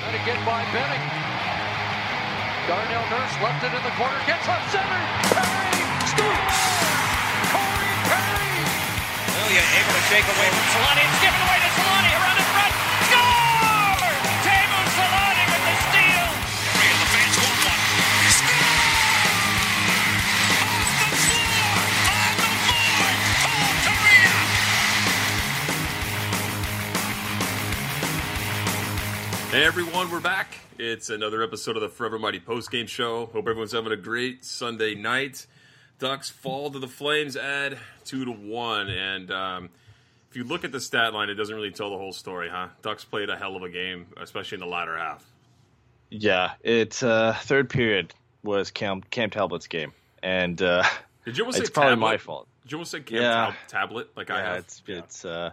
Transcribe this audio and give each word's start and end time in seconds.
Trying 0.00 0.16
to 0.16 0.24
get 0.24 0.40
by 0.48 0.64
Benning. 0.72 1.04
Darnell 2.64 3.04
Nurse 3.12 3.36
left 3.44 3.60
it 3.60 3.68
in 3.68 3.82
the 3.84 3.92
corner, 4.00 4.16
gets 4.24 4.48
left 4.48 4.72
center. 4.72 5.00
Perry 5.28 5.84
scores! 6.08 6.56
Corey 7.52 7.92
Perry! 8.08 8.64
Ilya 9.44 9.60
able 9.60 9.92
to 9.92 10.04
shake 10.08 10.24
away 10.24 10.48
from 10.48 10.66
Solani. 10.72 11.04
It's 11.04 11.20
given 11.20 11.40
away 11.44 11.60
to 11.60 11.69
everyone, 30.00 30.16
we're 30.22 30.26
back. 30.30 30.54
It's 30.78 31.10
another 31.10 31.42
episode 31.42 31.76
of 31.76 31.82
the 31.82 31.90
Forever 31.90 32.18
Mighty 32.18 32.40
Post 32.40 32.70
Game 32.70 32.86
Show. 32.86 33.26
Hope 33.26 33.46
everyone's 33.46 33.72
having 33.72 33.92
a 33.92 33.98
great 33.98 34.46
Sunday 34.46 34.94
night. 34.94 35.46
Ducks 35.98 36.30
fall 36.30 36.70
to 36.70 36.78
the 36.78 36.88
Flames, 36.88 37.36
add 37.36 37.76
two 38.06 38.24
to 38.24 38.30
one, 38.30 38.88
and 38.88 39.30
um, 39.30 39.68
if 40.30 40.36
you 40.38 40.44
look 40.44 40.64
at 40.64 40.72
the 40.72 40.80
stat 40.80 41.12
line, 41.12 41.28
it 41.28 41.34
doesn't 41.34 41.54
really 41.54 41.70
tell 41.70 41.90
the 41.90 41.98
whole 41.98 42.14
story, 42.14 42.48
huh? 42.48 42.68
Ducks 42.80 43.04
played 43.04 43.28
a 43.28 43.36
hell 43.36 43.56
of 43.56 43.62
a 43.62 43.68
game, 43.68 44.06
especially 44.16 44.56
in 44.56 44.60
the 44.60 44.66
latter 44.66 44.96
half. 44.96 45.22
Yeah, 46.08 46.52
it's 46.62 47.02
uh, 47.02 47.36
third 47.42 47.68
period 47.68 48.14
was 48.42 48.70
Cam 48.70 49.02
Cam 49.02 49.28
Talbot's 49.28 49.66
game, 49.66 49.92
and 50.22 50.62
uh, 50.62 50.82
Did 51.26 51.36
you 51.36 51.44
almost 51.44 51.58
it's 51.60 51.68
say 51.68 51.74
probably 51.74 51.90
tablet? 51.96 52.06
my 52.06 52.16
fault. 52.16 52.48
Did 52.62 52.72
you 52.72 52.78
almost 52.78 52.92
say 52.92 53.00
Cam 53.00 53.20
Yeah. 53.20 53.44
Tab- 53.46 53.54
tablet 53.68 54.08
like 54.16 54.30
I 54.30 54.38
yeah, 54.38 54.48
have? 54.54 54.58
it's 54.60 54.82
it's. 54.86 55.24
Uh, 55.26 55.50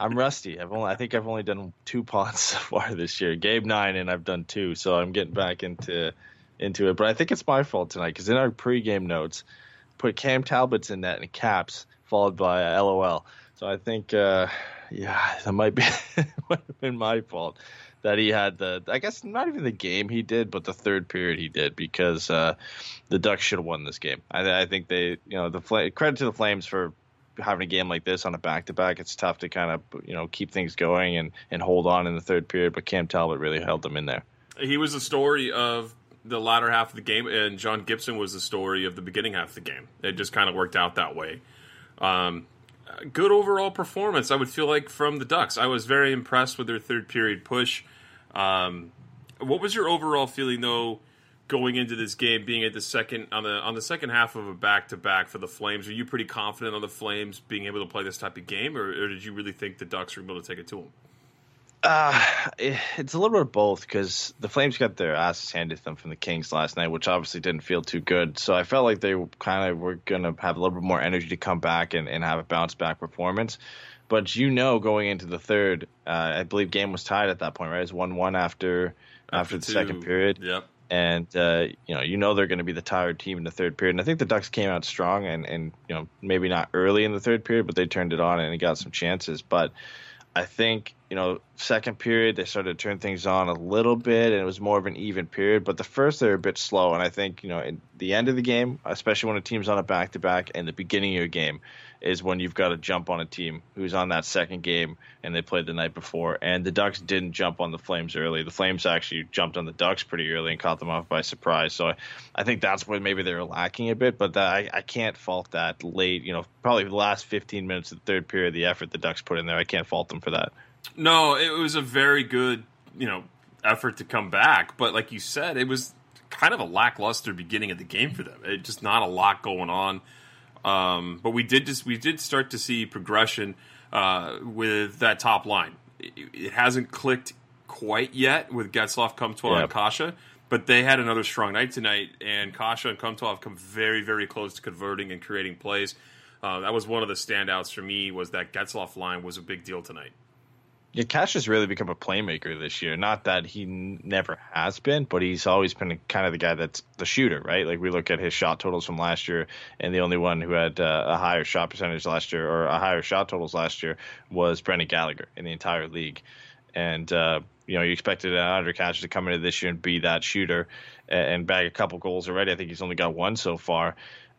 I'm 0.00 0.16
rusty. 0.16 0.60
I've 0.60 0.72
only 0.72 0.90
I 0.90 0.94
think 0.94 1.14
I've 1.14 1.26
only 1.26 1.42
done 1.42 1.72
two 1.84 2.04
pods 2.04 2.40
so 2.40 2.58
far 2.58 2.94
this 2.94 3.20
year. 3.20 3.34
Gabe 3.34 3.64
nine, 3.64 3.96
and 3.96 4.10
I've 4.10 4.24
done 4.24 4.44
two, 4.44 4.74
so 4.74 4.96
I'm 4.96 5.12
getting 5.12 5.34
back 5.34 5.62
into 5.62 6.12
into 6.58 6.88
it. 6.88 6.96
But 6.96 7.08
I 7.08 7.14
think 7.14 7.32
it's 7.32 7.46
my 7.46 7.62
fault 7.62 7.90
tonight 7.90 8.08
because 8.08 8.28
in 8.28 8.36
our 8.36 8.50
pregame 8.50 9.02
notes, 9.02 9.44
put 9.98 10.16
Cam 10.16 10.44
Talbot's 10.44 10.90
in 10.90 11.02
that 11.02 11.20
in 11.20 11.28
caps, 11.28 11.86
followed 12.04 12.36
by 12.36 12.64
uh, 12.64 12.82
LOL. 12.82 13.26
So 13.56 13.66
I 13.66 13.76
think, 13.76 14.14
uh, 14.14 14.46
yeah, 14.90 15.38
that 15.44 15.52
might 15.52 15.74
be 15.74 15.82
might 16.16 16.62
have 16.66 16.80
been 16.80 16.96
my 16.96 17.20
fault 17.20 17.58
that 18.02 18.18
he 18.18 18.28
had 18.28 18.58
the. 18.58 18.82
I 18.86 18.98
guess 18.98 19.24
not 19.24 19.48
even 19.48 19.64
the 19.64 19.72
game 19.72 20.08
he 20.08 20.22
did, 20.22 20.50
but 20.50 20.64
the 20.64 20.72
third 20.72 21.08
period 21.08 21.38
he 21.38 21.48
did 21.48 21.74
because 21.74 22.30
uh, 22.30 22.54
the 23.08 23.18
Ducks 23.18 23.42
should 23.42 23.58
have 23.58 23.66
won 23.66 23.84
this 23.84 23.98
game. 23.98 24.22
I, 24.30 24.62
I 24.62 24.66
think 24.66 24.86
they, 24.86 25.18
you 25.26 25.36
know, 25.36 25.50
the 25.50 25.60
Fla- 25.60 25.90
credit 25.90 26.18
to 26.18 26.24
the 26.24 26.32
Flames 26.32 26.66
for 26.66 26.92
having 27.38 27.62
a 27.62 27.66
game 27.66 27.88
like 27.88 28.04
this 28.04 28.26
on 28.26 28.34
a 28.34 28.38
back 28.38 28.66
to 28.66 28.72
back. 28.72 29.00
It's 29.00 29.16
tough 29.16 29.38
to 29.38 29.48
kind 29.48 29.70
of 29.70 30.04
you 30.04 30.14
know 30.14 30.26
keep 30.28 30.50
things 30.50 30.76
going 30.76 31.16
and 31.16 31.32
and 31.50 31.62
hold 31.62 31.86
on 31.86 32.06
in 32.06 32.14
the 32.14 32.20
third 32.20 32.48
period, 32.48 32.74
but 32.74 32.84
Cam 32.84 33.06
Talbot 33.06 33.38
really 33.38 33.60
held 33.60 33.82
them 33.82 33.96
in 33.96 34.06
there. 34.06 34.24
He 34.58 34.76
was 34.76 34.92
the 34.92 35.00
story 35.00 35.52
of 35.52 35.94
the 36.24 36.40
latter 36.40 36.70
half 36.70 36.90
of 36.90 36.96
the 36.96 37.00
game, 37.00 37.26
and 37.26 37.58
John 37.58 37.84
Gibson 37.84 38.18
was 38.18 38.32
the 38.32 38.40
story 38.40 38.84
of 38.84 38.96
the 38.96 39.02
beginning 39.02 39.34
half 39.34 39.50
of 39.50 39.54
the 39.54 39.60
game. 39.60 39.88
It 40.02 40.12
just 40.12 40.32
kind 40.32 40.48
of 40.48 40.54
worked 40.54 40.76
out 40.76 40.96
that 40.96 41.14
way. 41.14 41.40
Um, 41.98 42.46
good 43.12 43.30
overall 43.30 43.70
performance, 43.70 44.30
I 44.30 44.36
would 44.36 44.48
feel 44.48 44.66
like, 44.66 44.88
from 44.88 45.18
the 45.18 45.24
Ducks. 45.24 45.56
I 45.56 45.66
was 45.66 45.86
very 45.86 46.12
impressed 46.12 46.58
with 46.58 46.66
their 46.66 46.78
third 46.78 47.08
period 47.08 47.44
push. 47.44 47.84
Um, 48.34 48.92
what 49.40 49.60
was 49.60 49.74
your 49.74 49.88
overall 49.88 50.26
feeling, 50.26 50.60
though, 50.60 51.00
going 51.48 51.76
into 51.76 51.96
this 51.96 52.14
game, 52.14 52.44
being 52.44 52.62
at 52.64 52.72
the 52.72 52.80
second 52.80 53.28
on 53.32 53.42
the 53.42 53.50
on 53.50 53.74
the 53.74 53.82
second 53.82 54.10
half 54.10 54.36
of 54.36 54.46
a 54.46 54.54
back 54.54 54.88
to 54.88 54.96
back 54.96 55.28
for 55.28 55.38
the 55.38 55.48
Flames? 55.48 55.88
Are 55.88 55.92
you 55.92 56.04
pretty 56.04 56.26
confident 56.26 56.74
on 56.76 56.82
the 56.82 56.88
Flames 56.88 57.40
being 57.40 57.66
able 57.66 57.84
to 57.84 57.90
play 57.90 58.04
this 58.04 58.18
type 58.18 58.36
of 58.36 58.46
game, 58.46 58.76
or, 58.76 58.88
or 58.90 59.08
did 59.08 59.24
you 59.24 59.32
really 59.32 59.52
think 59.52 59.78
the 59.78 59.84
Ducks 59.84 60.16
were 60.16 60.22
able 60.22 60.40
to 60.40 60.46
take 60.46 60.58
it 60.58 60.68
to 60.68 60.76
them? 60.76 60.88
Uh, 61.82 62.20
it- 62.58 62.76
it's 62.96 63.14
a 63.14 63.18
little 63.18 63.32
bit 63.32 63.42
of 63.42 63.52
both 63.52 63.82
because 63.82 64.34
the 64.40 64.48
Flames 64.48 64.76
got 64.78 64.96
their 64.96 65.14
asses 65.14 65.52
handed 65.52 65.78
to 65.78 65.84
them 65.84 65.96
from 65.96 66.10
the 66.10 66.16
Kings 66.16 66.52
last 66.52 66.76
night, 66.76 66.88
which 66.88 67.06
obviously 67.06 67.40
didn't 67.40 67.62
feel 67.62 67.82
too 67.82 68.00
good. 68.00 68.36
So 68.38 68.52
I 68.52 68.64
felt 68.64 68.84
like 68.84 69.00
they 69.00 69.14
kind 69.38 69.70
of 69.70 69.78
were 69.78 69.94
going 69.94 70.24
to 70.24 70.34
have 70.40 70.56
a 70.56 70.60
little 70.60 70.74
bit 70.74 70.84
more 70.84 71.00
energy 71.00 71.28
to 71.28 71.36
come 71.36 71.60
back 71.60 71.94
and, 71.94 72.08
and 72.08 72.24
have 72.24 72.40
a 72.40 72.42
bounce 72.42 72.74
back 72.74 72.98
performance. 72.98 73.58
But 74.08 74.34
you 74.34 74.50
know, 74.50 74.78
going 74.80 75.08
into 75.08 75.26
the 75.26 75.38
third, 75.38 75.86
uh, 76.06 76.32
I 76.38 76.42
believe 76.42 76.70
game 76.70 76.90
was 76.92 77.04
tied 77.04 77.28
at 77.28 77.38
that 77.40 77.54
point, 77.54 77.70
right? 77.70 77.82
It's 77.82 77.92
one 77.92 78.16
one 78.16 78.34
after 78.34 78.94
after, 79.32 79.58
the 79.58 79.64
second 79.66 80.00
period, 80.02 80.38
Yep. 80.42 80.66
And 80.90 81.26
uh, 81.36 81.66
you 81.86 81.94
know 81.94 82.00
you 82.00 82.16
know 82.16 82.34
they're 82.34 82.46
going 82.46 82.58
to 82.58 82.64
be 82.64 82.72
the 82.72 82.82
tired 82.82 83.18
team 83.18 83.38
in 83.38 83.44
the 83.44 83.50
third 83.50 83.76
period. 83.76 83.94
And 83.94 84.00
I 84.00 84.04
think 84.04 84.18
the 84.18 84.24
Ducks 84.24 84.48
came 84.48 84.70
out 84.70 84.84
strong, 84.84 85.26
and 85.26 85.46
and 85.46 85.72
you 85.88 85.94
know 85.94 86.08
maybe 86.22 86.48
not 86.48 86.68
early 86.74 87.04
in 87.04 87.12
the 87.12 87.20
third 87.20 87.44
period, 87.44 87.66
but 87.66 87.76
they 87.76 87.86
turned 87.86 88.12
it 88.12 88.20
on 88.20 88.40
and 88.40 88.52
it 88.54 88.58
got 88.58 88.78
some 88.78 88.90
chances. 88.90 89.42
But 89.42 89.72
I 90.34 90.44
think 90.44 90.94
you 91.10 91.16
know 91.16 91.40
second 91.56 91.98
period 91.98 92.36
they 92.36 92.44
started 92.44 92.78
to 92.78 92.82
turn 92.82 92.98
things 92.98 93.26
on 93.26 93.48
a 93.48 93.54
little 93.54 93.96
bit, 93.96 94.32
and 94.32 94.40
it 94.40 94.44
was 94.44 94.60
more 94.60 94.78
of 94.78 94.86
an 94.86 94.96
even 94.96 95.26
period. 95.26 95.64
But 95.64 95.76
the 95.76 95.84
first 95.84 96.20
they 96.20 96.28
were 96.28 96.34
a 96.34 96.38
bit 96.38 96.58
slow, 96.58 96.94
and 96.94 97.02
I 97.02 97.08
think 97.10 97.42
you 97.42 97.48
know 97.48 97.60
in 97.60 97.80
the 97.96 98.14
end 98.14 98.28
of 98.28 98.36
the 98.36 98.42
game, 98.42 98.78
especially 98.84 99.28
when 99.28 99.36
a 99.36 99.42
team's 99.42 99.68
on 99.68 99.78
a 99.78 99.82
back 99.82 100.12
to 100.12 100.18
back, 100.18 100.52
and 100.54 100.66
the 100.66 100.72
beginning 100.72 101.14
of 101.14 101.18
your 101.18 101.28
game 101.28 101.60
is 102.00 102.22
when 102.22 102.38
you've 102.38 102.54
got 102.54 102.68
to 102.68 102.76
jump 102.76 103.10
on 103.10 103.20
a 103.20 103.24
team 103.24 103.62
who's 103.74 103.94
on 103.94 104.10
that 104.10 104.24
second 104.24 104.62
game 104.62 104.96
and 105.22 105.34
they 105.34 105.42
played 105.42 105.66
the 105.66 105.72
night 105.72 105.94
before. 105.94 106.38
And 106.40 106.64
the 106.64 106.70
Ducks 106.70 107.00
didn't 107.00 107.32
jump 107.32 107.60
on 107.60 107.72
the 107.72 107.78
Flames 107.78 108.14
early. 108.14 108.44
The 108.44 108.50
Flames 108.50 108.86
actually 108.86 109.28
jumped 109.32 109.56
on 109.56 109.64
the 109.64 109.72
Ducks 109.72 110.04
pretty 110.04 110.30
early 110.32 110.52
and 110.52 110.60
caught 110.60 110.78
them 110.78 110.90
off 110.90 111.08
by 111.08 111.22
surprise. 111.22 111.72
So 111.72 111.88
I, 111.88 111.94
I 112.34 112.44
think 112.44 112.60
that's 112.60 112.86
where 112.86 113.00
maybe 113.00 113.22
they 113.22 113.34
were 113.34 113.44
lacking 113.44 113.90
a 113.90 113.96
bit. 113.96 114.16
But 114.16 114.34
that, 114.34 114.46
I, 114.46 114.70
I 114.72 114.82
can't 114.82 115.16
fault 115.16 115.50
that 115.52 115.82
late. 115.82 116.22
You 116.22 116.32
know, 116.32 116.44
probably 116.62 116.84
the 116.84 116.94
last 116.94 117.26
15 117.26 117.66
minutes 117.66 117.90
of 117.90 117.98
the 117.98 118.04
third 118.04 118.28
period, 118.28 118.54
the 118.54 118.66
effort 118.66 118.90
the 118.90 118.98
Ducks 118.98 119.22
put 119.22 119.38
in 119.38 119.46
there. 119.46 119.56
I 119.56 119.64
can't 119.64 119.86
fault 119.86 120.08
them 120.08 120.20
for 120.20 120.30
that. 120.30 120.52
No, 120.96 121.36
it 121.36 121.50
was 121.50 121.74
a 121.74 121.82
very 121.82 122.22
good, 122.22 122.62
you 122.96 123.06
know, 123.06 123.24
effort 123.64 123.96
to 123.96 124.04
come 124.04 124.30
back. 124.30 124.76
But 124.76 124.94
like 124.94 125.10
you 125.10 125.18
said, 125.18 125.56
it 125.56 125.66
was 125.66 125.94
kind 126.30 126.54
of 126.54 126.60
a 126.60 126.64
lackluster 126.64 127.32
beginning 127.32 127.70
of 127.70 127.78
the 127.78 127.84
game 127.84 128.12
for 128.12 128.22
them. 128.22 128.40
It 128.44 128.62
just 128.62 128.82
not 128.82 129.02
a 129.02 129.06
lot 129.06 129.42
going 129.42 129.70
on. 129.70 130.00
Um, 130.64 131.20
but 131.22 131.30
we 131.30 131.42
did 131.42 131.66
just 131.66 131.86
we 131.86 131.96
did 131.96 132.20
start 132.20 132.50
to 132.50 132.58
see 132.58 132.86
progression. 132.86 133.54
uh, 133.92 134.38
with 134.42 134.98
that 134.98 135.18
top 135.18 135.46
line. 135.46 135.74
It, 135.98 136.12
it 136.34 136.52
hasn't 136.52 136.90
clicked 136.90 137.32
quite 137.66 138.12
yet 138.14 138.52
with 138.52 138.70
Getzlaf, 138.70 139.16
Comtois, 139.16 139.60
Yep. 139.60 139.62
and 139.62 139.72
Kase, 139.72 140.12
but 140.50 140.66
they 140.66 140.82
had 140.82 141.00
another 141.00 141.24
strong 141.24 141.54
night 141.54 141.70
tonight, 141.72 142.10
and 142.20 142.52
Kase 142.56 142.84
and 142.84 142.98
Comtois 142.98 143.30
have 143.30 143.40
come 143.40 143.56
very, 143.56 144.02
very 144.02 144.26
close 144.26 144.52
to 144.54 144.60
converting 144.62 145.10
and 145.10 145.22
creating 145.22 145.56
plays. 145.56 145.94
Uh, 146.42 146.60
that 146.60 146.74
was 146.74 146.86
one 146.86 147.02
of 147.02 147.08
the 147.08 147.14
standouts 147.14 147.72
for 147.72 147.80
me. 147.80 148.10
Was 148.10 148.30
that 148.32 148.52
Getzlaf 148.52 148.94
line 148.96 149.22
was 149.22 149.38
a 149.38 149.42
big 149.42 149.64
deal 149.64 149.80
tonight. 149.80 150.12
Yeah, 150.98 151.04
Kase 151.04 151.34
has 151.34 151.48
really 151.48 151.68
become 151.68 151.90
a 151.90 151.94
playmaker 151.94 152.58
this 152.58 152.82
year. 152.82 152.96
Not 152.96 153.22
that 153.22 153.46
he 153.46 153.66
never 153.66 154.36
has 154.50 154.80
been, 154.80 155.04
but 155.04 155.22
he's 155.22 155.46
always 155.46 155.72
been 155.72 156.00
kind 156.08 156.26
of 156.26 156.32
the 156.32 156.38
guy 156.38 156.56
that's 156.56 156.82
the 156.96 157.06
shooter, 157.06 157.40
right? 157.40 157.64
Like 157.64 157.78
we 157.78 157.90
look 157.90 158.10
at 158.10 158.18
his 158.18 158.34
shot 158.34 158.58
totals 158.58 158.84
from 158.84 158.98
last 158.98 159.28
year, 159.28 159.46
and 159.78 159.94
the 159.94 160.00
only 160.00 160.16
one 160.16 160.40
who 160.40 160.50
had 160.50 160.80
uh, 160.80 161.04
a 161.06 161.16
higher 161.16 161.44
shot 161.44 161.70
percentage 161.70 162.04
last 162.04 162.32
year 162.32 162.50
or 162.50 162.66
a 162.66 162.80
higher 162.80 163.02
shot 163.02 163.28
totals 163.28 163.54
last 163.54 163.84
year 163.84 163.96
was 164.28 164.60
Brendan 164.60 164.88
Gallagher 164.88 165.28
in 165.36 165.44
the 165.44 165.52
entire 165.52 165.86
league. 165.86 166.20
And 166.74 167.12
uh, 167.12 167.42
you 167.68 167.76
know, 167.76 167.82
you 167.82 167.92
expected 167.92 168.36
Andre 168.36 168.72
Kase 168.72 169.02
to 169.02 169.08
come 169.08 169.28
into 169.28 169.38
this 169.38 169.62
year 169.62 169.70
and 169.70 169.80
be 169.80 170.00
that 170.00 170.24
shooter 170.24 170.66
and, 171.08 171.28
and 171.28 171.46
bag 171.46 171.68
a 171.68 171.70
couple 171.70 172.00
goals 172.00 172.28
already. 172.28 172.50
I 172.50 172.56
think 172.56 172.70
he's 172.70 172.82
only 172.82 172.96
got 172.96 173.14
one 173.14 173.36
so 173.36 173.56
far. 173.56 173.94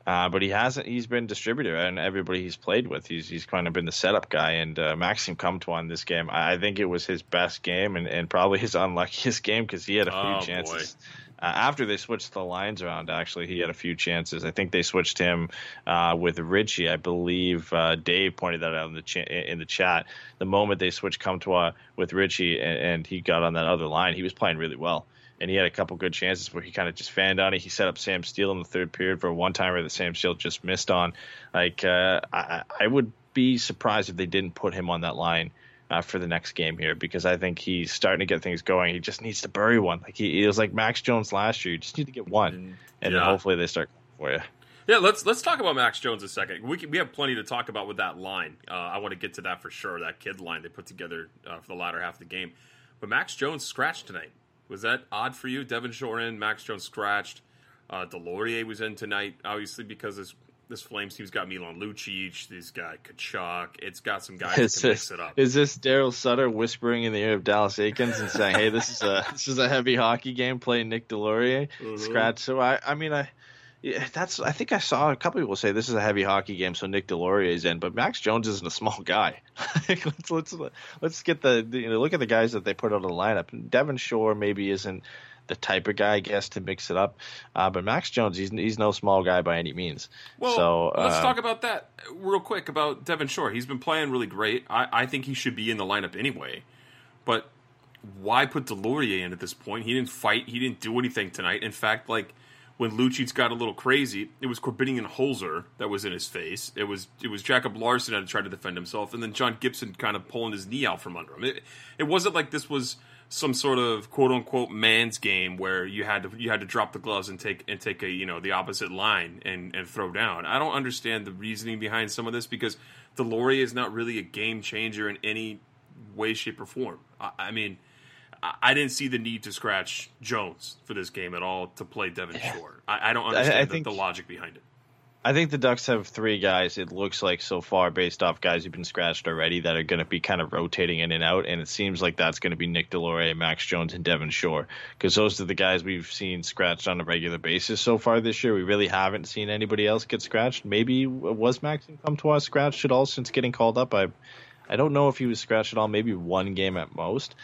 Uh, 0.08 0.30
but 0.30 0.42
he 0.42 0.50
hasn't. 0.50 0.88
He's 0.88 1.06
been 1.06 1.28
distributor, 1.28 1.76
and 1.76 2.00
everybody 2.00 2.42
he's 2.42 2.56
played 2.56 2.88
with, 2.88 3.06
he's 3.06 3.30
he's 3.30 3.46
kind 3.46 3.68
of 3.68 3.74
been 3.74 3.86
the 3.86 3.92
setup 3.92 4.30
guy. 4.30 4.54
And 4.54 4.80
uh, 4.80 4.96
Maxime 4.96 5.36
Comtois 5.36 5.84
this 5.88 6.04
game, 6.04 6.30
I, 6.32 6.54
I 6.54 6.58
think 6.58 6.80
it 6.80 6.86
was 6.86 7.06
his 7.06 7.22
best 7.22 7.62
game, 7.62 7.96
and, 7.96 8.08
and 8.08 8.30
probably 8.30 8.58
his 8.60 8.76
unluckiest 8.76 9.44
game 9.44 9.66
because 9.66 9.86
he 9.86 9.98
had 9.98 10.08
a 10.08 10.12
few 10.12 10.20
Oh, 10.20 10.42
chances. 10.42 10.96
Uh, 11.42 11.46
after 11.46 11.86
they 11.86 11.98
switched 11.98 12.34
the 12.34 12.44
lines 12.44 12.82
around, 12.82 13.10
actually, 13.10 13.48
he 13.48 13.60
had 13.60 13.70
a 13.70 13.74
few 13.74 13.96
chances. 13.96 14.44
I 14.44 14.52
think 14.52 14.72
they 14.72 14.82
switched 14.82 15.18
him 15.18 15.50
uh, 15.88 16.16
with 16.20 16.40
Ritchie. 16.40 16.90
I 16.90 16.98
believe 16.98 17.72
uh, 17.72 17.96
Dave 17.96 18.36
pointed 18.36 18.62
that 18.62 18.76
out 18.76 18.90
in 18.90 18.94
the 18.96 19.52
in 19.52 19.60
the 19.60 19.66
chat. 19.66 20.06
The 20.38 20.46
moment 20.46 20.80
they 20.80 20.92
switched 20.92 21.20
Comtois 21.20 21.72
with 21.96 22.14
Ritchie, 22.14 22.60
and, 22.60 22.80
and 22.80 23.08
he 23.08 23.22
got 23.22 23.44
on 23.44 23.54
that 23.54 23.66
other 23.66 23.88
line, 23.88 24.16
he 24.16 24.24
was 24.24 24.34
playing 24.34 24.58
really 24.58 24.76
well 24.76 25.06
and 25.42 25.50
he 25.50 25.56
had 25.56 25.66
a 25.66 25.72
couple 25.72 25.96
good 25.98 26.14
chances 26.14 26.54
where 26.54 26.62
he 26.62 26.72
kind 26.72 26.90
of 26.90 26.96
just 26.96 27.12
fanned 27.12 27.40
on 27.40 27.54
it. 27.54 27.62
He 27.62 27.70
set 27.70 27.88
up 27.88 27.98
Sam 27.98 28.24
Steel 28.24 28.52
in 28.52 28.60
the 28.60 28.66
third 28.66 28.92
period 28.92 29.22
for 29.22 29.28
a 29.28 29.34
one 29.34 29.54
timer 29.54 29.82
that 29.82 29.90
Sam 29.90 30.16
Steel 30.16 30.36
just 30.36 30.64
missed 30.64 30.92
on. 30.92 31.14
Like 31.54 31.84
uh, 31.86 32.22
I, 32.34 32.64
I 32.80 32.88
would 32.88 33.12
be 33.34 33.58
surprised 33.58 34.10
if 34.10 34.18
they 34.18 34.26
didn't 34.26 34.56
put 34.56 34.74
him 34.74 34.90
on 34.90 35.02
that 35.02 35.16
line. 35.16 35.52
Uh, 35.90 36.02
for 36.02 36.20
the 36.20 36.28
next 36.28 36.52
game 36.52 36.78
here, 36.78 36.94
because 36.94 37.26
I 37.26 37.38
think 37.38 37.58
he's 37.58 37.92
starting 37.92 38.20
to 38.20 38.28
get 38.28 38.44
things 38.44 38.62
going. 38.62 38.94
He 38.94 39.00
just 39.00 39.24
needs 39.24 39.42
to 39.42 39.50
bury 39.50 39.80
one. 39.80 40.02
Like 40.02 40.16
he, 40.16 40.40
he 40.40 40.46
was 40.46 40.56
like 40.56 40.72
Max 40.72 41.02
Jones 41.02 41.34
last 41.34 41.66
year. 41.66 41.72
You 41.72 41.78
just 41.80 41.98
need 41.98 42.06
to 42.06 42.12
get 42.12 42.28
one, 42.28 42.78
and 43.02 43.16
then 43.16 43.24
hopefully 43.24 43.56
they 43.56 43.66
start 43.66 43.90
for 44.20 44.32
you. 44.32 44.40
Yeah, 44.90 44.98
let's 44.98 45.26
let's 45.26 45.44
talk 45.44 45.60
about 45.60 45.76
Max 45.76 46.00
Jones 46.00 46.24
a 46.24 46.28
second. 46.28 46.64
We 46.64 46.78
can, 46.78 46.90
we 46.90 46.98
have 46.98 47.12
plenty 47.12 47.36
to 47.36 47.44
talk 47.44 47.70
about 47.70 47.88
with 47.88 47.98
that 47.98 48.18
line. 48.18 48.58
Uh, 48.68 48.74
I 48.74 48.98
want 49.00 49.14
to 49.14 49.20
get 49.20 49.36
to 49.36 49.42
that 49.42 49.62
for 49.62 49.70
sure. 49.70 50.00
That 50.00 50.20
kid 50.20 50.40
line 50.40 50.64
they 50.64 50.70
put 50.70 50.86
together 50.88 51.30
uh, 51.48 51.60
for 51.60 51.68
the 51.68 51.76
latter 51.76 52.02
half 52.02 52.16
of 52.16 52.20
the 52.20 52.26
game. 52.26 52.54
But 53.00 53.10
Max 53.10 53.36
Jones 53.36 53.64
scratched 53.64 54.08
tonight. 54.08 54.32
Was 54.68 54.82
that 54.82 55.06
odd 55.12 55.36
for 55.36 55.48
you? 55.48 55.64
Devin 55.64 55.92
Shore 55.92 56.20
in, 56.20 56.40
Max 56.40 56.64
Jones 56.64 56.84
scratched. 56.84 57.42
Uh, 57.90 58.06
Deslauriers 58.06 58.66
was 58.66 58.82
in 58.82 58.96
tonight, 58.96 59.36
obviously 59.46 59.84
because 59.84 60.18
this 60.18 60.36
this 60.70 60.82
Flames 60.84 61.16
team's 61.16 61.32
got 61.32 61.50
Milan 61.50 61.80
Lucic, 61.80 62.48
this 62.48 62.70
guy 62.72 62.98
Tkachuk. 63.04 63.70
It's 63.80 64.00
got 64.00 64.24
some 64.24 64.38
guys 64.38 64.60
Is 64.60 64.76
that 64.76 64.82
can 64.82 64.90
this, 64.92 65.10
mix 65.10 65.12
it 65.12 65.20
up. 65.20 65.34
is 65.36 65.54
this 65.54 65.78
Darryl 65.78 66.14
Sutter 66.14 66.50
whispering 66.50 67.04
in 67.04 67.12
the 67.12 67.20
ear 67.20 67.34
of 67.34 67.44
Dallas 67.44 67.78
Eakins 67.78 68.20
and 68.20 68.30
saying, 68.30 68.56
"Hey, 68.56 68.70
this 68.70 68.90
is 68.90 69.02
a 69.02 69.26
this 69.32 69.48
is 69.48 69.58
a 69.58 69.68
heavy 69.68 69.96
hockey 69.96 70.34
game 70.34 70.60
playing 70.60 70.90
Nick 70.90 71.08
Deslauriers 71.08 71.70
mm-hmm. 71.82 71.98
scratch"? 71.98 72.40
So 72.40 72.60
I 72.60 72.80
I 72.86 72.96
mean 72.96 73.12
I. 73.14 73.30
Yeah, 73.82 74.06
that's. 74.12 74.42
I 74.42 74.52
think 74.52 74.74
I 74.74 74.80
saw 74.80 75.10
a 75.10 75.16
couple 75.16 75.40
people 75.40 75.56
say 75.56 75.72
this 75.72 75.88
is 75.88 75.96
a 75.96 76.02
heavy 76.02 76.22
hockey 76.22 76.58
game, 76.58 76.76
so 76.76 76.86
Nick 76.86 77.08
Deslauriers 77.08 77.54
is 77.54 77.66
in. 77.66 77.80
But 77.80 77.96
Max 77.96 78.20
Jones 78.20 78.46
isn't 78.50 78.68
a 78.68 78.70
small 78.70 79.00
guy. 79.06 79.40
let's 79.88 80.30
let's 80.30 80.56
let's 81.00 81.24
get 81.24 81.42
the, 81.42 81.66
the 81.66 81.80
you 81.80 81.90
know, 81.90 81.98
look 81.98 82.12
at 82.12 82.20
the 82.20 82.26
guys 82.26 82.52
that 82.52 82.66
they 82.66 82.74
put 82.74 82.92
out 82.92 82.98
of 82.98 83.04
the 83.04 83.08
lineup. 83.08 83.70
Devin 83.70 83.96
Shore 83.96 84.36
maybe 84.36 84.70
isn't 84.70 85.04
the 85.50 85.56
type 85.56 85.88
of 85.90 85.98
guy, 85.98 86.14
I 86.14 86.20
guess, 86.22 86.48
to 86.50 86.62
mix 86.62 86.90
it 86.90 86.96
up. 86.96 87.18
Uh, 87.54 87.70
but 87.70 87.84
Max 87.84 88.10
Jones, 88.10 88.38
he's 88.38 88.52
he's 88.52 88.80
no 88.80 88.94
small 88.94 89.24
guy 89.24 89.42
by 89.42 89.58
any 89.58 89.74
means. 89.74 90.08
Well, 90.40 90.56
so 90.56 90.94
let's 90.98 91.16
uh, 91.16 91.22
talk 91.22 91.38
about 91.38 91.62
that 91.64 91.90
real 92.16 92.40
quick 92.40 92.70
about 92.70 93.04
Devin 93.04 93.28
Shore. 93.28 93.52
He's 93.52 93.66
been 93.66 93.80
playing 93.80 94.12
really 94.12 94.28
great. 94.28 94.66
I, 94.70 94.88
I 94.92 95.06
think 95.06 95.26
he 95.26 95.34
should 95.34 95.56
be 95.56 95.70
in 95.70 95.78
the 95.78 95.86
lineup 95.86 96.16
anyway. 96.16 96.64
But 97.26 97.50
why 98.22 98.46
put 98.46 98.66
Deslauriers 98.66 99.26
in 99.26 99.34
at 99.34 99.40
this 99.42 99.54
point? 99.54 99.86
He 99.86 99.94
didn't 99.94 100.10
fight. 100.10 100.48
He 100.48 100.60
didn't 100.60 100.80
do 100.80 100.98
anything 100.98 101.32
tonight. 101.32 101.64
In 101.64 101.72
fact, 101.72 102.08
like 102.08 102.34
when 102.78 102.92
Lucic 102.92 103.34
got 103.34 103.52
a 103.52 103.56
little 103.56 103.74
crazy, 103.74 104.30
it 104.40 104.48
was 104.48 104.58
Korbinian 104.60 105.06
Holzer 105.06 105.66
that 105.80 105.90
was 105.90 106.06
in 106.06 106.14
his 106.14 106.28
face. 106.28 106.72
It 106.76 106.86
was 106.86 107.08
it 107.22 107.28
was 107.28 107.44
Jacob 107.44 107.76
Larsson 107.76 108.14
that 108.14 108.26
tried 108.28 108.46
to 108.46 108.50
defend 108.50 108.78
himself, 108.78 109.14
and 109.14 109.22
then 109.22 109.34
John 109.34 109.58
Gibson 109.60 109.96
kind 109.96 110.16
of 110.16 110.28
pulling 110.28 110.54
his 110.54 110.66
knee 110.66 110.86
out 110.86 111.02
from 111.02 111.18
under 111.18 111.34
him. 111.36 111.44
It, 111.44 111.64
it 111.98 112.04
wasn't 112.04 112.36
like 112.36 112.52
this 112.52 112.70
was 112.70 112.96
some 113.30 113.54
sort 113.54 113.78
of 113.80 114.10
quote 114.10 114.32
unquote 114.32 114.72
man's 114.72 115.18
game 115.20 115.56
where 115.58 115.86
you 115.86 116.04
had 116.04 116.24
to 116.24 116.32
you 116.38 116.50
had 116.50 116.60
to 116.62 116.66
drop 116.66 116.94
the 116.94 117.00
gloves 117.00 117.30
and 117.30 117.40
take 117.40 117.64
and 117.68 117.80
take 117.80 118.02
a 118.04 118.10
you 118.10 118.26
know 118.26 118.40
the 118.40 118.52
opposite 118.52 118.92
line 118.92 119.42
and 119.46 119.76
and 119.76 119.88
throw 119.88 120.12
down. 120.12 120.46
I 120.46 120.58
don't 120.60 120.74
understand 120.74 121.26
the 121.26 121.32
reasoning 121.32 121.80
behind 121.80 122.12
some 122.12 122.26
of 122.28 122.34
this 122.34 122.48
because 122.48 122.76
Deslauriers 123.16 123.64
is 123.64 123.74
not 123.74 123.94
really 123.94 124.18
a 124.18 124.24
game 124.24 124.62
changer 124.62 125.10
in 125.10 125.18
any 125.24 125.60
way, 126.16 126.34
shape, 126.34 126.60
or 126.60 126.66
form. 126.66 127.00
I, 127.22 127.32
I 127.40 127.52
mean. 127.52 127.78
I- 128.42 128.56
I 128.62 128.74
didn't 128.74 128.92
see 128.92 129.10
the 129.10 129.18
need 129.20 129.44
to 129.44 129.52
scratch 129.52 130.10
Jones 130.22 130.78
for 130.86 130.94
this 130.94 131.10
game 131.10 131.36
at 131.36 131.44
all 131.44 131.68
to 131.76 131.84
play 131.84 132.10
Devin 132.10 132.40
Shore. 132.40 132.82
I, 132.88 133.10
I 133.10 133.14
don't 133.14 133.26
understand 133.26 133.58
I 133.60 133.66
the, 133.66 133.72
think- 133.72 133.84
the 133.84 133.92
logic 133.92 134.30
behind 134.30 134.56
it. 134.56 134.64
I 135.22 135.34
think 135.34 135.52
the 135.52 135.58
Ducks 135.58 135.88
have 135.88 136.08
three 136.08 136.40
guys. 136.40 136.78
It 136.78 136.94
looks 136.94 137.22
like 137.22 137.42
so 137.42 137.60
far, 137.60 137.92
based 137.92 138.24
off 138.24 138.40
guys 138.40 138.64
who've 138.64 138.72
been 138.72 138.86
scratched 138.86 139.28
already, 139.28 139.60
that 139.60 139.76
are 139.76 139.84
going 139.84 140.00
to 140.00 140.06
be 140.06 140.22
kind 140.22 140.40
of 140.40 140.54
rotating 140.54 141.00
in 141.00 141.12
and 141.12 141.22
out. 141.22 141.46
And 141.46 141.60
it 141.60 141.68
seems 141.68 142.02
like 142.02 142.16
that's 142.16 142.40
going 142.40 142.52
to 142.52 142.58
be 142.58 142.68
Nick 142.68 142.90
Deslauriers, 142.90 143.36
Max 143.36 143.66
Jones, 143.66 143.94
and 143.94 144.02
Devin 144.02 144.30
Shore, 144.30 144.70
because 144.98 145.16
those 145.16 145.42
are 145.42 145.46
the 145.46 145.56
guys 145.56 145.84
we've 145.84 146.10
seen 146.10 146.44
scratched 146.44 146.88
on 146.88 147.02
a 147.02 147.04
regular 147.04 147.38
basis 147.38 147.82
so 147.82 147.98
far 147.98 148.22
this 148.22 148.42
year. 148.46 148.54
We 148.54 148.64
really 148.64 148.88
haven't 148.88 149.28
seen 149.28 149.50
anybody 149.50 149.86
else 149.86 150.06
get 150.06 150.22
scratched. 150.22 150.64
Maybe 150.64 151.06
was 151.06 151.62
Maxime 151.62 152.00
Comtois 152.02 152.40
scratched 152.40 152.86
at 152.86 152.92
all 152.94 153.06
since 153.06 153.30
getting 153.30 153.52
called 153.52 153.78
up? 153.78 153.94
I, 153.94 154.08
I 154.70 154.78
don't 154.78 154.94
know 154.94 155.10
if 155.10 155.18
he 155.18 155.26
was 155.26 155.42
scratched 155.42 155.74
at 155.74 155.80
all. 155.80 155.90
Maybe 155.90 156.14
one 156.14 156.54
game 156.54 156.78
at 156.78 156.96
most. 156.96 157.36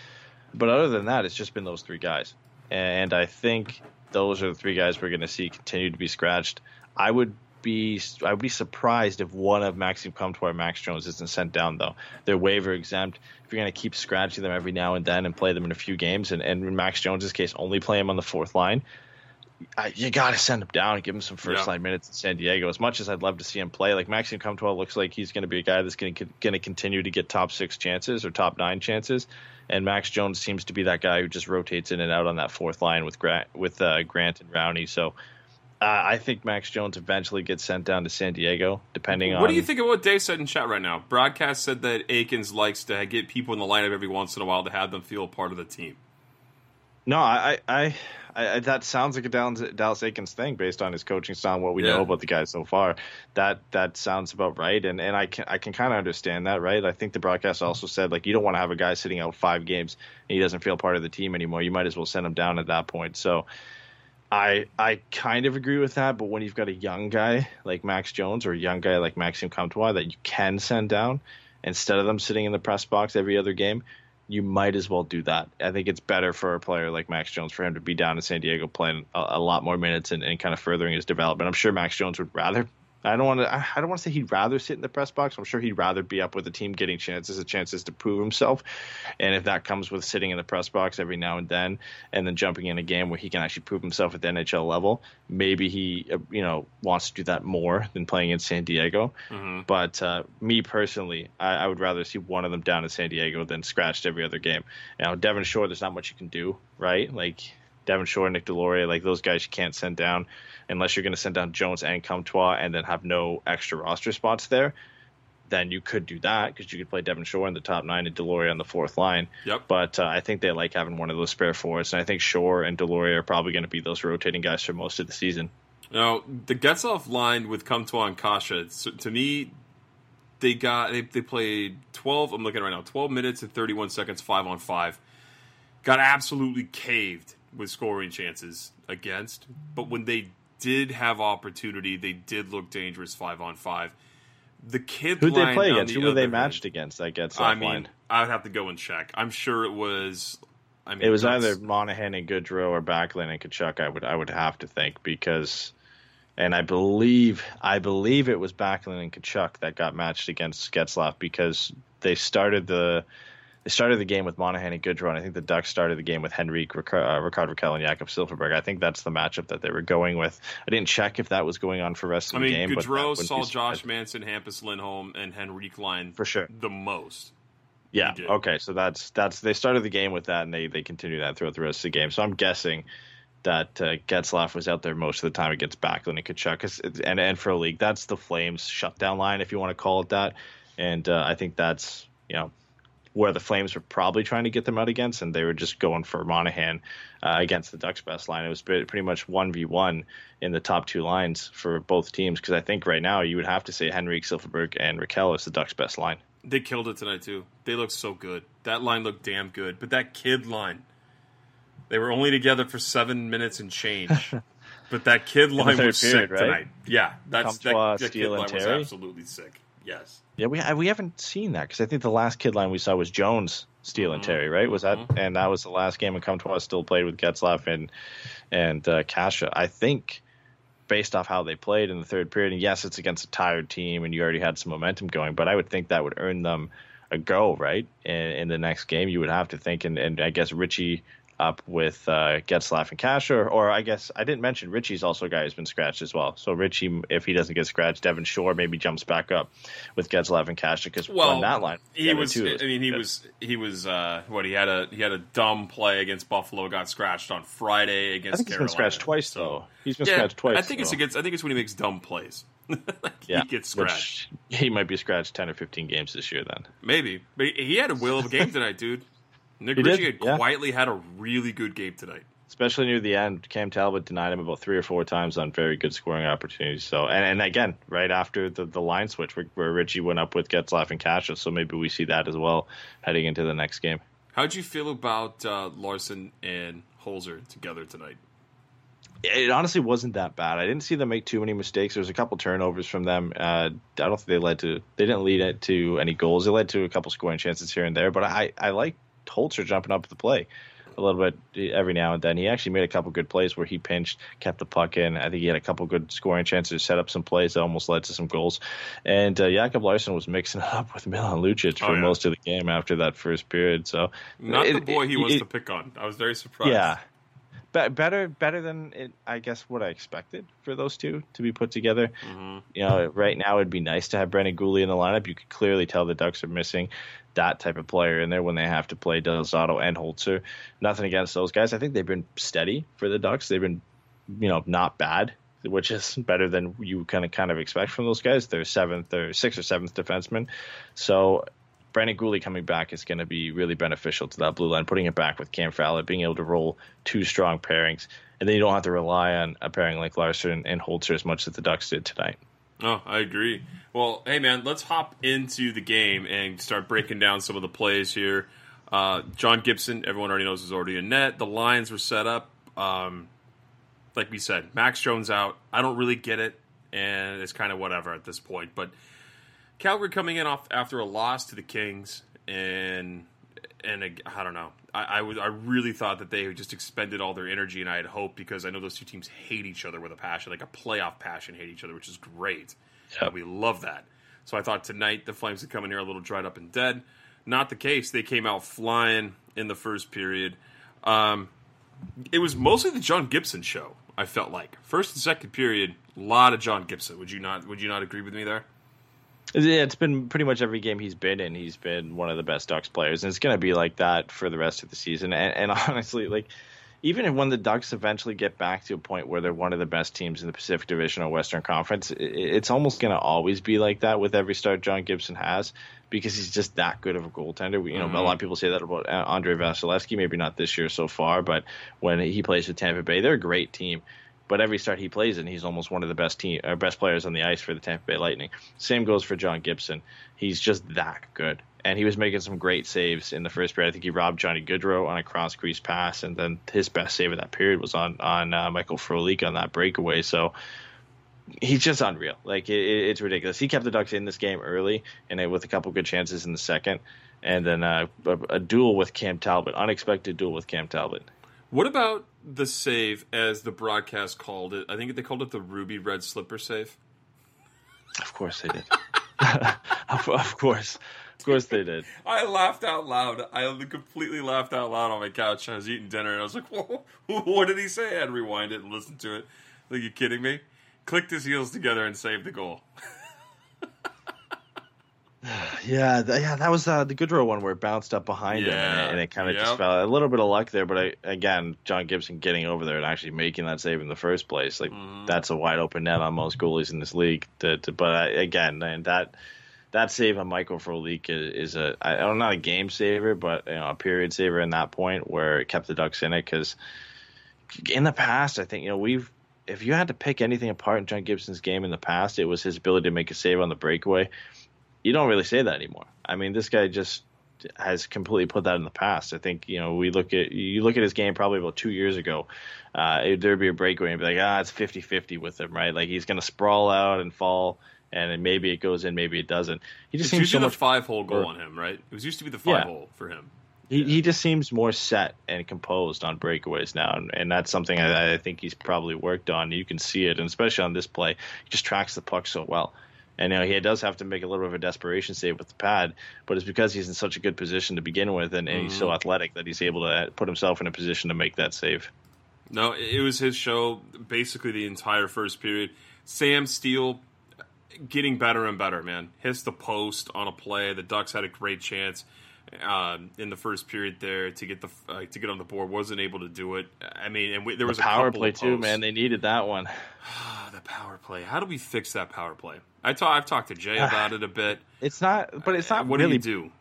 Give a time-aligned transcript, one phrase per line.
[0.54, 2.36] But other than that, it's just been those three guys.
[2.72, 3.81] And I think
[4.13, 6.62] those are the three guys we're going to see continue to be scratched.
[6.95, 11.07] I would be I would be surprised if one of Maxime Comtois or Max Jones
[11.07, 11.95] isn't sent down though.
[12.23, 13.19] They're waiver exempt.
[13.44, 15.72] If you're going to keep scratching them every now and then and play them in
[15.72, 18.55] a few games, and, and in Max Jones's case, only play him on the fourth
[18.55, 18.84] line,
[19.77, 21.72] I, you got to send him down and give him some first Yeah.
[21.72, 22.69] line minutes in San Diego.
[22.69, 25.31] As much as I'd love to see him play, like Maxime Comtois looks like he's
[25.31, 27.77] going to be a guy that's going to going to continue to get top six
[27.77, 29.27] chances or top nine chances,
[29.69, 32.36] and Max Jones seems to be that guy who just rotates in and out on
[32.38, 34.88] that fourth line with Grant with uh, Grant and Rowney.
[34.88, 35.13] So.
[35.82, 39.41] Uh, I think Max Jones eventually gets sent down to San Diego, depending on.
[39.41, 41.03] What do you think of what Dave said in chat right now?
[41.10, 44.46] Broadcast said that Eakins likes to get people in the lineup every once in a
[44.46, 45.98] while to have them feel part of the team.
[47.05, 47.96] No, I, I,
[48.36, 51.55] I, I that sounds like a Dallas, Dallas Eakins thing based on his coaching style
[51.55, 51.98] and what we Yeah.
[51.98, 52.96] know about the guy so far.
[53.34, 56.62] That that sounds about right, and and I can I can kind of understand that,
[56.62, 56.84] right?
[56.84, 59.20] I think the broadcast also said like you don't want to have a guy sitting
[59.20, 59.98] out five games
[60.29, 61.62] and he doesn't feel part of the team anymore.
[61.62, 63.17] You might as well send him down at that point.
[63.17, 63.46] So.
[64.32, 67.84] I I kind of agree with that, but when you've got a young guy like
[67.84, 71.22] Max Jones or a young guy like Maxime Comtois that you can send down
[71.63, 73.84] instead of them sitting in the press box every other game,
[74.27, 75.50] you might as well do that.
[75.60, 78.17] I think it's better for a player like Max Jones for him to be down
[78.17, 81.05] in San Diego playing a, a lot more minutes and, and kind of furthering his
[81.05, 81.48] development.
[81.48, 82.67] I'm sure Max Jones would rather
[83.05, 83.53] I don't want to.
[83.53, 85.38] I don't want to say he'd rather sit in the press box.
[85.38, 88.19] I'm sure he'd rather be up with the team, getting chances, and chances to prove
[88.19, 88.63] himself.
[89.19, 91.79] And if that comes with sitting in the press box every now and then,
[92.12, 94.67] and then jumping in a game where he can actually prove himself at the NHL
[94.67, 98.63] level, maybe he, uh, you know, wants to do that more than playing in San
[98.63, 99.13] Diego.
[99.29, 99.62] Mm-hmm.
[99.67, 103.09] But uh, me personally, I, I, would rather see one of them down in San
[103.09, 104.63] Diego than scratched every other game.
[105.00, 107.13] Now, Devin Shore, there's not much you can do, right?
[107.13, 107.51] Like
[107.86, 110.25] Devin Shore, Nick Deslauriers, like those guys you can't send down
[110.68, 114.12] unless you're going to send down Jones and Comtois and then have no extra roster
[114.12, 114.74] spots there.
[115.50, 118.08] Then you could do that because you could play Devin Shore in the top nine
[118.08, 119.27] and Deslauriers on the fourth line.
[119.46, 119.63] Yep.
[119.68, 122.22] But uh, I think they like having one of those spare forwards, and I think
[122.22, 125.13] Shore and Deslauriers are probably going to be those rotating guys for most of the
[125.13, 125.51] season.
[125.92, 129.51] Now the Getzlaf line with Comtois and Kase, to me,
[130.39, 132.34] they got they, they played twelve.
[132.34, 135.00] I'm looking right now, twelve minutes and thirty one seconds, five on five.
[135.84, 139.45] Got absolutely caved with scoring chances against,
[139.75, 143.91] but when they did have opportunity, they did look dangerous five on five.
[144.67, 145.93] The kid who they play against?
[145.93, 147.01] The who were they matched against?
[147.01, 147.39] I guess.
[147.39, 147.89] I mean, line.
[148.09, 149.12] I would have to go and check.
[149.13, 150.38] I'm sure it was.
[150.88, 153.79] I mean, it was either Monahan and Gaudreau or Backlund and Tkachuk.
[153.79, 155.74] I would I would have to think because,
[156.38, 161.19] and I believe I believe it was Backlund and Tkachuk that got matched against Getzlaf
[161.19, 161.71] because
[162.01, 163.03] they started the
[163.65, 166.03] they started the game with Monahan and Gaudreau, and I think the Ducks started the
[166.03, 168.53] game with Henrique, uh, Rickard Rakell, and Jakob Silfverberg.
[168.53, 170.39] I think that's the matchup that they were going with.
[170.67, 172.55] I didn't check if that was going on for the rest of the game.
[172.55, 172.86] I the mean, game.
[172.86, 177.31] Gaudreau saw Josh Manson, Hampus Lindholm, and Henrique line for sure the most.
[177.91, 178.13] Yeah.
[178.29, 178.60] Okay.
[178.60, 181.55] So that's that's they started the game with that, and they they continue that throughout
[181.55, 182.12] the rest of the game.
[182.12, 182.84] So I'm guessing
[183.41, 187.19] that uh, Getzlaf was out there most of the time against Backlund and Tkachuk, and
[187.19, 190.10] and for a league, that's the Flames shutdown line, if you want to call it
[190.10, 190.34] that.
[190.77, 192.51] And uh, I think that's you know
[193.15, 195.79] where the Flames were probably trying to get them out against, and they were just
[195.79, 196.81] going for Monahan
[197.24, 198.43] uh, against the Ducks' best line.
[198.43, 200.03] It was pretty much one v one
[200.41, 203.45] in the top two lines for both teams because I think right now you would
[203.45, 206.17] have to say Henrique Silfverberg, and Rakell is the Ducks' best line.
[206.43, 207.45] They killed it tonight too.
[207.63, 208.43] They looked so good.
[208.63, 210.84] That line looked damn good, but that kid line,
[211.88, 214.34] they were only together for seven minutes and change.
[214.91, 216.39] But that kid line was period, sick right?
[216.39, 216.67] tonight.
[216.86, 219.60] Yeah, that's that, that kid line was absolutely sick.
[219.86, 220.22] Yes.
[220.36, 222.96] Yeah, we we haven't seen that because I think the last kid line we saw
[222.96, 224.32] was Jones, Steel, and mm-hmm.
[224.32, 224.70] Terry, right?
[224.70, 225.18] Was that mm-hmm.
[225.18, 227.92] and that was the last game and Comtois still played with Getzlaf and
[228.51, 229.44] and uh, Kase.
[229.54, 230.22] I think
[230.88, 233.70] based off how they played in the third period, and yes, it's against a tired
[233.70, 236.42] team and you already had some momentum going, but I would think that would earn
[236.42, 236.70] them
[237.12, 237.88] a go, right?
[238.04, 241.04] In, in the next game, you would have to think, and, and I guess Ritchie
[241.39, 245.25] up with uh, Getzlaf and Kase, or, or I guess I didn't mention Ritchie's also
[245.25, 246.36] a guy who's been scratched as well.
[246.38, 249.51] So Ritchie, if he doesn't get scratched, Devin Shore maybe jumps back up
[249.96, 252.34] with Getzlaf and Kase because well, on that line, he was.
[252.34, 255.18] Too, I mean, he was he was uh, what he had a he had a
[255.18, 258.36] dumb play against Buffalo, got scratched on Friday against.
[258.36, 258.68] I think he's Carolina.
[258.68, 259.65] been scratched twice so, though.
[259.84, 260.58] He's been yeah, scratched twice.
[260.58, 261.18] I think it's against.
[261.18, 262.46] I think it's when he makes dumb plays.
[262.70, 264.30] like yeah, he gets scratched.
[264.50, 266.44] he might be scratched ten or fifteen games this year.
[266.44, 269.04] Then maybe, but he had a will of a game tonight, dude.
[269.59, 270.38] Nick Ritchie had yeah.
[270.38, 272.24] quietly had a really good game tonight.
[272.47, 275.77] Especially near the end, Cam Talbot denied him about three or four times on very
[275.77, 276.83] good scoring opportunities.
[276.83, 280.35] So, and, and again, right after the, the line switch where, where Ritchie went up
[280.35, 282.67] with Getzlaf and Kase, so maybe we see that as well
[283.01, 284.00] heading into the next game.
[284.33, 288.17] How'd you feel about uh, Larsson and Holzer together tonight?
[289.33, 290.57] it honestly wasn't that bad.
[290.57, 291.95] I didn't see them make too many mistakes.
[291.95, 293.33] There was a couple turnovers from them.
[293.35, 294.81] Uh, I don't think they led to.
[294.97, 296.45] They didn't lead it to any goals.
[296.45, 298.12] They led to a couple scoring chances here and there.
[298.12, 298.95] But I I like
[299.25, 300.48] Holzer jumping up the play
[300.98, 302.38] a little bit every now and then.
[302.38, 305.17] He actually made a couple good plays where he pinched, kept the puck in.
[305.17, 307.89] I think he had a couple good scoring chances, set up some plays that almost
[307.89, 308.60] led to some goals.
[309.03, 312.01] And uh, Jacob Larsson was mixing up with Milan Lucic for oh, yeah.
[312.01, 313.88] most of the game after that first period.
[313.88, 315.91] So not it, the boy he was it, to pick on.
[315.98, 316.72] I was very surprised.
[316.72, 316.98] Yeah.
[317.74, 321.51] Be- better, better than it, I guess what I expected for those two to be
[321.51, 322.12] put together.
[322.25, 322.60] Mm-hmm.
[322.74, 325.27] You know, right now it'd be nice to have Brendan Guhle in the lineup.
[325.27, 326.88] You could clearly tell the Ducks are missing
[327.36, 330.42] that type of player in there when they have to play Del Zotto and Holzer.
[330.82, 331.74] Nothing against those guys.
[331.74, 333.48] I think they've been steady for the Ducks.
[333.48, 333.82] They've been,
[334.39, 338.06] you know, not bad, which is better than you kind of kind of expect from
[338.06, 338.48] those guys.
[338.48, 340.48] They're seventh or sixth or seventh defenseman.
[340.96, 341.46] So
[341.96, 345.06] Brendan Guhle coming back is going to be really beneficial to that blue line, putting
[345.06, 348.08] it back with Cam Fowler, being able to roll two strong pairings,
[348.39, 351.24] and then you don't have to rely on a pairing like Larsson and Holzer as
[351.24, 352.36] much as the Ducks did tonight.
[352.84, 353.63] Oh, I agree.
[353.95, 357.69] Well, hey man, let's hop into the game and start breaking down some of the
[357.69, 358.45] plays here.
[358.91, 361.37] Uh, John Gibson, everyone already knows, is already in net.
[361.37, 362.49] The lines were set up.
[362.75, 363.29] Um,
[364.13, 365.55] like we said, Max Jones out.
[365.71, 366.59] I don't really get it,
[366.91, 368.71] and it's kind of whatever at this point.
[368.75, 368.91] But
[369.79, 373.23] Calgary coming in off after a loss to the Kings, and
[373.81, 374.73] and I don't know.
[374.93, 377.95] I, I, was, I really thought that they just expended all their energy, and I
[377.95, 380.61] had hope because I know those two teams hate each other with a passion, like
[380.61, 382.75] a playoff passion, hate each other, which is great.
[383.34, 384.05] We love that.
[384.45, 386.72] So I thought tonight the Flames would come in here a little dried up and
[386.72, 387.01] dead.
[387.45, 388.12] Not the case.
[388.12, 390.55] They came out flying in the first period.
[391.03, 391.50] Um,
[392.31, 393.95] it was mostly the John Gibson show.
[394.17, 397.19] I felt like first and second period, a lot of John Gibson.
[397.19, 397.67] Would you not?
[397.67, 398.65] Would you not agree with me there?
[399.53, 401.55] Yeah, it's been pretty much every game he's been in.
[401.55, 404.31] He's been one of the best Ducks players, and it's going to be like that
[404.31, 405.34] for the rest of the season.
[405.34, 406.48] And, and honestly, like
[407.05, 409.85] even when the Ducks eventually get back to a point where they're one of the
[409.85, 413.77] best teams in the Pacific Division or Western Conference, it's almost going to always be
[413.77, 415.71] like that with every start John Gibson has
[416.09, 417.74] because he's just that good of a goaltender.
[417.74, 418.15] You know, mm-hmm.
[418.15, 421.07] a lot of people say that about Andre Andrei Vasilevskiy, maybe not this year so
[421.07, 421.65] far, but
[422.00, 424.01] when he plays with Tampa Bay, they're a great team.
[424.47, 426.75] But every start he plays in, he's almost one of the best team, or uh,
[426.75, 428.50] best players on the ice for the Tampa Bay Lightning.
[428.79, 430.01] Same goes for John Gibson.
[430.38, 433.89] He's just that good and he was making some great saves in the first period.
[433.89, 437.15] I think he robbed Johnny Gaudreau on a cross crease pass, and then his best
[437.15, 440.24] save of that period was on on uh, Michael Frolik on that breakaway.
[440.24, 440.54] So
[441.62, 442.36] he's just unreal.
[442.44, 443.60] Like it, it's ridiculous.
[443.60, 446.48] He kept the Ducks in this game early, and it, with a couple good chances
[446.48, 447.01] in the second,
[447.44, 451.22] and then uh, a, a duel with Cam Talbot, unexpected duel with Cam Talbot.
[451.70, 454.88] What about the save, as the broadcast called it?
[454.89, 456.98] I think they called it the ruby red slipper save.
[458.22, 458.84] Of course they did.
[460.10, 460.98] of, of course.
[461.39, 462.06] Of course they did.
[462.25, 463.46] I laughed out loud.
[463.54, 465.70] I completely laughed out loud on my couch.
[465.70, 468.15] I was eating dinner and I was like, Whoa, what did he say?
[468.15, 469.46] I had to rewind it and listen to it.
[469.89, 470.62] Like, you kidding me?
[471.06, 472.82] Clicked his heels together and saved the goal.
[475.86, 479.04] yeah, th- yeah, that was uh, the Gaudreau one where it bounced up behind yeah.
[479.04, 479.65] him and it, it kind of yep.
[479.65, 480.04] just fell.
[480.04, 483.06] A little bit of luck there, but I, again, John Gibson getting over there and
[483.06, 485.27] actually making that save in the first place, like mm.
[485.27, 487.48] that's a wide open net on most goalies in this league.
[487.60, 489.36] To, to, but I, again, and that
[489.95, 493.63] that save on Michael Frolik is, is a I don't not a game saver, but
[493.65, 496.43] you know a period saver in that point where it kept the Ducks in it
[496.43, 496.75] because
[497.89, 499.31] in the past I think you know we've
[499.67, 502.45] if you had to pick anything apart in John Gibson's game in the past, it
[502.45, 504.29] was his ability to make a save on the breakaway.
[505.01, 506.05] You don't really say that anymore.
[506.25, 507.23] I mean, this guy just
[507.77, 509.33] has completely put that in the past.
[509.33, 511.89] I think you know we look at you look at his game probably about two
[511.89, 512.47] years ago.
[512.93, 515.95] Uh, there'd be a breakaway and be like, ah, it's 50-50 with him, right?
[515.95, 517.79] Like he's going to sprawl out and fall
[518.15, 519.81] and maybe it goes in, maybe it doesn't.
[520.10, 521.95] He just it's seems usually so the five hole goal on him, right?
[521.95, 522.84] It was used to be the five yeah.
[522.86, 523.51] hole for him.
[523.89, 524.05] He, yeah.
[524.05, 528.34] he just seems more set and composed on breakaways now, and, and that's something I,
[528.34, 529.71] I, think he's probably worked on.
[529.71, 532.65] You can see it, and especially on this play, he just tracks the puck so
[532.67, 532.93] well.
[533.38, 535.60] And you know, he does have to make a little bit of a desperation save
[535.60, 536.13] with the pad,
[536.45, 538.84] but it's because he's in such a good position to begin with, and, and mm-hmm.
[538.86, 539.15] he's so mm-hmm.
[539.15, 542.10] athletic that he's able to put himself in a position to make that save.
[542.71, 545.91] No, it was his show basically the entire first period.
[546.23, 547.19] Sam Steel
[548.10, 549.29] getting better and better, man.
[549.39, 550.93] Hits the post on a play.
[550.93, 552.25] The Ducks had a great chance
[552.81, 555.89] uh, in the first period there to get the uh, to get on the board.
[555.89, 556.88] wasn't able to do it.
[557.01, 559.01] I mean, and we, there was the power play too, man.
[559.01, 559.86] They needed that one.
[560.73, 561.43] the power play.
[561.43, 562.77] How do we fix that power play?
[563.03, 564.79] I talk, I've talked to Jay about it a bit.
[565.01, 566.08] It's not, but it's not.
[566.08, 566.71] What really, do you do?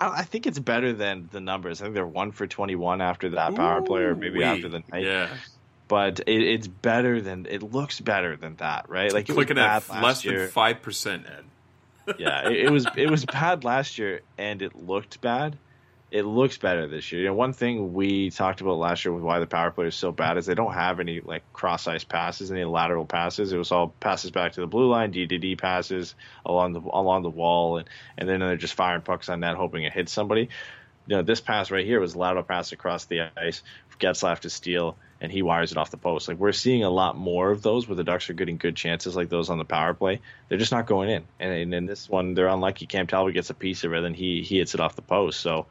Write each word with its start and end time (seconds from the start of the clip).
I 0.00 0.22
think 0.22 0.46
it's 0.46 0.58
better 0.58 0.94
than 0.94 1.28
the 1.30 1.40
numbers. 1.40 1.82
I 1.82 1.84
think 1.84 1.94
they're 1.94 2.06
one 2.06 2.32
for 2.32 2.46
twenty-one 2.46 3.02
after 3.02 3.30
that 3.30 3.54
power 3.56 3.82
play, 3.82 4.02
or 4.02 4.14
maybe 4.14 4.42
after 4.42 4.68
the 4.68 4.82
night. 4.90 5.02
Yeah, 5.02 5.28
but 5.92 6.20
it, 6.20 6.40
it's 6.40 6.66
better 6.66 7.20
than 7.20 7.44
it 7.44 7.62
looks 7.62 8.00
better 8.00 8.34
than 8.34 8.56
that, 8.56 8.88
right? 8.88 9.12
Like 9.12 9.28
it 9.28 9.36
looking 9.36 9.58
at 9.58 9.86
less 9.90 10.24
year. 10.24 10.38
than 10.38 10.48
five 10.48 10.80
percent, 10.80 11.26
Ed. 11.26 12.14
yeah, 12.18 12.48
it, 12.48 12.60
it, 12.60 12.70
was 12.70 12.86
it 12.96 13.10
was 13.10 13.26
bad 13.26 13.62
last 13.62 13.98
year, 13.98 14.22
and 14.38 14.62
it 14.62 14.74
looked 14.74 15.20
bad. 15.20 15.58
It 16.10 16.22
looks 16.22 16.56
better 16.56 16.86
this 16.86 17.12
year. 17.12 17.20
You 17.20 17.26
know, 17.26 17.34
one 17.34 17.52
thing 17.52 17.92
we 17.92 18.30
talked 18.30 18.62
about 18.62 18.78
last 18.78 19.04
year 19.04 19.12
with 19.12 19.22
why 19.22 19.38
the 19.38 19.46
power 19.46 19.70
play 19.70 19.88
is 19.88 19.94
so 19.94 20.12
bad 20.12 20.38
is 20.38 20.46
they 20.46 20.54
don't 20.54 20.72
have 20.72 20.98
any 20.98 21.20
like 21.20 21.42
cross 21.52 21.86
ice 21.86 22.04
passes, 22.04 22.50
any 22.50 22.64
lateral 22.64 23.04
passes. 23.04 23.52
It 23.52 23.58
was 23.58 23.70
all 23.70 23.88
passes 24.00 24.30
back 24.30 24.52
to 24.52 24.62
the 24.62 24.66
blue 24.66 24.88
line, 24.88 25.12
DDD 25.12 25.58
passes 25.58 26.14
along 26.46 26.72
the 26.72 26.80
along 26.80 27.22
the 27.22 27.28
wall, 27.28 27.76
and 27.76 27.86
and 28.16 28.26
then 28.26 28.40
they're 28.40 28.56
just 28.56 28.72
firing 28.72 29.02
pucks 29.02 29.28
on 29.28 29.40
that, 29.40 29.56
hoping 29.56 29.82
it 29.82 29.92
hits 29.92 30.10
somebody. 30.10 30.48
You 31.06 31.16
know, 31.16 31.22
this 31.22 31.42
pass 31.42 31.70
right 31.70 31.84
here 31.84 32.00
was 32.00 32.14
a 32.14 32.18
lateral 32.18 32.44
pass 32.44 32.72
across 32.72 33.04
the 33.04 33.28
ice. 33.36 33.62
Getzlaf 34.02 34.40
to 34.40 34.50
Steel 34.50 34.96
and 35.22 35.30
he 35.30 35.40
wires 35.40 35.70
it 35.70 35.78
off 35.78 35.92
the 35.92 35.96
post. 35.96 36.26
Like 36.26 36.38
we're 36.38 36.50
seeing 36.50 36.82
a 36.82 36.90
lot 36.90 37.16
more 37.16 37.52
of 37.52 37.62
those 37.62 37.86
where 37.86 37.94
the 37.94 38.02
Ducks 38.02 38.28
are 38.28 38.32
getting 38.34 38.56
good 38.56 38.74
chances 38.74 39.14
like 39.14 39.28
those 39.28 39.50
on 39.50 39.56
the 39.56 39.64
power 39.64 39.94
play. 39.94 40.20
They're 40.48 40.58
just 40.58 40.72
not 40.72 40.86
going 40.86 41.10
in. 41.10 41.22
And, 41.38 41.52
and 41.52 41.72
in 41.72 41.86
this 41.86 42.10
one, 42.10 42.34
they're 42.34 42.48
unlucky. 42.48 42.86
Cam 42.86 43.06
Talbot 43.06 43.32
gets 43.32 43.48
a 43.48 43.54
piece 43.54 43.84
of 43.84 43.94
it, 43.94 44.02
and 44.02 44.16
he 44.16 44.42
he 44.42 44.58
hits 44.58 44.74
it 44.74 44.80
off 44.80 44.96
the 44.96 45.02
post. 45.02 45.38
So 45.38 45.66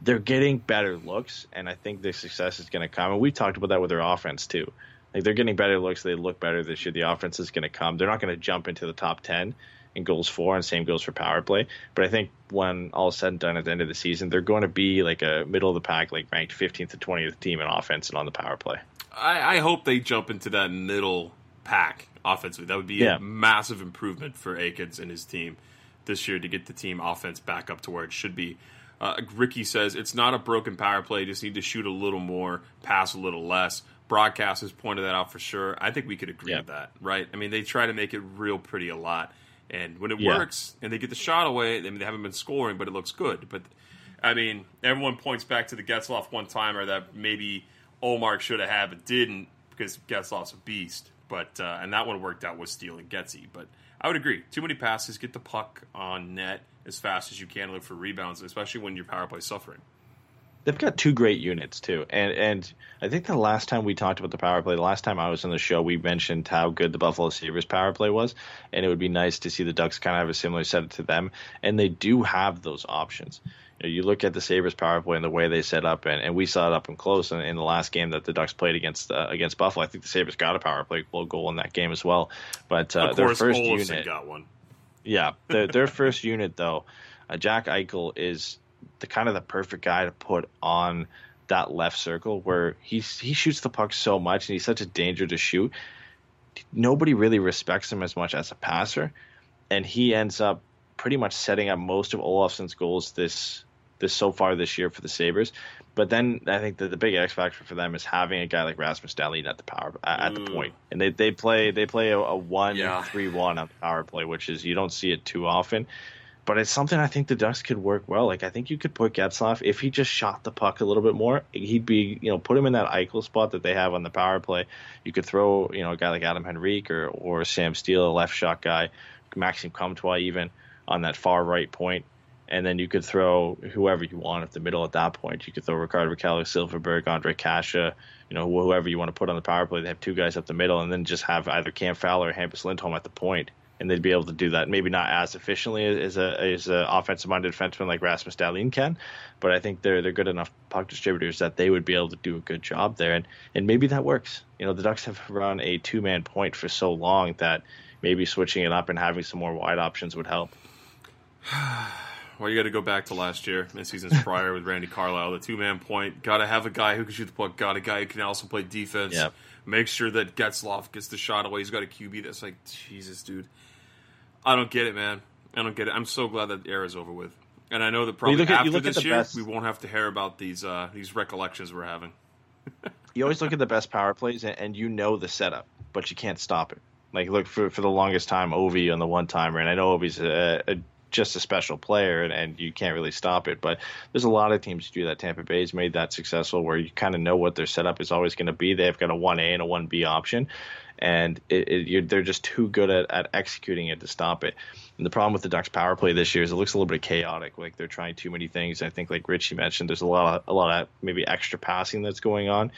they're 0.00 0.20
getting 0.20 0.58
better 0.58 0.96
looks, 0.96 1.48
and 1.52 1.68
I 1.68 1.74
think 1.74 2.00
the 2.00 2.12
success 2.12 2.60
is 2.60 2.70
going 2.70 2.88
to 2.88 2.94
come. 2.94 3.10
And 3.10 3.20
we 3.20 3.32
talked 3.32 3.56
about 3.56 3.70
that 3.70 3.80
with 3.80 3.90
their 3.90 4.00
offense 4.00 4.46
too. 4.46 4.70
Like 5.12 5.24
they're 5.24 5.34
getting 5.34 5.56
better 5.56 5.80
looks. 5.80 6.04
They 6.04 6.14
look 6.14 6.38
better 6.38 6.62
this 6.62 6.86
year. 6.86 6.92
The 6.92 7.10
offense 7.10 7.40
is 7.40 7.50
going 7.50 7.64
to 7.64 7.68
come. 7.68 7.96
They're 7.96 8.08
not 8.08 8.20
going 8.20 8.32
to 8.32 8.40
jump 8.40 8.68
into 8.68 8.86
the 8.86 8.92
top 8.92 9.20
ten 9.20 9.56
in 9.96 10.04
goals 10.04 10.28
for, 10.28 10.54
and 10.54 10.64
same 10.64 10.84
goes 10.84 11.02
for 11.02 11.12
power 11.12 11.42
play. 11.42 11.66
But 11.94 12.04
I 12.04 12.08
think 12.08 12.30
when 12.50 12.90
all 12.92 13.08
is 13.08 13.16
said 13.16 13.28
and 13.28 13.38
done 13.38 13.56
at 13.56 13.64
the 13.64 13.70
end 13.70 13.80
of 13.80 13.88
the 13.88 13.94
season, 13.94 14.28
they're 14.28 14.40
going 14.40 14.62
to 14.62 14.68
be 14.68 15.02
like 15.02 15.22
a 15.22 15.44
middle 15.46 15.70
of 15.70 15.74
the 15.74 15.80
pack, 15.80 16.12
like 16.12 16.26
ranked 16.30 16.56
15th 16.56 16.90
to 16.90 16.96
20th 16.96 17.40
team 17.40 17.60
in 17.60 17.66
offense 17.66 18.10
and 18.10 18.18
on 18.18 18.26
the 18.26 18.32
power 18.32 18.56
play. 18.56 18.78
I, 19.12 19.56
I 19.56 19.58
hope 19.58 19.84
they 19.84 19.98
jump 19.98 20.30
into 20.30 20.50
that 20.50 20.70
middle 20.70 21.32
pack 21.64 22.08
offensively. 22.24 22.66
That 22.66 22.76
would 22.76 22.86
be 22.86 22.96
yeah. 22.96 23.16
a 23.16 23.20
massive 23.20 23.80
improvement 23.80 24.36
for 24.36 24.56
Eakins 24.56 25.00
and 25.00 25.10
his 25.10 25.24
team 25.24 25.56
this 26.04 26.28
year 26.28 26.38
to 26.38 26.48
get 26.48 26.66
the 26.66 26.72
team 26.72 27.00
offense 27.00 27.40
back 27.40 27.70
up 27.70 27.80
to 27.82 27.90
where 27.90 28.04
it 28.04 28.12
should 28.12 28.36
be. 28.36 28.58
Uh, 29.00 29.20
Ricky 29.34 29.64
says 29.64 29.94
it's 29.94 30.14
not 30.14 30.34
a 30.34 30.38
broken 30.38 30.76
power 30.76 31.02
play. 31.02 31.24
Just 31.24 31.42
need 31.42 31.54
to 31.54 31.60
shoot 31.60 31.86
a 31.86 31.90
little 31.90 32.20
more, 32.20 32.62
pass 32.82 33.14
a 33.14 33.18
little 33.18 33.46
less. 33.46 33.82
Broadcasters 34.08 34.76
pointed 34.76 35.04
that 35.04 35.14
out 35.14 35.32
for 35.32 35.38
sure. 35.38 35.76
I 35.80 35.90
think 35.90 36.06
we 36.06 36.16
could 36.16 36.30
agree 36.30 36.52
yeah. 36.52 36.58
with 36.58 36.68
that, 36.68 36.92
right? 37.00 37.26
I 37.32 37.36
mean, 37.36 37.50
they 37.50 37.62
try 37.62 37.86
to 37.86 37.92
make 37.92 38.14
it 38.14 38.20
real 38.20 38.58
pretty 38.58 38.88
a 38.88 38.96
lot. 38.96 39.32
And 39.70 39.98
when 39.98 40.12
it 40.12 40.20
yeah. 40.20 40.36
works 40.36 40.76
and 40.80 40.92
they 40.92 40.98
get 40.98 41.10
the 41.10 41.16
shot 41.16 41.46
away, 41.46 41.78
I 41.78 41.80
mean, 41.82 41.98
they 41.98 42.04
haven't 42.04 42.22
been 42.22 42.32
scoring, 42.32 42.76
but 42.76 42.88
it 42.88 42.92
looks 42.92 43.12
good. 43.12 43.48
But 43.48 43.62
I 44.22 44.34
mean, 44.34 44.64
everyone 44.82 45.16
points 45.16 45.44
back 45.44 45.68
to 45.68 45.76
the 45.76 45.82
Getzlaf 45.82 46.30
one 46.32 46.46
timer 46.46 46.86
that 46.86 47.14
maybe 47.14 47.64
Ullmark 48.02 48.40
should 48.40 48.60
have 48.60 48.68
had, 48.68 48.90
but 48.90 49.04
didn't 49.04 49.48
because 49.70 49.98
Getzlaf's 50.08 50.52
a 50.52 50.56
beast. 50.56 51.10
But 51.28 51.58
uh, 51.60 51.78
and 51.80 51.92
that 51.92 52.06
one 52.06 52.22
worked 52.22 52.44
out 52.44 52.58
with 52.58 52.68
stealing 52.68 53.06
Getsy. 53.06 53.46
But 53.52 53.66
I 54.00 54.06
would 54.06 54.16
agree, 54.16 54.44
too 54.50 54.62
many 54.62 54.74
passes. 54.74 55.18
Get 55.18 55.32
the 55.32 55.40
puck 55.40 55.82
on 55.94 56.34
net 56.34 56.60
as 56.86 56.98
fast 56.98 57.32
as 57.32 57.40
you 57.40 57.46
can. 57.46 57.72
Look 57.72 57.82
for 57.82 57.94
rebounds, 57.94 58.42
especially 58.42 58.82
when 58.82 58.94
your 58.94 59.04
power 59.04 59.26
play 59.26 59.40
suffering. 59.40 59.80
They've 60.66 60.76
got 60.76 60.96
two 60.96 61.12
great 61.12 61.38
units 61.38 61.80
too. 61.80 62.04
And 62.10 62.32
and 62.32 62.72
I 63.00 63.08
think 63.08 63.24
the 63.26 63.36
last 63.36 63.68
time 63.68 63.84
we 63.84 63.94
talked 63.94 64.18
about 64.18 64.32
the 64.32 64.38
power 64.38 64.60
play, 64.60 64.74
the 64.74 64.82
last 64.82 65.04
time 65.04 65.18
I 65.18 65.30
was 65.30 65.44
on 65.44 65.50
the 65.50 65.58
show, 65.58 65.80
we 65.80 65.96
mentioned 65.96 66.46
how 66.46 66.68
good 66.70 66.92
the 66.92 66.98
Buffalo 66.98 67.30
Sabres 67.30 67.64
power 67.64 67.92
play 67.92 68.10
was, 68.10 68.34
and 68.72 68.84
it 68.84 68.88
would 68.88 68.98
be 68.98 69.08
nice 69.08 69.38
to 69.40 69.50
see 69.50 69.64
the 69.64 69.72
Ducks 69.72 69.98
kind 69.98 70.16
of 70.16 70.20
have 70.20 70.28
a 70.28 70.34
similar 70.34 70.64
setup 70.64 70.90
to 70.90 71.02
them. 71.02 71.30
And 71.62 71.78
they 71.78 71.88
do 71.88 72.22
have 72.24 72.60
those 72.60 72.84
options. 72.86 73.40
You, 73.80 73.88
know, 73.88 73.94
you 73.94 74.02
look 74.02 74.24
at 74.24 74.32
the 74.32 74.40
Sabres 74.40 74.74
power 74.74 75.00
play 75.00 75.16
and 75.16 75.24
the 75.24 75.30
way 75.30 75.48
they 75.48 75.62
set 75.62 75.84
up, 75.84 76.04
and, 76.04 76.20
and 76.20 76.34
we 76.34 76.46
saw 76.46 76.66
it 76.66 76.74
up 76.74 76.88
and 76.88 76.98
close 76.98 77.30
in, 77.30 77.40
in 77.40 77.56
the 77.56 77.62
last 77.62 77.92
game 77.92 78.10
that 78.10 78.24
the 78.24 78.32
Ducks 78.32 78.52
played 78.52 78.74
against 78.74 79.12
uh, 79.12 79.28
against 79.30 79.56
Buffalo. 79.56 79.84
I 79.84 79.88
think 79.88 80.02
the 80.02 80.08
Sabres 80.08 80.36
got 80.36 80.56
a 80.56 80.58
power 80.58 80.82
play 80.84 81.04
goal 81.28 81.48
in 81.48 81.56
that 81.56 81.72
game 81.72 81.92
as 81.92 82.04
well. 82.04 82.30
But 82.68 82.96
uh, 82.96 83.12
their 83.12 83.28
first 83.28 83.60
Olofsson 83.60 83.88
unit 83.88 84.04
got 84.04 84.26
one. 84.26 84.46
yeah, 85.04 85.32
their, 85.46 85.68
their 85.68 85.86
first 85.86 86.24
unit 86.24 86.56
though, 86.56 86.84
uh, 87.30 87.36
Jack 87.36 87.66
Eichel 87.66 88.16
is 88.16 88.58
the 89.00 89.06
kind 89.06 89.28
of 89.28 89.34
the 89.34 89.40
perfect 89.40 89.84
guy 89.84 90.04
to 90.04 90.12
put 90.12 90.50
on 90.62 91.08
that 91.48 91.70
left 91.72 91.98
circle 91.98 92.42
where 92.42 92.76
he's 92.80 93.18
he 93.18 93.32
shoots 93.32 93.60
the 93.60 93.70
puck 93.70 93.92
so 93.92 94.18
much 94.18 94.48
and 94.48 94.54
he's 94.54 94.64
such 94.64 94.80
a 94.80 94.86
danger 94.86 95.26
to 95.26 95.36
shoot. 95.36 95.74
Nobody 96.72 97.14
really 97.14 97.38
respects 97.38 97.92
him 97.92 98.02
as 98.02 98.16
much 98.16 98.34
as 98.34 98.50
a 98.50 98.54
passer, 98.54 99.12
and 99.70 99.86
he 99.86 100.14
ends 100.14 100.40
up 100.40 100.64
pretty 100.96 101.16
much 101.16 101.34
setting 101.34 101.68
up 101.70 101.78
most 101.78 102.14
of 102.14 102.20
Olofsson's 102.20 102.74
goals 102.74 103.12
this 103.12 103.64
this 104.00 104.14
so 104.14 104.32
far 104.32 104.56
this 104.56 104.78
year 104.78 104.90
for 104.90 105.00
the 105.02 105.08
Sabres. 105.08 105.52
But 105.94 106.10
then 106.10 106.40
I 106.46 106.58
think 106.60 106.78
that 106.78 106.90
the 106.90 106.96
big 106.98 107.14
X 107.14 107.32
factor 107.34 107.64
for 107.64 107.74
them 107.76 107.94
is 107.94 108.04
having 108.04 108.40
a 108.40 108.46
guy 108.48 108.64
like 108.64 108.78
Rasmus 108.78 109.14
Dahlin 109.14 109.48
at 109.48 109.58
the 109.58 109.64
power 109.64 109.94
at 110.04 110.34
the 110.34 110.42
point, 110.42 110.76
and 110.90 111.00
they 111.00 111.10
they 111.12 111.32
play 111.32 111.72
they 111.72 111.86
play 111.86 112.10
a, 112.12 112.18
a 112.20 112.36
one 112.36 112.76
Yeah. 112.78 113.02
three 113.02 113.28
one 113.28 113.58
on 113.58 113.68
the 113.68 113.74
power 113.80 114.04
play, 114.04 114.24
which 114.24 114.48
is 114.48 114.64
you 114.64 114.74
don't 114.74 114.92
see 114.92 115.12
it 115.12 115.24
too 115.26 115.46
often. 115.46 115.88
But 116.46 116.58
it's 116.58 116.70
something 116.70 116.98
I 116.98 117.08
think 117.08 117.26
the 117.26 117.34
Ducks 117.34 117.62
could 117.62 117.76
work 117.76 118.04
well. 118.06 118.26
Like 118.26 118.42
I 118.42 118.50
think 118.50 118.70
you 118.70 118.78
could 118.78 118.94
put 118.94 119.12
Getzlaf 119.12 119.62
if 119.62 119.80
he 119.80 119.90
just 119.90 120.10
shot 120.10 120.44
the 120.44 120.52
puck 120.52 120.80
a 120.80 120.84
little 120.84 121.02
bit 121.02 121.14
more, 121.14 121.42
he'd 121.52 121.84
be 121.84 122.18
you 122.22 122.30
know 122.30 122.38
put 122.38 122.56
him 122.56 122.66
in 122.66 122.72
that 122.74 122.88
Eichel 122.90 123.22
spot 123.22 123.50
that 123.50 123.62
they 123.62 123.74
have 123.74 123.92
on 123.92 124.02
the 124.02 124.10
power 124.10 124.40
play. 124.40 124.66
You 125.04 125.12
could 125.12 125.26
throw 125.26 125.70
you 125.72 125.82
know 125.82 125.92
a 125.92 125.96
guy 125.96 126.10
like 126.10 126.22
Adam 126.22 126.46
Henrique 126.46 126.90
or 126.90 127.08
or 127.08 127.44
Sam 127.44 127.74
Steel, 127.74 128.10
a 128.10 128.12
left 128.12 128.34
shot 128.34 128.62
guy, 128.62 128.90
Maxime 129.34 129.72
Comtois 129.72 130.18
even 130.18 130.50
on 130.88 131.02
that 131.02 131.16
far 131.16 131.44
right 131.44 131.70
point 131.70 132.04
and 132.48 132.64
then 132.64 132.78
you 132.78 132.88
could 132.88 133.04
throw 133.04 133.56
whoever 133.72 134.04
you 134.04 134.16
want 134.16 134.44
at 134.44 134.52
the 134.52 134.60
middle 134.60 134.84
at 134.84 134.92
that 134.92 135.14
point. 135.14 135.46
You 135.46 135.52
could 135.52 135.64
throw 135.64 135.74
Ricardo 135.74 136.14
Rakell, 136.14 136.42
Silfverberg, 136.42 137.08
Andre 137.08 137.34
Kase, 137.34 137.74
you 137.74 138.34
know, 138.34 138.48
whoever 138.48 138.88
you 138.88 138.98
want 138.98 139.08
to 139.08 139.12
put 139.12 139.28
on 139.28 139.36
the 139.36 139.42
power 139.42 139.66
play. 139.66 139.82
They 139.82 139.88
have 139.88 140.00
two 140.00 140.14
guys 140.14 140.36
up 140.36 140.46
the 140.46 140.54
middle, 140.54 140.80
and 140.80 140.92
then 140.92 141.04
just 141.04 141.24
have 141.24 141.48
either 141.48 141.70
Cam 141.70 141.94
Fowler 141.94 142.28
or 142.28 142.32
Hampus 142.32 142.64
Lindholm 142.64 142.94
at 142.94 143.02
the 143.02 143.10
point, 143.10 143.50
and 143.78 143.90
they'd 143.90 144.02
be 144.02 144.12
able 144.12 144.24
to 144.24 144.32
do 144.32 144.50
that. 144.50 144.68
Maybe 144.68 144.90
not 144.90 145.10
as 145.10 145.34
efficiently 145.34 145.84
as 145.84 146.16
a 146.16 146.40
as 146.40 146.68
a 146.68 146.86
offensive 146.88 147.28
minded 147.28 147.52
defenseman 147.52 147.86
like 147.86 148.02
Rasmus 148.02 148.36
Dahlin 148.36 148.72
can, 148.72 148.98
but 149.40 149.52
I 149.52 149.60
think 149.60 149.82
they're 149.82 150.02
they're 150.02 150.12
good 150.12 150.28
enough 150.28 150.50
puck 150.70 150.88
distributors 150.88 151.38
that 151.40 151.56
they 151.56 151.70
would 151.70 151.84
be 151.84 151.94
able 151.94 152.08
to 152.08 152.16
do 152.16 152.36
a 152.36 152.40
good 152.40 152.62
job 152.62 152.96
there, 152.96 153.14
and 153.14 153.26
and 153.54 153.66
maybe 153.66 153.88
that 153.88 154.04
works. 154.04 154.42
You 154.58 154.66
know, 154.66 154.72
the 154.72 154.82
Ducks 154.82 155.04
have 155.04 155.20
run 155.28 155.60
a 155.60 155.78
two 155.78 156.00
man 156.00 156.22
point 156.22 156.56
for 156.56 156.68
so 156.68 156.92
long 156.92 157.34
that 157.38 157.62
maybe 158.02 158.24
switching 158.24 158.64
it 158.64 158.72
up 158.72 158.88
and 158.88 158.98
having 158.98 159.22
some 159.22 159.40
more 159.40 159.54
wide 159.54 159.78
options 159.78 160.16
would 160.16 160.26
help. 160.26 160.50
Well, 162.38 162.50
you 162.50 162.56
got 162.56 162.64
to 162.64 162.70
go 162.70 162.82
back 162.82 163.06
to 163.06 163.14
last 163.14 163.46
year 163.46 163.66
and 163.74 163.86
seasons 163.86 164.12
prior 164.22 164.52
with 164.52 164.66
Randy 164.66 164.86
Carlyle, 164.86 165.32
the 165.32 165.38
two 165.38 165.56
man 165.56 165.78
point. 165.78 166.22
Got 166.22 166.38
to 166.38 166.46
have 166.46 166.66
a 166.66 166.70
guy 166.70 166.94
who 166.94 167.04
can 167.04 167.14
shoot 167.14 167.24
the 167.24 167.32
puck. 167.32 167.56
Got 167.56 167.76
a 167.76 167.80
guy 167.80 168.00
who 168.00 168.06
can 168.06 168.20
also 168.20 168.46
play 168.46 168.62
defense. 168.62 169.14
Make 169.64 169.88
sure 169.88 170.10
that 170.10 170.36
Getzlaf 170.36 170.92
gets 170.92 171.08
the 171.08 171.16
shot 171.16 171.46
away. 171.46 171.60
He's 171.60 171.70
got 171.70 171.82
a 171.82 171.86
QB 171.86 172.24
that's 172.24 172.42
like 172.42 172.56
Jesus, 172.64 173.22
dude. 173.22 173.48
I 174.46 174.54
don't 174.54 174.70
get 174.70 174.86
it, 174.86 174.94
man. 174.94 175.20
I 175.54 175.62
don't 175.62 175.74
get 175.74 175.88
it. 175.88 175.90
I'm 175.90 176.04
so 176.06 176.28
glad 176.28 176.46
that 176.46 176.64
the 176.64 176.84
is 176.84 176.94
over 176.96 177.12
with. 177.12 177.32
And 177.70 177.82
I 177.82 177.90
know 177.90 178.06
that 178.06 178.16
probably 178.16 178.42
at- 178.44 178.50
after 178.50 178.80
this 178.80 179.04
year, 179.04 179.16
best- 179.16 179.34
we 179.34 179.42
won't 179.42 179.64
have 179.64 179.80
to 179.80 179.88
hear 179.88 180.06
about 180.06 180.38
these 180.38 180.64
uh, 180.64 180.88
these 180.94 181.16
recollections 181.16 181.74
we're 181.74 181.84
having. 181.84 182.12
you 183.14 183.24
always 183.24 183.42
look 183.42 183.52
at 183.52 183.58
the 183.58 183.66
best 183.66 183.90
power 183.90 184.14
plays 184.14 184.44
and, 184.44 184.56
and 184.58 184.76
you 184.76 184.88
know 184.88 185.16
the 185.16 185.28
setup, 185.28 185.66
but 185.92 186.08
you 186.10 186.16
can't 186.16 186.38
stop 186.38 186.72
it. 186.72 186.78
Like 187.12 187.28
look 187.28 187.46
for 187.48 187.70
for 187.70 187.80
the 187.80 187.90
longest 187.90 188.28
time, 188.28 188.52
Ovi 188.52 188.92
on 188.92 189.00
the 189.00 189.06
one 189.06 189.26
timer, 189.26 189.58
and 189.58 189.68
I 189.68 189.74
know 189.74 189.98
Ovi's 189.98 190.20
a, 190.20 190.62
a 190.68 190.76
just 191.10 191.34
a 191.34 191.40
special 191.40 191.78
player, 191.78 192.22
and, 192.22 192.32
and 192.32 192.60
you 192.60 192.72
can't 192.72 192.94
really 192.94 193.10
stop 193.10 193.48
it. 193.48 193.60
But 193.60 193.78
there's 194.12 194.24
a 194.24 194.30
lot 194.30 194.52
of 194.52 194.60
teams 194.60 194.90
do 194.90 195.06
that. 195.06 195.18
Tampa 195.18 195.42
Bay's 195.42 195.72
made 195.72 195.94
that 195.94 196.12
successful, 196.12 196.62
where 196.62 196.76
you 196.76 196.90
kind 196.94 197.14
of 197.14 197.20
know 197.20 197.36
what 197.36 197.54
their 197.54 197.66
setup 197.66 198.00
is 198.00 198.12
always 198.12 198.34
going 198.34 198.46
to 198.46 198.52
be. 198.52 198.74
They've 198.74 198.96
got 198.96 199.10
a 199.10 199.16
one 199.16 199.40
A 199.40 199.52
and 199.54 199.62
a 199.62 199.66
one 199.66 199.86
B 199.86 200.04
option, 200.04 200.48
and 200.98 201.40
it, 201.48 201.68
it, 201.68 202.08
they're 202.08 202.22
just 202.22 202.44
too 202.44 202.68
good 202.68 202.90
at, 202.90 203.10
at 203.10 203.30
executing 203.34 203.88
it 203.88 204.00
to 204.00 204.06
stop 204.06 204.44
it. 204.44 204.54
And 204.96 205.04
the 205.04 205.10
problem 205.10 205.32
with 205.32 205.42
the 205.42 205.48
Ducks 205.48 205.68
power 205.68 205.96
play 205.96 206.12
this 206.12 206.34
year 206.34 206.42
is 206.42 206.52
it 206.52 206.56
looks 206.56 206.74
a 206.74 206.78
little 206.78 206.86
bit 206.86 207.02
chaotic. 207.02 207.58
Like 207.58 207.76
they're 207.76 207.86
trying 207.86 208.14
too 208.14 208.30
many 208.30 208.48
things. 208.48 208.82
I 208.82 208.90
think, 208.90 209.10
like 209.10 209.28
Richie 209.28 209.54
mentioned, 209.54 209.90
there's 209.90 210.00
a 210.00 210.06
lot 210.06 210.36
of 210.36 210.42
a 210.48 210.54
lot 210.54 210.82
of 210.82 210.88
maybe 211.02 211.26
extra 211.26 211.58
passing 211.58 212.02
that's 212.02 212.20
going 212.20 212.48
on 212.48 212.72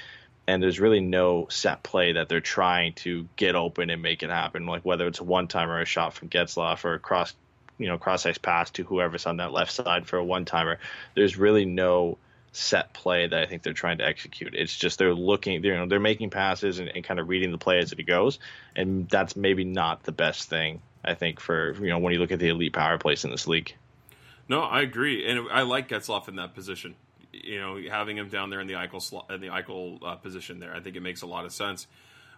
and 0.48 0.62
there's 0.62 0.80
really 0.80 1.00
no 1.00 1.46
set 1.50 1.82
play 1.82 2.12
that 2.12 2.30
they're 2.30 2.40
trying 2.40 2.94
to 2.94 3.28
get 3.36 3.54
open 3.54 3.90
and 3.90 4.00
make 4.00 4.22
it 4.22 4.30
happen. 4.30 4.64
Like 4.64 4.82
whether 4.82 5.06
it's 5.06 5.20
a 5.20 5.24
one 5.24 5.46
time 5.46 5.68
or 5.68 5.82
a 5.82 5.84
shot 5.84 6.14
from 6.14 6.30
Getzlaff 6.30 6.86
or 6.86 6.94
a 6.94 6.98
cross, 6.98 7.34
you 7.76 7.86
know, 7.86 7.98
cross 7.98 8.24
ice 8.24 8.38
pass 8.38 8.70
to 8.70 8.82
whoever's 8.82 9.26
on 9.26 9.36
that 9.36 9.52
left 9.52 9.72
side 9.72 10.06
for 10.06 10.16
a 10.16 10.24
one 10.24 10.46
timer. 10.46 10.78
There's 11.14 11.36
really 11.36 11.66
no 11.66 12.16
set 12.58 12.92
play 12.92 13.26
that 13.26 13.40
I 13.40 13.46
think 13.46 13.62
they're 13.62 13.72
trying 13.72 13.98
to 13.98 14.04
execute. 14.04 14.54
It's 14.54 14.76
just 14.76 14.98
they're 14.98 15.14
looking, 15.14 15.62
they're, 15.62 15.72
you 15.72 15.78
know, 15.78 15.86
they're 15.86 16.00
making 16.00 16.30
passes 16.30 16.78
and, 16.78 16.88
and 16.88 17.04
kind 17.04 17.20
of 17.20 17.28
reading 17.28 17.52
the 17.52 17.58
play 17.58 17.78
as 17.78 17.92
it 17.92 18.02
goes, 18.02 18.38
and 18.76 19.08
that's 19.08 19.36
maybe 19.36 19.64
not 19.64 20.02
the 20.02 20.12
best 20.12 20.48
thing. 20.48 20.82
I 21.04 21.14
think 21.14 21.40
for 21.40 21.74
you 21.74 21.88
know 21.88 21.98
when 21.98 22.12
you 22.12 22.18
look 22.18 22.32
at 22.32 22.38
the 22.38 22.48
elite 22.48 22.72
power 22.72 22.98
plays 22.98 23.24
in 23.24 23.30
this 23.30 23.46
league. 23.46 23.74
No, 24.48 24.62
I 24.62 24.82
agree, 24.82 25.28
and 25.30 25.48
I 25.50 25.62
like 25.62 25.88
Getzlaf 25.88 26.28
in 26.28 26.36
that 26.36 26.54
position. 26.54 26.94
You 27.32 27.60
know, 27.60 27.78
having 27.90 28.16
him 28.16 28.28
down 28.28 28.50
there 28.50 28.60
in 28.60 28.66
the 28.66 28.74
Eichel 28.74 29.00
slot, 29.00 29.30
in 29.30 29.40
the 29.40 29.48
Eichel 29.48 30.02
uh, 30.02 30.16
position 30.16 30.58
there, 30.58 30.74
I 30.74 30.80
think 30.80 30.96
it 30.96 31.00
makes 31.00 31.22
a 31.22 31.26
lot 31.26 31.44
of 31.44 31.52
sense. 31.52 31.86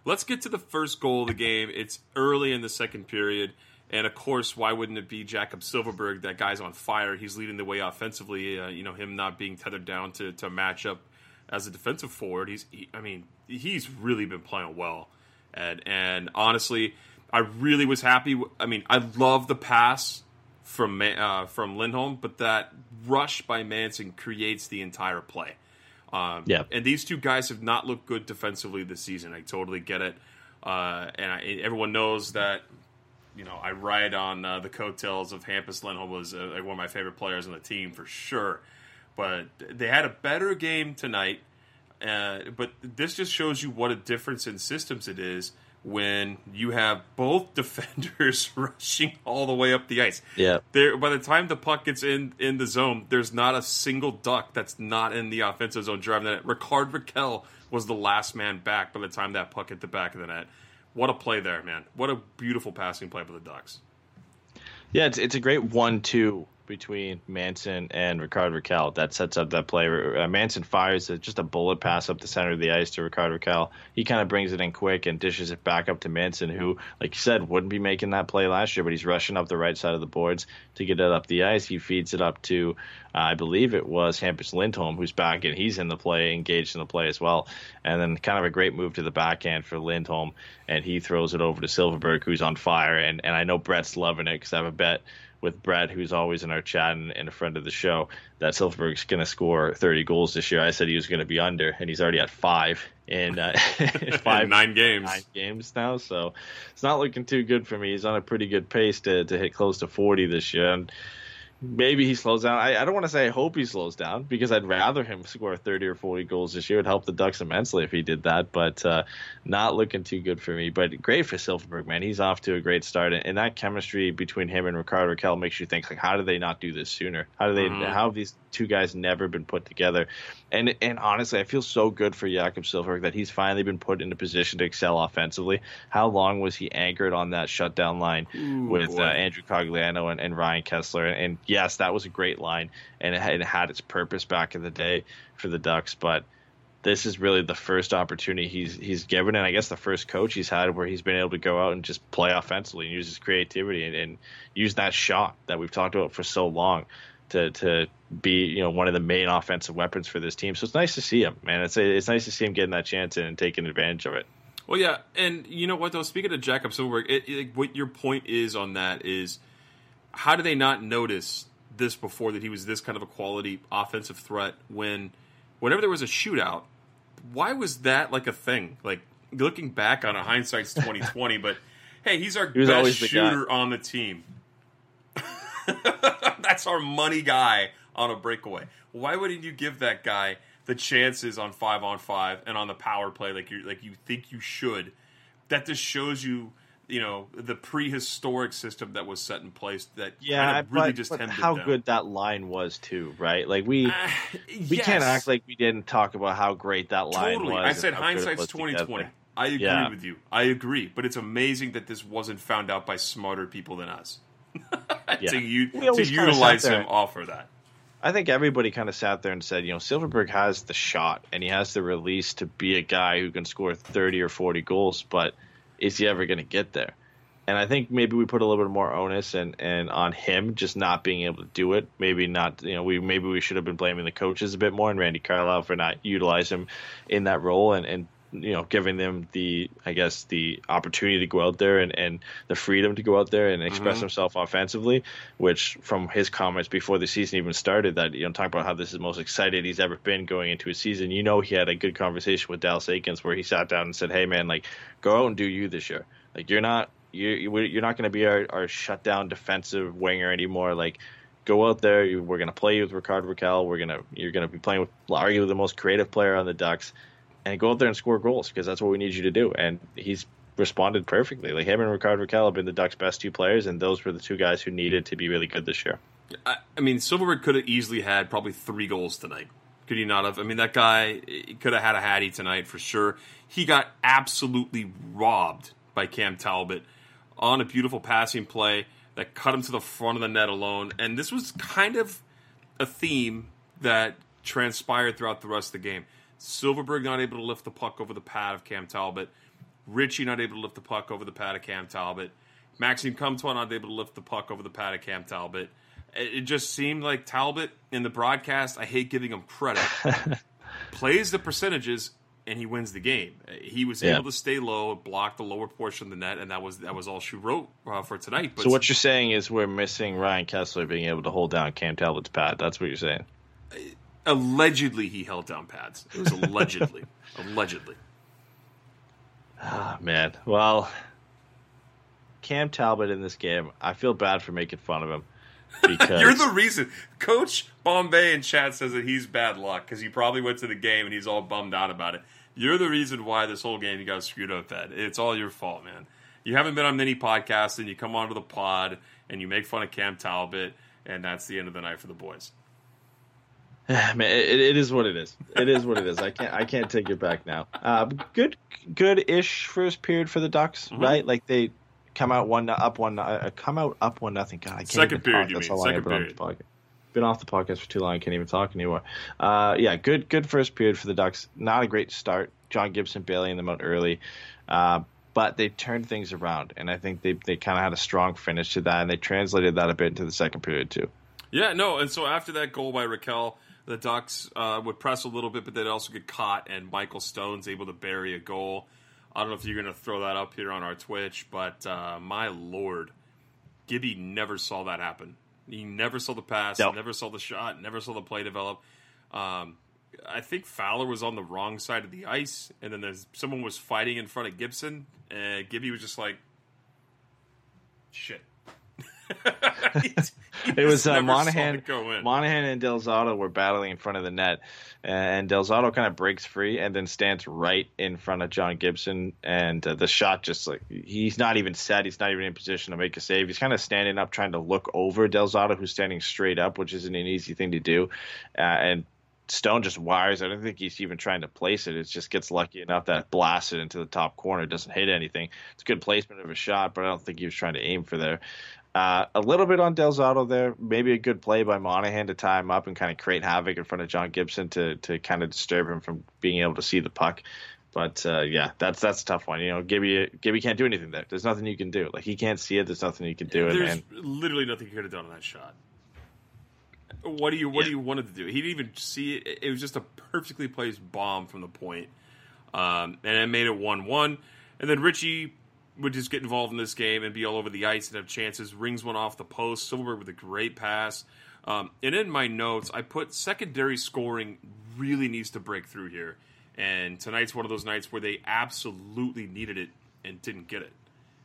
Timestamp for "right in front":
417.47-418.41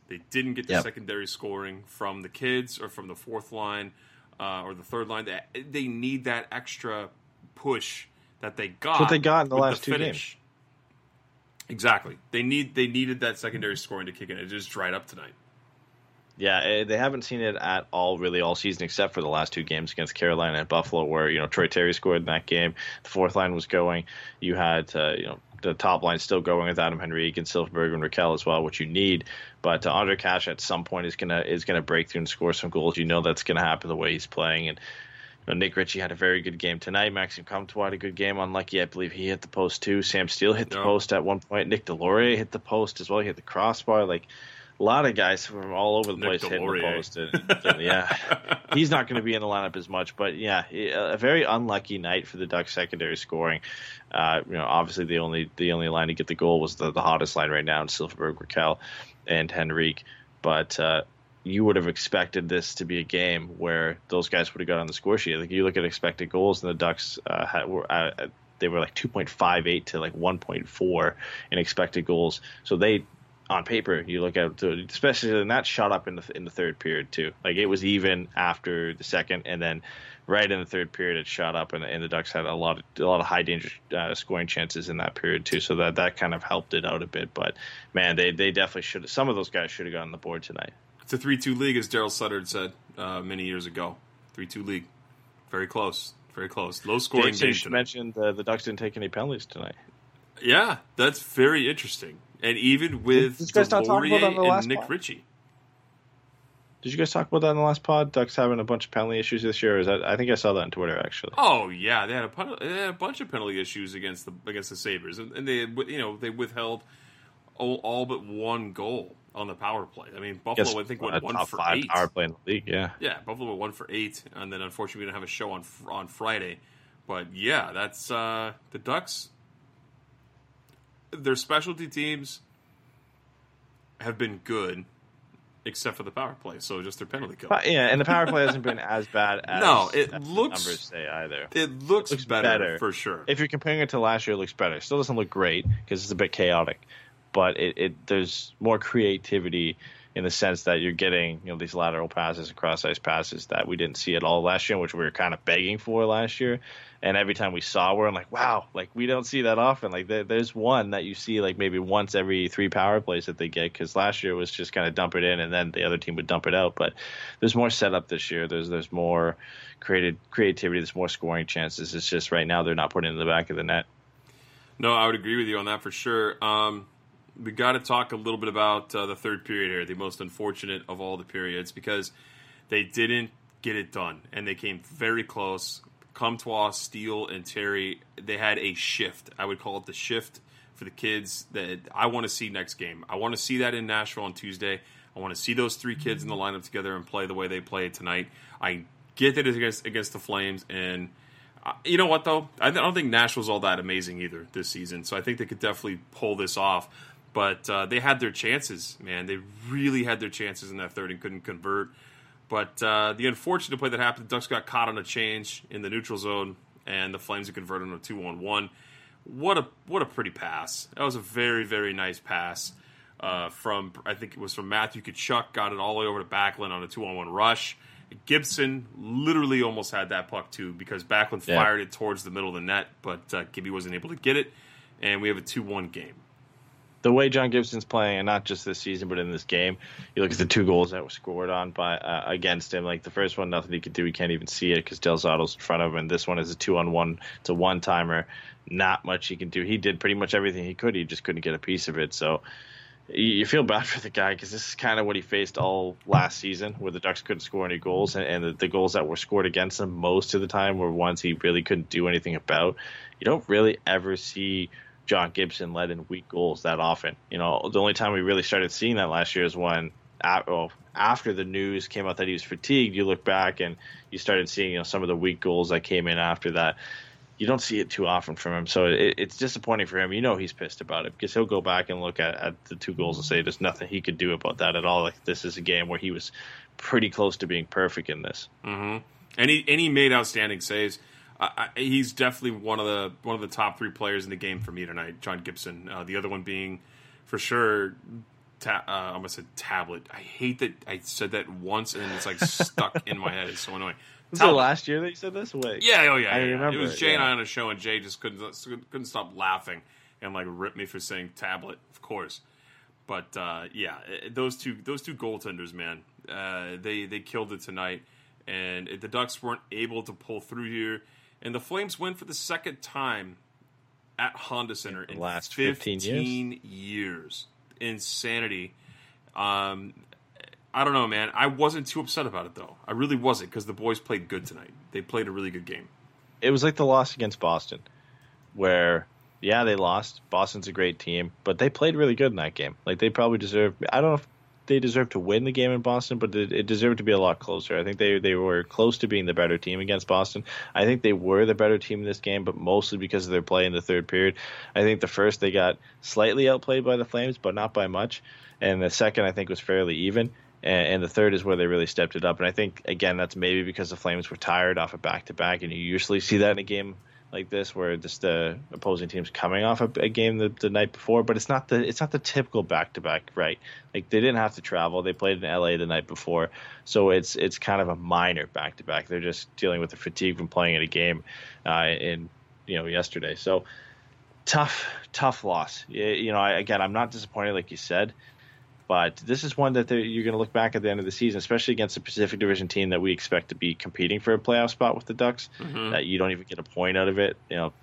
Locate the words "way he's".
33.95-34.27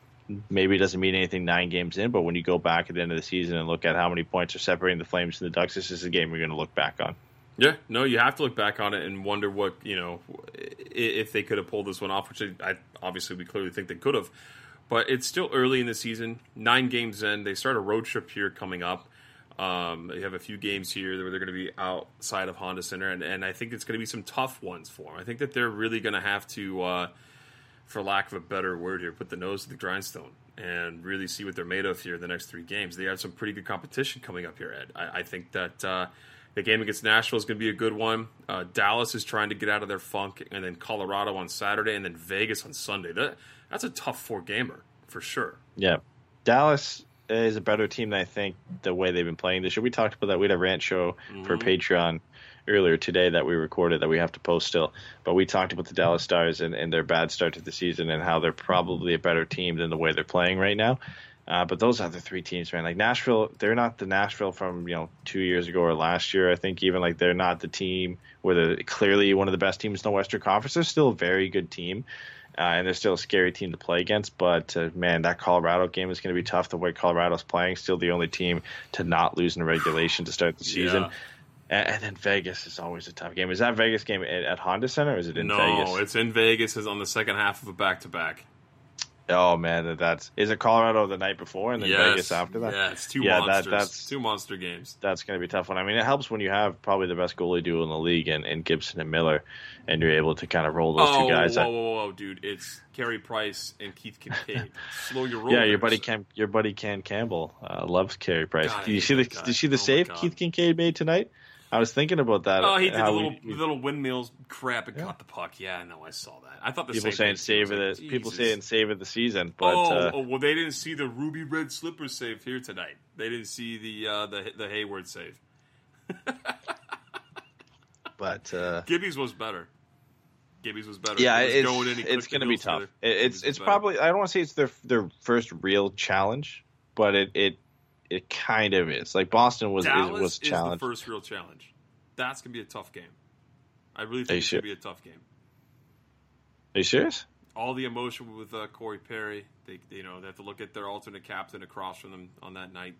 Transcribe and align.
maybe 0.48 0.76
it 0.76 0.78
doesn't 0.78 0.98
mean 0.98 1.14
anything 1.14 1.44
nine 1.44 1.68
games 1.68 1.98
in, 1.98 2.11
but 2.11 2.22
when 2.22 2.34
you 2.34 2.42
go 2.42 2.59
back 2.59 2.88
at 2.88 2.94
the 2.94 3.02
end 3.02 3.12
of 3.12 3.16
the 3.18 3.22
season 3.22 3.57
and 3.57 3.68
look 3.68 3.84
at 3.84 3.96
how 3.96 4.09
many 4.09 4.24
points 4.24 4.57
are 4.57 4.61
separating 4.61 4.98
the 4.98 5.05
Flames 5.05 5.40
and 5.40 5.50
the 5.50 5.55
Ducks, 5.55 5.74
this 5.74 5.90
is 5.90 6.05
a 6.05 6.11
game 6.11 6.30
you're 6.30 6.38
going 6.38 6.50
to 6.50 6.57
look 6.57 6.74
back 6.74 6.96
on. 7.00 7.14
Yeah, 7.57 7.76
no, 7.88 8.05
you 8.05 8.18
have 8.18 8.36
to 8.36 8.42
look 8.42 8.57
back 8.57 8.80
on 8.80 8.94
it 8.94 9.05
and 9.05 9.24
wonder 9.24 9.48
what 9.48 9.74
you 9.84 9.94
know 9.94 10.20
if 10.55 11.32
they 11.32 11.42
could 11.42 11.59
have 11.59 11.68
pulled 11.68 11.86
this 11.86 12.00
one 12.00 12.11
off, 12.11 12.28
which 12.28 12.42
I, 12.42 12.70
I 12.70 12.76
obviously 13.02 13.36
we 13.36 13.44
clearly 13.44 13.70
think 13.70 13.88
they 13.88 13.94
could 13.94 14.14
have. 14.14 14.30
But 14.88 15.09
it's 15.09 15.26
still 15.26 15.48
early 15.52 15.80
in 15.80 15.86
the 15.86 15.94
season. 15.94 16.40
Nine 16.57 16.88
games 16.88 17.22
in, 17.22 17.44
they 17.44 17.55
start 17.55 17.76
a 17.76 17.80
road 17.80 18.07
trip 18.07 18.30
here 18.30 18.50
coming 18.50 18.82
up. 18.82 19.09
Um, 19.59 20.09
they 20.12 20.22
have 20.22 20.34
a 20.34 20.38
few 20.38 20.57
games 20.57 20.90
here 20.90 21.16
where 21.22 21.30
they're 21.30 21.38
going 21.38 21.46
to 21.46 21.52
be 21.52 21.70
outside 21.78 22.48
of 22.48 22.57
Honda 22.57 22.82
Center, 22.82 23.11
and, 23.11 23.22
and 23.22 23.44
I 23.44 23.52
think 23.52 23.72
it's 23.72 23.84
going 23.84 23.94
to 23.94 24.00
be 24.00 24.07
some 24.07 24.24
tough 24.24 24.62
ones 24.62 24.88
for 24.88 25.12
them. 25.12 25.20
I 25.20 25.24
think 25.24 25.38
that 25.38 25.52
they're 25.52 25.70
really 25.70 26.00
going 26.00 26.14
to 26.14 26.20
have 26.20 26.46
to, 26.48 26.82
uh, 26.82 27.09
for 27.86 28.02
lack 28.02 28.26
of 28.28 28.34
a 28.34 28.40
better 28.40 28.76
word 28.76 29.00
here, 29.00 29.12
put 29.12 29.30
the 29.30 29.36
nose 29.36 29.62
to 29.64 29.68
the 29.68 29.76
grindstone 29.76 30.32
and 30.57 31.05
really 31.05 31.26
see 31.26 31.44
what 31.44 31.55
they're 31.55 31.64
made 31.64 31.84
of 31.84 32.00
here 32.00 32.16
in 32.16 32.20
the 32.20 32.28
next 32.28 32.46
three 32.46 32.62
games. 32.62 32.96
They 32.96 33.05
have 33.05 33.20
some 33.20 33.32
pretty 33.32 33.52
good 33.52 33.64
competition 33.64 34.22
coming 34.22 34.44
up 34.44 34.59
here, 34.59 34.72
Ed. 34.72 34.92
I, 34.94 35.20
I 35.20 35.22
think 35.22 35.52
that 35.52 35.84
uh, 35.84 36.07
the 36.55 36.62
game 36.62 36.80
against 36.80 37.05
Nashville 37.05 37.36
is 37.36 37.44
going 37.44 37.59
to 37.59 37.64
be 37.64 37.68
a 37.68 37.74
good 37.74 37.92
one. 37.92 38.28
Uh, 38.48 38.64
Dallas 38.72 39.14
is 39.14 39.24
trying 39.24 39.50
to 39.50 39.55
get 39.55 39.68
out 39.68 39.82
of 39.82 39.88
their 39.88 39.98
funk, 39.98 40.46
and 40.50 40.64
then 40.64 40.76
Colorado 40.76 41.36
on 41.36 41.48
Saturday, 41.48 41.94
and 41.94 42.05
then 42.05 42.16
Vegas 42.16 42.64
on 42.64 42.72
Sunday. 42.72 43.12
That 43.12 43.36
that's 43.70 43.84
a 43.84 43.90
tough 43.90 44.20
four 44.20 44.40
gamer 44.40 44.82
for 45.07 45.20
sure. 45.20 45.59
Yeah. 45.76 45.98
Dallas 46.44 47.05
is 47.29 47.57
a 47.57 47.61
better 47.61 47.89
team 47.89 48.11
than 48.11 48.20
I 48.20 48.25
think 48.25 48.57
the 48.83 48.95
way 48.95 49.11
they've 49.11 49.25
been 49.25 49.37
playing 49.37 49.62
this 49.62 49.77
year. 49.77 49.83
We 49.83 49.91
talked 49.91 50.14
about 50.14 50.29
that. 50.29 50.39
We 50.39 50.45
had 50.45 50.53
a 50.53 50.59
rant 50.59 50.83
show 50.83 51.16
for 51.45 51.57
Patreon 51.57 52.20
earlier 52.66 52.97
today 52.97 53.31
that 53.31 53.47
we 53.47 53.55
recorded 53.55 54.01
that 54.01 54.09
we 54.09 54.18
have 54.18 54.33
to 54.33 54.41
post 54.41 54.66
still. 54.66 54.93
But 55.22 55.35
we 55.35 55.47
talked 55.47 55.72
about 55.72 55.87
the 55.87 55.95
Dallas 55.95 56.22
Stars 56.22 56.61
and, 56.61 56.75
and 56.75 56.93
their 56.93 57.03
bad 57.03 57.31
start 57.31 57.55
to 57.55 57.62
the 57.62 57.72
season 57.72 58.11
and 58.11 58.22
how 58.22 58.41
they're 58.41 58.53
probably 58.53 59.14
a 59.14 59.18
better 59.18 59.45
team 59.45 59.77
than 59.77 59.91
the 59.91 59.97
way 59.97 60.12
they're 60.12 60.25
playing 60.25 60.59
right 60.59 60.77
now. 60.77 60.99
Uh, 61.47 61.66
but 61.66 61.79
those 61.79 62.01
other 62.01 62.20
three 62.20 62.41
teams, 62.41 62.72
man, 62.72 62.85
like 62.85 62.97
Nashville, 62.97 63.53
they're 63.59 63.75
not 63.75 63.99
the 63.99 64.07
Nashville 64.07 64.53
from 64.53 64.89
you 64.89 64.95
know 64.95 65.11
two 65.27 65.41
years 65.41 65.68
ago 65.68 65.81
or 65.81 65.93
last 65.93 66.33
year. 66.33 66.51
I 66.51 66.57
think 66.57 66.83
even 66.83 67.03
like 67.03 67.18
they're 67.18 67.35
not 67.35 67.61
the 67.61 67.68
team 67.68 68.16
where 68.41 68.55
they're 68.55 68.77
clearly 68.77 69.35
one 69.35 69.47
of 69.47 69.53
the 69.53 69.59
best 69.59 69.81
teams 69.81 70.01
in 70.01 70.05
the 70.05 70.11
Western 70.11 70.41
Conference. 70.41 70.72
They're 70.72 70.85
still 70.85 71.09
a 71.09 71.14
very 71.14 71.51
good 71.51 71.70
team, 71.70 72.07
uh, 72.57 72.62
and 72.62 72.86
they're 72.86 72.94
still 72.94 73.14
a 73.14 73.18
scary 73.18 73.52
team 73.52 73.72
to 73.72 73.78
play 73.78 74.00
against. 74.00 74.36
But 74.38 74.76
uh, 74.76 74.90
man, 74.94 75.22
that 75.22 75.38
Colorado 75.38 75.88
game 75.88 76.11
is 76.11 76.20
going 76.20 76.34
to 76.34 76.40
be 76.40 76.44
tough. 76.44 76.68
The 76.68 76.76
way 76.76 76.92
Colorado's 76.92 77.42
playing, 77.42 77.76
still 77.76 77.96
the 77.96 78.11
only 78.12 78.28
team 78.28 78.62
to 78.92 79.05
not 79.05 79.36
lose 79.36 79.57
in 79.57 79.62
regulation 79.62 80.24
to 80.26 80.32
start 80.32 80.59
the 80.59 80.64
season. 80.64 81.02
Yeah. 81.02 81.11
And, 81.70 81.88
and 81.88 82.02
then 82.02 82.14
Vegas 82.16 82.66
is 82.66 82.78
always 82.78 83.09
a 83.09 83.12
tough 83.12 83.34
game. 83.34 83.50
Is 83.50 83.61
that 83.61 83.74
Vegas 83.74 84.05
game 84.05 84.22
at, 84.22 84.44
at 84.44 84.59
Honda 84.59 84.88
Center 84.88 85.14
or 85.14 85.18
is 85.18 85.28
it 85.28 85.36
in 85.36 85.46
no, 85.46 85.57
Vegas? 85.57 85.90
No, 85.90 85.96
it's 85.96 86.14
in 86.14 86.32
Vegas. 86.32 86.76
Is 86.76 86.86
on 86.86 86.98
the 86.98 87.07
second 87.07 87.36
half 87.36 87.62
of 87.62 87.68
a 87.68 87.72
back 87.72 88.00
to 88.00 88.09
back. 88.09 88.44
Oh 89.27 89.57
man, 89.57 89.97
that's 89.97 90.31
is 90.37 90.51
it 90.51 90.59
Colorado 90.59 91.07
the 91.07 91.16
night 91.16 91.39
before 91.39 91.72
and 91.72 91.83
then 91.83 91.89
Yes, 91.89 92.11
Vegas 92.11 92.33
after 92.33 92.59
that? 92.61 92.72
Yeah, 92.75 92.91
it's 92.91 93.07
two 93.07 93.22
Yeah, 93.22 93.41
that- 93.41 93.47
monsters. 93.47 93.70
that's- 93.70 94.07
two 94.07 94.20
monster 94.20 94.57
games. 94.59 94.99
That's 95.01 95.22
going 95.22 95.37
to 95.37 95.41
be 95.41 95.47
a 95.47 95.49
tough 95.49 95.70
one. 95.70 95.79
I 95.79 95.83
mean, 95.83 95.97
it 95.97 96.05
helps 96.05 96.31
when 96.31 96.43
you 96.43 96.51
have 96.51 96.81
probably 96.83 97.07
the 97.07 97.14
best 97.14 97.35
goalie 97.37 97.62
duo 97.62 97.83
in 97.83 97.89
the 97.89 97.99
league 97.99 98.29
and, 98.29 98.45
and 98.45 98.62
Gibson 98.64 99.01
and 99.01 99.11
Miller, 99.11 99.43
and 99.89 100.03
you're 100.03 100.12
able 100.12 100.35
to 100.35 100.47
kind 100.47 100.66
of 100.66 100.75
roll 100.75 100.95
those 100.95 101.09
oh, 101.11 101.22
two 101.22 101.33
guys. 101.33 101.57
whoa, 101.57 101.70
whoa, 101.70 101.95
whoa, 101.95 102.12
dude! 102.12 102.41
It's 102.45 102.81
Carey 102.93 103.18
Price 103.18 103.75
and 103.81 103.95
Keith 103.95 104.18
Kinkaid. 104.20 104.68
Slow 105.09 105.25
your 105.25 105.41
roll. 105.41 105.53
yeah, 105.53 105.64
your 105.64 105.79
buddy. 105.79 105.99
Cam, 105.99 106.27
your 106.35 106.49
buddy 106.49 106.75
Ken 106.75 107.01
Campbell 107.01 107.55
uh, 107.62 107.87
loves 107.87 108.16
Carey 108.16 108.47
Price. 108.47 108.70
God, 108.70 108.85
did 108.85 108.93
you 108.93 109.01
see 109.01 109.14
the 109.14 109.22
that 109.22 109.33
guy. 109.35 109.41
Did 109.41 109.49
you 109.49 109.55
see 109.55 109.66
the 109.68 109.75
Oh 109.75 109.77
save 109.77 110.12
Keith 110.14 110.37
Kinkaid 110.37 110.77
made 110.77 110.97
tonight? 110.97 111.31
I 111.75 111.79
was 111.81 111.93
thinking 111.93 112.20
about 112.20 112.45
that. 112.45 112.62
Oh, 112.64 112.77
he 112.77 112.89
did 112.89 113.01
the 113.01 113.11
little 113.11 113.35
little 113.43 113.81
windmills 113.81 114.31
crap 114.49 114.87
and 114.87 114.97
caught 114.97 115.18
the 115.18 115.25
puck. 115.25 115.59
Yeah, 115.59 115.79
I 115.79 115.83
know, 115.83 116.05
I 116.05 116.11
saw 116.11 116.39
that. 116.45 116.61
I 116.62 116.70
thought 116.70 116.87
the 116.87 116.93
people 116.93 117.11
saying 117.11 117.35
save 117.35 117.72
of 117.72 117.79
the 117.79 118.01
like, 118.01 118.11
people 118.11 118.31
saying 118.31 118.61
save 118.61 118.91
of 118.91 119.01
the 119.01 119.05
season, 119.05 119.53
but 119.57 119.75
oh, 119.75 119.85
uh, 119.91 120.11
oh, 120.14 120.20
well, 120.20 120.39
they 120.39 120.55
didn't 120.55 120.72
see 120.72 120.95
the 120.95 121.09
ruby 121.09 121.43
red 121.43 121.72
slipper 121.72 122.07
save 122.07 122.45
here 122.45 122.61
tonight. 122.61 122.95
They 123.16 123.29
didn't 123.29 123.47
see 123.49 123.79
the 123.79 124.07
uh, 124.09 124.27
the 124.27 124.53
the 124.57 124.68
Hayward 124.68 125.09
save. 125.09 125.41
but 128.18 128.55
uh, 128.55 128.83
Gibby's 128.83 129.16
was 129.18 129.33
better. 129.33 129.66
Gibby's 130.62 130.87
was 130.87 130.99
better. 130.99 131.20
Yeah, 131.20 131.43
was 131.43 131.55
it's, 131.55 131.66
going 131.66 131.89
in, 131.89 131.99
it's 132.07 132.29
going 132.29 132.43
to 132.43 132.47
be 132.47 132.57
tough. 132.57 132.83
It- 133.03 133.16
It's 133.16 133.43
it's 133.43 133.59
probably 133.59 133.99
I 133.99 134.07
don't 134.07 134.18
want 134.18 134.29
to 134.29 134.33
say 134.33 134.43
it's 134.43 134.53
their 134.53 134.70
their 134.85 135.09
first 135.22 135.51
real 135.61 135.91
challenge, 135.91 136.64
but 136.95 137.16
it 137.16 137.33
it 137.35 137.59
it 138.11 138.28
kind 138.30 138.74
of 138.74 138.90
is. 138.90 139.14
Like 139.14 139.30
Boston 139.30 139.72
was 139.72 139.84
Dallas 139.84 140.20
was 140.20 140.32
is 140.34 140.38
the 140.40 140.46
challenged. 140.46 140.80
first 140.80 141.07
real 141.09 141.20
challenge. 141.20 141.72
That's 142.16 142.42
gonna 142.42 142.52
be 142.52 142.61
a 142.61 142.64
tough 142.64 142.92
game. 142.92 143.05
I 143.96 144.02
really 144.02 144.24
think 144.24 144.38
it's 144.38 144.46
sure? 144.46 144.61
gonna 144.61 144.72
be 144.74 144.78
a 144.78 144.82
tough 144.82 145.02
game. 145.02 145.20
Are 146.74 146.78
you 146.78 146.84
serious? 146.84 147.24
All 147.57 147.74
the 147.74 147.84
emotion 147.84 148.36
with 148.36 148.52
uh, 148.52 148.66
Corey 148.72 148.98
Perry. 148.98 149.46
They, 149.66 149.78
they, 149.88 149.96
you 149.96 150.02
know, 150.02 150.20
they 150.20 150.26
have 150.26 150.36
to 150.36 150.42
look 150.42 150.61
at 150.61 150.74
their 150.74 150.88
alternate 150.88 151.22
captain 151.24 151.62
across 151.62 151.98
from 152.00 152.11
them 152.11 152.30
on 152.42 152.55
that 152.55 152.72
night, 152.72 152.94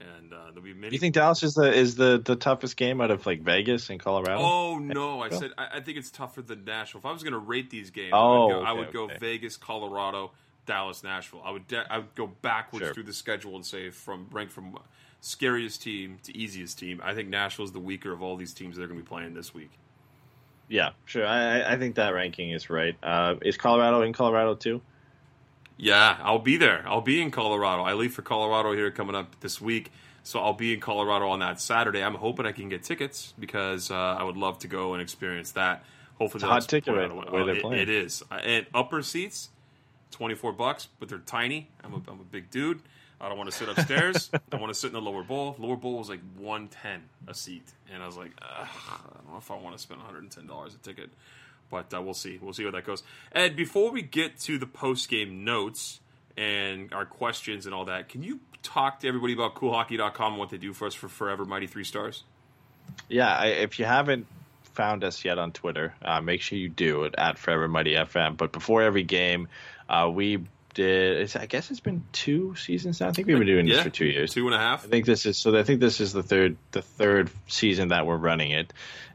and 0.00 0.32
uh, 0.32 0.46
there'll 0.48 0.62
be 0.62 0.74
many. 0.74 0.92
You 0.94 0.98
think 0.98 1.14
Dallas 1.14 1.42
is 1.44 1.54
the 1.54 1.72
is 1.72 1.94
the 1.94 2.20
the 2.24 2.34
toughest 2.34 2.76
game 2.76 3.00
out 3.00 3.12
of 3.12 3.24
like 3.24 3.42
Vegas 3.42 3.90
and 3.90 4.00
Colorado? 4.00 4.40
Oh 4.42 4.78
no! 4.78 5.20
I 5.20 5.30
said 5.30 5.52
I, 5.56 5.76
I 5.76 5.80
think 5.80 5.96
it's 5.98 6.10
tougher 6.10 6.42
than 6.42 6.64
Nashville. 6.64 6.98
If 7.00 7.06
I 7.06 7.12
was 7.12 7.22
going 7.22 7.34
to 7.34 7.38
rate 7.38 7.70
these 7.70 7.90
games, 7.90 8.10
Oh, 8.12 8.18
I 8.18 8.32
would 8.46 8.52
go, 8.52 8.62
I 8.62 8.72
would 8.72 8.92
go 8.92 9.04
okay. 9.04 9.16
Vegas, 9.20 9.56
Colorado, 9.56 10.32
Dallas, 10.66 11.02
Nashville. 11.04 11.42
I 11.44 11.50
would 11.50 11.66
de- 11.68 11.92
I 11.92 11.98
would 11.98 12.14
go 12.14 12.26
backwards 12.26 12.86
Sure. 12.86 12.94
through 12.94 13.02
the 13.04 13.12
schedule 13.12 13.54
and 13.56 13.64
say 13.64 13.90
from 13.90 14.28
rank 14.30 14.50
from 14.50 14.78
scariest 15.20 15.82
team 15.82 16.18
to 16.24 16.36
easiest 16.36 16.78
team. 16.78 17.00
I 17.04 17.14
think 17.14 17.28
Nashville's 17.28 17.72
the 17.72 17.80
weaker 17.80 18.12
of 18.12 18.22
all 18.22 18.36
these 18.36 18.52
teams 18.54 18.76
that 18.76 18.82
are 18.82 18.86
going 18.86 18.98
to 18.98 19.04
be 19.04 19.08
playing 19.08 19.34
this 19.34 19.54
week. 19.54 19.70
Yeah, 20.68 20.90
sure. 21.04 21.26
I 21.26 21.72
I- 21.74 21.76
think 21.78 21.96
that 21.96 22.14
ranking 22.14 22.50
is 22.50 22.70
right. 22.70 22.96
Uh, 23.02 23.36
is 23.42 23.56
Colorado 23.56 24.02
in 24.02 24.12
Colorado 24.12 24.54
too? 24.54 24.80
Yeah, 25.76 26.18
I'll 26.22 26.38
be 26.38 26.56
there. 26.56 26.84
I'll 26.86 27.00
be 27.00 27.20
in 27.20 27.30
Colorado. 27.30 27.82
I 27.82 27.94
leave 27.94 28.14
for 28.14 28.22
Colorado 28.22 28.72
here 28.72 28.90
coming 28.90 29.16
up 29.16 29.40
this 29.40 29.60
week, 29.60 29.90
so 30.22 30.38
I'll 30.40 30.52
be 30.54 30.72
in 30.72 30.80
Colorado 30.80 31.28
on 31.28 31.40
that 31.40 31.60
Saturday. 31.60 32.02
I'm 32.02 32.14
hoping 32.14 32.46
I 32.46 32.52
can 32.52 32.68
get 32.68 32.84
tickets 32.84 33.34
because 33.38 33.90
uh, 33.90 33.94
I 33.94 34.22
would 34.22 34.36
love 34.36 34.58
to 34.60 34.68
go 34.68 34.94
and 34.94 35.02
experience 35.02 35.50
that. 35.52 35.84
Hopefully, 36.18 36.38
It's 36.38 36.44
a 36.44 36.46
hot 36.46 36.68
ticket 36.68 36.94
right 36.94 37.32
where 37.32 37.44
they're 37.44 37.56
it- 37.56 37.60
playing. 37.62 37.82
It 37.82 37.88
is, 37.88 38.22
Uh, 38.30 38.34
and 38.36 38.66
upper 38.72 39.02
seats, 39.02 39.50
twenty 40.14 40.34
four 40.34 40.52
bucks, 40.52 40.88
but 40.98 41.08
they're 41.08 41.18
tiny. 41.18 41.68
I'm 41.82 41.92
a, 41.94 41.96
I'm 42.08 42.20
a 42.20 42.24
big 42.24 42.50
dude. 42.50 42.80
I 43.20 43.28
don't 43.28 43.38
want 43.38 43.50
to 43.50 43.56
sit 43.56 43.68
upstairs. 43.68 44.30
I 44.52 44.56
want 44.56 44.72
to 44.72 44.78
sit 44.78 44.88
in 44.88 44.92
the 44.92 45.00
lower 45.00 45.22
bowl. 45.22 45.56
Lower 45.58 45.76
bowl 45.76 45.98
was 45.98 46.08
like 46.08 46.20
one 46.36 46.68
ten 46.68 47.02
a 47.26 47.34
seat, 47.34 47.66
and 47.92 48.02
I 48.02 48.06
was 48.06 48.16
like, 48.16 48.30
Ugh, 48.40 48.68
I 48.68 49.16
don't 49.16 49.32
know 49.32 49.38
if 49.38 49.50
I 49.50 49.56
want 49.56 49.76
to 49.76 49.82
spend 49.82 50.00
one 50.00 50.06
hundred 50.06 50.22
and 50.22 50.32
ten 50.32 50.46
dollars 50.46 50.74
a 50.74 50.78
ticket. 50.78 51.10
But 51.70 51.92
uh, 51.92 52.00
we'll 52.02 52.14
see. 52.14 52.38
We'll 52.40 52.52
see 52.52 52.62
where 52.62 52.72
that 52.72 52.84
goes. 52.84 53.02
Ed, 53.32 53.56
before 53.56 53.90
we 53.90 54.02
get 54.02 54.38
to 54.40 54.58
the 54.58 54.66
post 54.66 55.08
game 55.08 55.44
notes 55.44 56.00
and 56.36 56.92
our 56.92 57.06
questions 57.06 57.66
and 57.66 57.74
all 57.74 57.86
that, 57.86 58.08
can 58.08 58.22
you 58.22 58.40
talk 58.62 59.00
to 59.00 59.08
everybody 59.08 59.32
about 59.32 59.54
coolhockey.com 59.54 60.32
and 60.32 60.38
what 60.38 60.50
they 60.50 60.58
do 60.58 60.72
for 60.72 60.86
us 60.86 60.94
for 60.94 61.08
Forever 61.08 61.44
Mighty 61.44 61.66
Three 61.66 61.84
Stars? 61.84 62.24
Yeah, 63.08 63.34
I, 63.34 63.46
if 63.46 63.78
you 63.78 63.84
haven't 63.86 64.26
found 64.74 65.04
us 65.04 65.24
yet 65.24 65.38
on 65.38 65.52
Twitter, 65.52 65.94
uh, 66.02 66.20
make 66.20 66.42
sure 66.42 66.58
you 66.58 66.68
do 66.68 67.04
it 67.04 67.14
at 67.16 67.38
Forever 67.38 67.68
Mighty 67.68 67.94
FM. 67.94 68.36
But 68.36 68.52
before 68.52 68.82
every 68.82 69.04
game, 69.04 69.48
uh, 69.94 70.08
we 70.08 70.44
did. 70.74 71.22
It's, 71.22 71.36
I 71.36 71.46
guess 71.46 71.70
it's 71.70 71.80
been 71.80 72.04
two 72.12 72.54
seasons 72.56 73.00
now. 73.00 73.08
I 73.08 73.12
think 73.12 73.28
we've 73.28 73.38
been 73.38 73.46
doing 73.46 73.66
this 73.66 73.80
for 73.80 73.90
two 73.90 74.06
years. 74.06 74.34
Two 74.34 74.46
and 74.46 74.54
a 74.54 74.58
half. 74.58 74.84
I 74.84 74.88
think 74.88 75.06
this 75.06 75.24
is 75.24 75.38
so. 75.38 75.56
I 75.56 75.62
think 75.62 75.80
this 75.80 76.00
is 76.00 76.12
the 76.12 76.22
third 76.22 76.56
the 76.72 76.82
third 76.82 77.30
season 77.46 77.88
that 77.88 78.06
we're 78.06 78.16
running 78.16 78.50
it. 78.50 78.72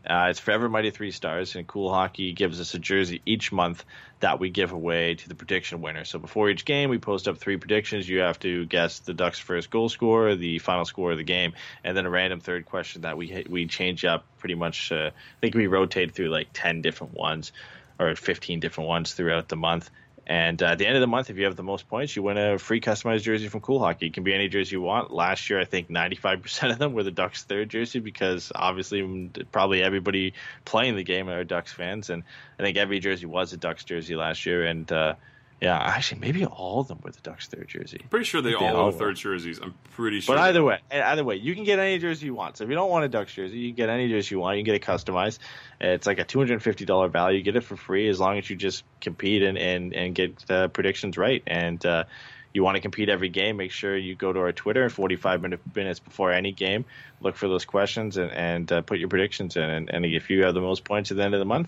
Uh, 0.10 0.28
it's 0.30 0.40
Forever 0.40 0.70
Mighty 0.70 0.92
Three 0.92 1.12
Stars, 1.12 1.56
and 1.56 1.68
Cool 1.68 1.94
Hockey 1.94 2.32
gives 2.32 2.62
us 2.62 2.74
a 2.74 2.80
jersey 2.80 3.22
each 3.26 3.52
month 3.52 3.84
that 4.22 4.40
we 4.40 4.50
give 4.50 4.72
away 4.72 5.16
to 5.16 5.30
the 5.30 5.36
prediction 5.36 5.82
winner. 5.82 6.06
So 6.06 6.20
before 6.20 6.50
each 6.50 6.66
game, 6.66 6.90
we 6.90 6.98
post 6.98 7.28
up 7.28 7.38
three 7.38 7.58
predictions. 7.58 8.08
You 8.08 8.20
have 8.20 8.40
to 8.40 8.66
guess 8.66 9.00
the 9.00 9.14
Ducks' 9.14 9.40
first 9.40 9.70
goal 9.70 9.90
score, 9.90 10.36
the 10.36 10.60
final 10.60 10.86
score 10.86 11.12
of 11.12 11.18
the 11.18 11.24
game, 11.24 11.54
and 11.84 11.96
then 11.96 12.06
a 12.06 12.10
random 12.10 12.40
third 12.40 12.66
question 12.66 13.02
that 13.02 13.18
we 13.18 13.46
we 13.50 13.68
change 13.68 14.06
up 14.06 14.26
pretty 14.40 14.56
much. 14.56 14.92
Uh, 14.92 15.12
I 15.14 15.40
think 15.42 15.56
we 15.56 15.68
rotate 15.68 16.14
through 16.14 16.30
like 16.30 16.48
ten 16.54 16.82
different 16.82 17.14
ones 17.14 17.52
or 18.00 18.16
fifteen 18.16 18.62
different 18.62 18.88
ones 18.88 19.14
throughout 19.14 19.50
the 19.50 19.58
month. 19.58 19.90
And 20.30 20.62
uh, 20.62 20.68
at 20.68 20.78
the 20.78 20.86
end 20.86 20.96
of 20.96 21.02
the 21.02 21.08
month, 21.08 21.32
if 21.32 21.38
you 21.38 21.46
have 21.46 21.56
the 21.56 21.64
most 21.64 21.90
points, 21.90 22.16
you 22.16 22.22
win 22.22 22.38
a 22.38 22.60
free 22.60 22.80
customized 22.80 23.24
jersey 23.24 23.48
from 23.48 23.62
Cool 23.62 23.80
Hockey. 23.80 24.06
It 24.06 24.14
can 24.14 24.24
be 24.24 24.32
any 24.32 24.48
jersey 24.48 24.76
you 24.76 24.82
want. 24.82 25.10
Last 25.10 25.50
year, 25.50 25.60
I 25.60 25.66
think 25.66 25.90
95% 25.90 26.72
of 26.72 26.78
them 26.78 26.94
were 26.94 27.02
the 27.02 27.10
Ducks' 27.10 27.44
third 27.44 27.70
jersey 27.70 28.00
because 28.00 28.52
obviously 28.54 29.32
probably 29.52 29.82
everybody 29.82 30.36
playing 30.66 30.96
the 30.96 31.04
game 31.04 31.30
are 31.30 31.44
Ducks 31.44 31.74
fans. 31.74 32.12
And 32.12 32.22
I 32.60 32.64
think 32.64 32.78
every 32.78 33.00
jersey 33.00 33.26
was 33.26 33.54
a 33.54 33.58
Ducks 33.58 33.84
jersey 33.84 34.16
last 34.16 34.46
year. 34.46 34.66
And 34.66 34.92
uh, 34.92 35.16
yeah, 35.62 35.78
actually, 35.78 36.22
maybe 36.22 36.46
all 36.46 36.80
of 36.80 36.88
them 36.88 37.00
were 37.04 37.12
the 37.12 37.20
Ducks' 37.22 37.48
third 37.48 37.68
jersey. 37.68 38.02
Pretty 38.10 38.26
sure 38.26 38.42
they 38.42 38.52
They 38.52 38.56
all 38.56 38.76
all 38.76 38.86
were. 38.88 38.92
third 38.92 39.18
jerseys. 39.18 39.60
I'm 39.62 39.74
pretty 39.96 40.22
sure. 40.22 40.36
But 40.36 40.42
either 40.44 40.64
way, 40.64 40.80
either 40.92 41.24
way, 41.24 41.36
you 41.36 41.54
can 41.54 41.66
get 41.66 41.80
any 41.80 42.00
jersey 42.00 42.28
you 42.28 42.34
want. 42.34 42.58
So 42.58 42.64
if 42.64 42.70
you 42.70 42.76
don't 42.76 42.90
want 42.90 43.04
a 43.04 43.10
Ducks 43.10 43.34
jersey, 43.34 43.58
you 43.58 43.70
can 43.70 43.76
get 43.76 43.90
any 43.90 44.08
jersey 44.08 44.36
you 44.36 44.40
want. 44.40 44.58
You 44.58 44.64
can 44.64 44.74
get 44.74 44.82
it 44.82 44.86
customized. 44.86 45.40
It's 45.82 46.08
like 46.08 46.20
a 46.20 46.24
two 46.24 46.40
hundred 46.40 46.54
and 46.54 46.64
fifty 46.64 46.86
dollar 46.86 47.10
value. 47.10 47.38
You 47.40 47.44
get 47.44 47.56
it 47.58 47.64
for 47.64 47.76
free 47.76 48.08
as 48.08 48.20
long 48.20 48.38
as 48.38 48.50
you 48.50 48.56
just 48.56 48.84
compete 49.02 49.44
and 49.44 49.58
and 49.58 49.94
and 49.94 50.16
get 50.16 50.38
the 50.48 50.70
predictions 50.70 51.18
right. 51.18 51.44
And 51.46 51.86
uh, 51.86 52.06
you 52.54 52.64
want 52.64 52.76
to 52.76 52.82
compete 52.82 53.10
every 53.10 53.30
game, 53.30 53.58
make 53.58 53.72
sure 53.72 53.96
you 53.96 54.16
go 54.16 54.32
to 54.32 54.40
our 54.40 54.52
Twitter 54.54 54.90
forty 54.90 55.18
five 55.18 55.42
minute, 55.42 55.60
minutes 55.76 56.00
before 56.00 56.32
any 56.32 56.52
game. 56.52 56.86
Look 57.22 57.36
for 57.36 57.48
those 57.50 57.66
questions 57.66 58.16
and 58.16 58.32
and 58.32 58.72
uh, 58.72 58.82
put 58.82 58.98
your 59.00 59.10
predictions 59.10 59.58
in. 59.58 59.64
And, 59.64 59.90
and 59.90 60.06
if 60.06 60.30
you 60.30 60.46
have 60.46 60.54
the 60.54 60.62
most 60.62 60.86
points 60.86 61.12
at 61.12 61.18
the 61.18 61.24
end 61.24 61.34
of 61.34 61.40
the 61.40 61.46
month, 61.46 61.68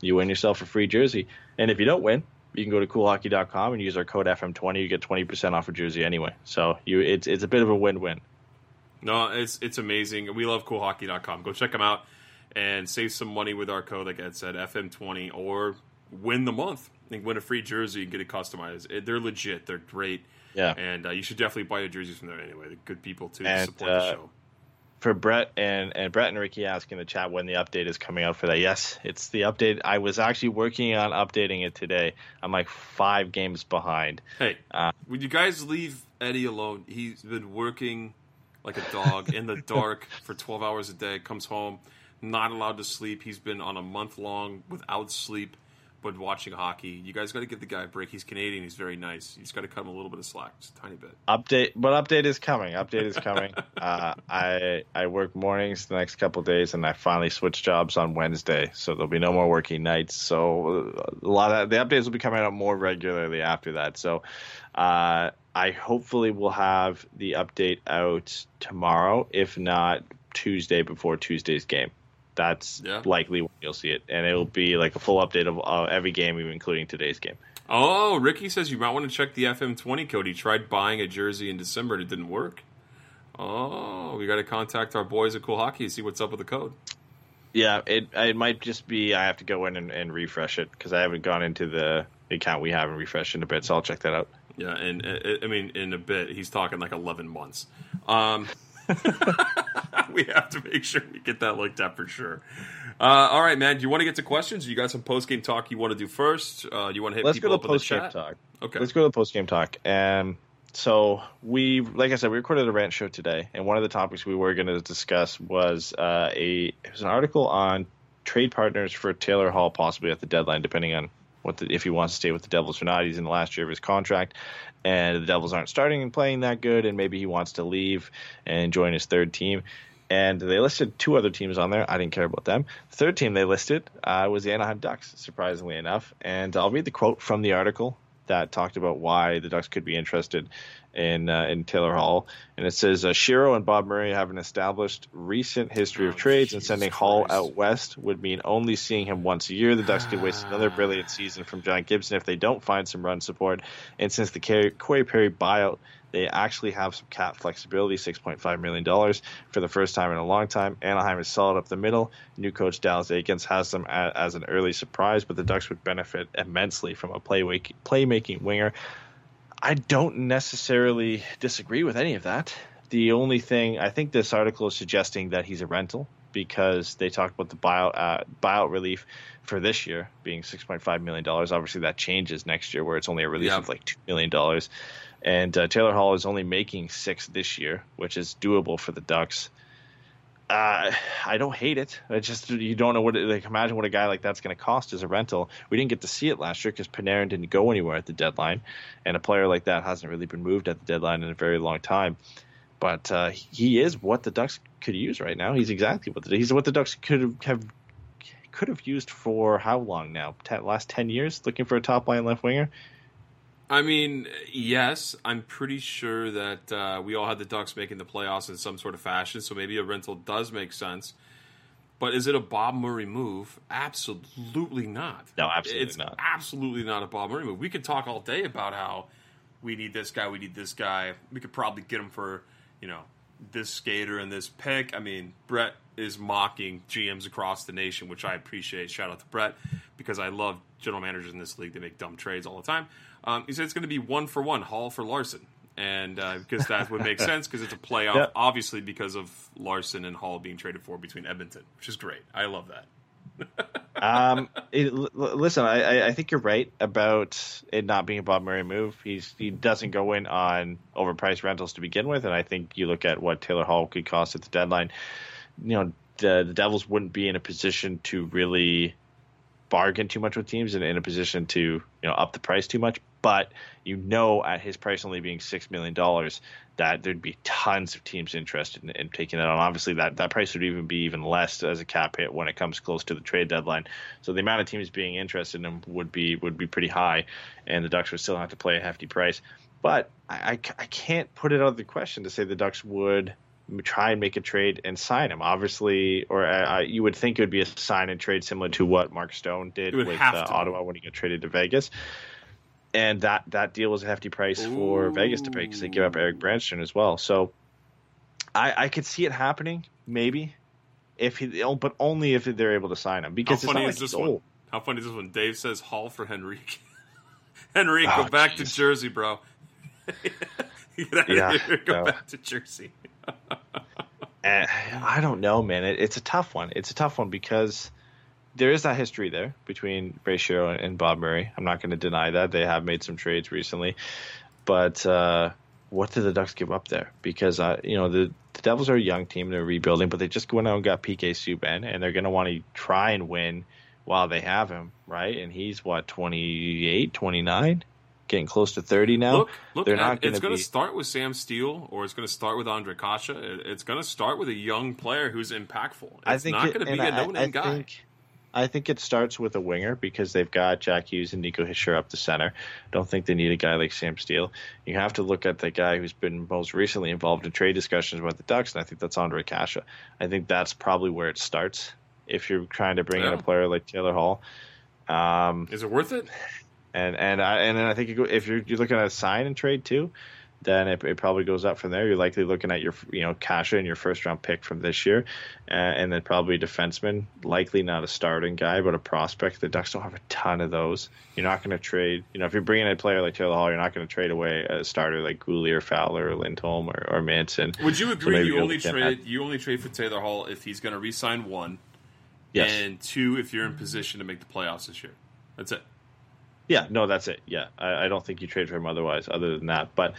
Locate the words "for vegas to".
304.64-305.50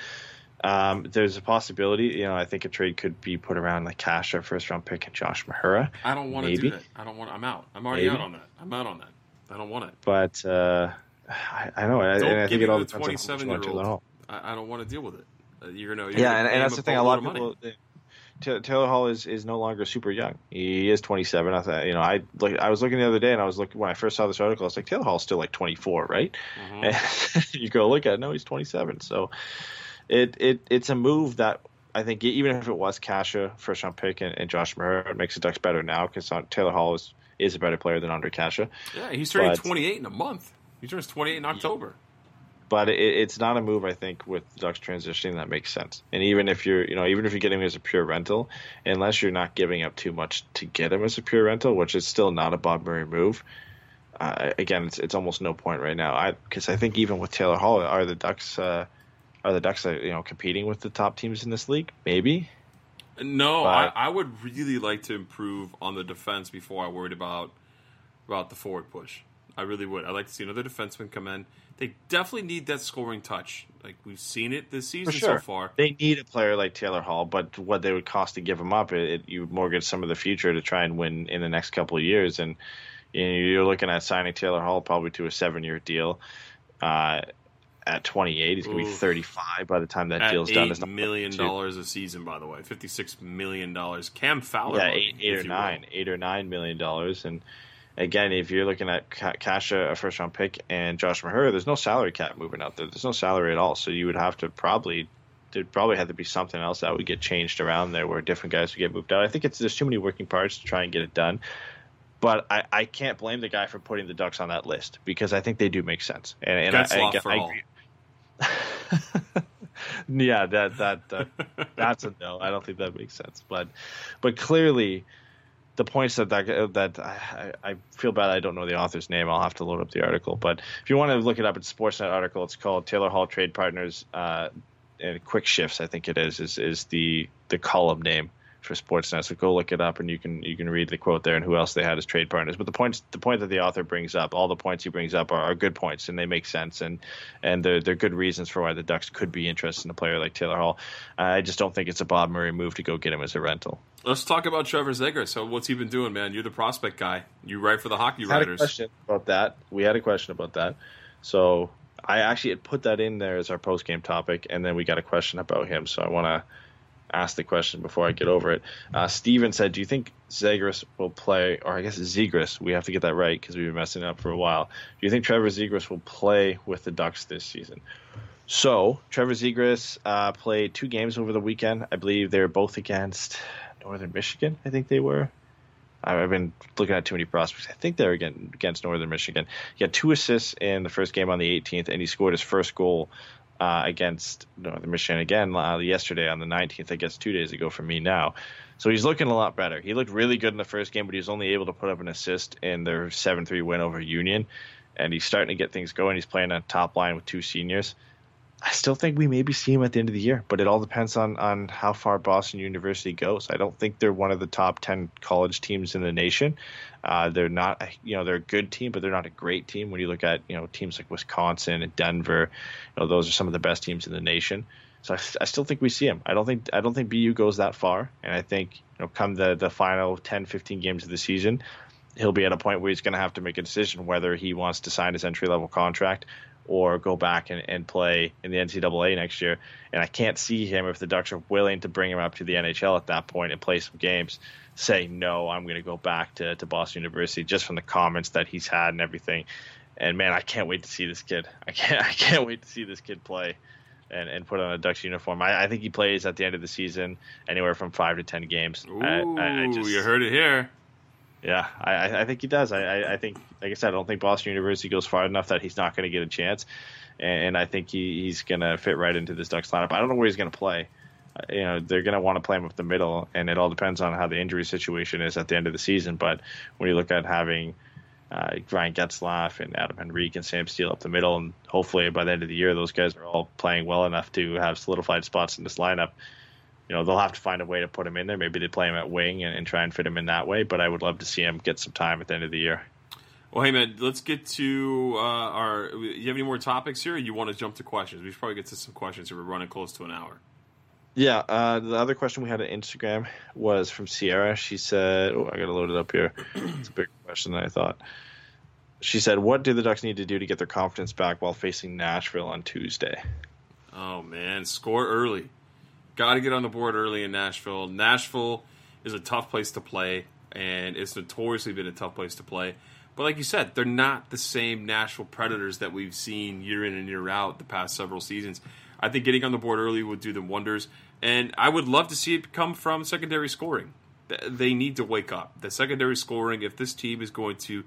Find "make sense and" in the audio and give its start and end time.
115.84-116.76, 146.26-147.00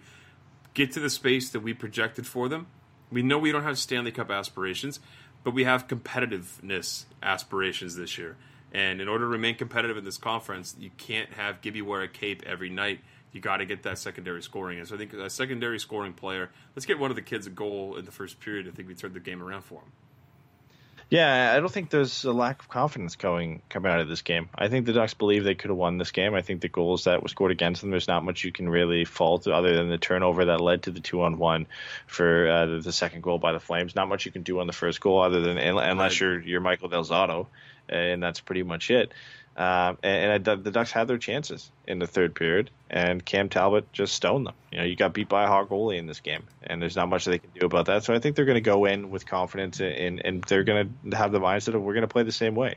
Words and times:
get 0.74 0.92
to 0.92 1.00
the 1.00 1.10
space 1.10 1.50
that 1.50 1.60
we 1.60 1.74
projected 1.74 2.26
for 2.26 2.48
them, 2.48 2.66
we 3.10 3.22
know 3.22 3.38
we 3.38 3.52
don't 3.52 3.62
have 3.62 3.78
Stanley 3.78 4.12
Cup 4.12 4.30
aspirations, 4.30 5.00
but 5.44 5.52
we 5.52 5.64
have 5.64 5.86
competitiveness 5.86 7.04
aspirations 7.22 7.96
this 7.96 8.16
year. 8.16 8.36
And 8.72 9.00
in 9.00 9.08
order 9.08 9.24
to 9.24 9.28
remain 9.28 9.56
competitive 9.56 9.96
in 9.96 10.04
this 10.04 10.18
conference, 10.18 10.76
you 10.78 10.90
can't 10.96 11.32
have 11.34 11.60
Gibby 11.60 11.82
wear 11.82 12.02
a 12.02 12.08
cape 12.08 12.42
every 12.46 12.70
night 12.70 13.00
you 13.32 13.40
got 13.40 13.58
to 13.58 13.66
get 13.66 13.82
that 13.84 13.98
secondary 13.98 14.42
scoring. 14.42 14.78
And 14.78 14.88
so 14.88 14.94
I 14.94 14.98
think 14.98 15.12
a 15.12 15.30
secondary 15.30 15.78
scoring 15.78 16.12
player, 16.12 16.50
let's 16.74 16.86
get 16.86 16.98
one 16.98 17.10
of 17.10 17.16
the 17.16 17.22
kids 17.22 17.46
a 17.46 17.50
goal 17.50 17.96
in 17.96 18.04
the 18.04 18.10
first 18.10 18.40
period. 18.40 18.66
I 18.66 18.70
think 18.72 18.88
we 18.88 18.94
turned 18.94 19.14
the 19.14 19.20
game 19.20 19.42
around 19.42 19.62
for 19.62 19.80
him. 19.80 19.92
Yeah, 21.10 21.52
I 21.56 21.58
don't 21.58 21.72
think 21.72 21.90
there's 21.90 22.24
a 22.24 22.32
lack 22.32 22.60
of 22.60 22.68
confidence 22.68 23.16
going 23.16 23.62
coming 23.68 23.90
out 23.90 23.98
of 23.98 24.08
this 24.08 24.22
game. 24.22 24.48
I 24.54 24.68
think 24.68 24.86
the 24.86 24.92
Ducks 24.92 25.12
believe 25.12 25.42
they 25.42 25.56
could 25.56 25.70
have 25.70 25.76
won 25.76 25.98
this 25.98 26.12
game. 26.12 26.34
I 26.34 26.42
think 26.42 26.60
the 26.60 26.68
goals 26.68 27.04
that 27.04 27.20
were 27.20 27.28
scored 27.28 27.50
against 27.50 27.80
them, 27.80 27.90
there's 27.90 28.06
not 28.06 28.24
much 28.24 28.44
you 28.44 28.52
can 28.52 28.68
really 28.68 29.04
fault 29.04 29.48
other 29.48 29.74
than 29.74 29.88
the 29.88 29.98
turnover 29.98 30.44
that 30.44 30.60
led 30.60 30.84
to 30.84 30.92
the 30.92 31.00
two 31.00 31.22
on 31.22 31.36
one 31.36 31.66
for 32.06 32.48
uh, 32.48 32.78
the 32.78 32.92
second 32.92 33.24
goal 33.24 33.38
by 33.38 33.52
the 33.52 33.58
Flames. 33.58 33.96
Not 33.96 34.08
much 34.08 34.24
you 34.24 34.30
can 34.30 34.42
do 34.42 34.60
on 34.60 34.68
the 34.68 34.72
first 34.72 35.00
goal 35.00 35.20
other 35.20 35.40
than 35.40 35.58
unless 35.58 36.20
you're 36.20 36.40
you're 36.40 36.60
Michael 36.60 36.88
Del 36.88 37.04
Zotto, 37.04 37.48
and 37.88 38.22
that's 38.22 38.40
pretty 38.40 38.62
much 38.62 38.92
it. 38.92 39.12
Um, 39.56 39.98
and, 40.02 40.46
and 40.46 40.64
the 40.64 40.70
Ducks 40.70 40.92
had 40.92 41.08
their 41.08 41.18
chances 41.18 41.70
in 41.86 41.98
the 41.98 42.06
third 42.06 42.34
period, 42.34 42.70
and 42.88 43.22
Cam 43.22 43.48
Talbot 43.48 43.92
just 43.92 44.14
stoned 44.14 44.46
them. 44.46 44.54
You 44.72 44.78
know, 44.78 44.84
you 44.84 44.96
got 44.96 45.12
beat 45.12 45.28
by 45.28 45.44
a 45.44 45.48
hog 45.48 45.68
goalie 45.68 45.98
in 45.98 46.06
this 46.06 46.20
game, 46.20 46.44
and 46.62 46.80
there's 46.80 46.96
not 46.96 47.08
much 47.08 47.24
they 47.24 47.38
can 47.38 47.50
do 47.58 47.66
about 47.66 47.86
that. 47.86 48.04
So 48.04 48.14
I 48.14 48.20
think 48.20 48.36
they're 48.36 48.44
going 48.44 48.54
to 48.54 48.60
go 48.60 48.84
in 48.84 49.10
with 49.10 49.26
confidence, 49.26 49.80
and, 49.80 50.24
and 50.24 50.42
they're 50.44 50.64
going 50.64 50.94
to 51.10 51.16
have 51.16 51.32
the 51.32 51.40
mindset 51.40 51.74
of 51.74 51.82
we're 51.82 51.94
going 51.94 52.02
to 52.02 52.08
play 52.08 52.22
the 52.22 52.32
same 52.32 52.54
way 52.54 52.76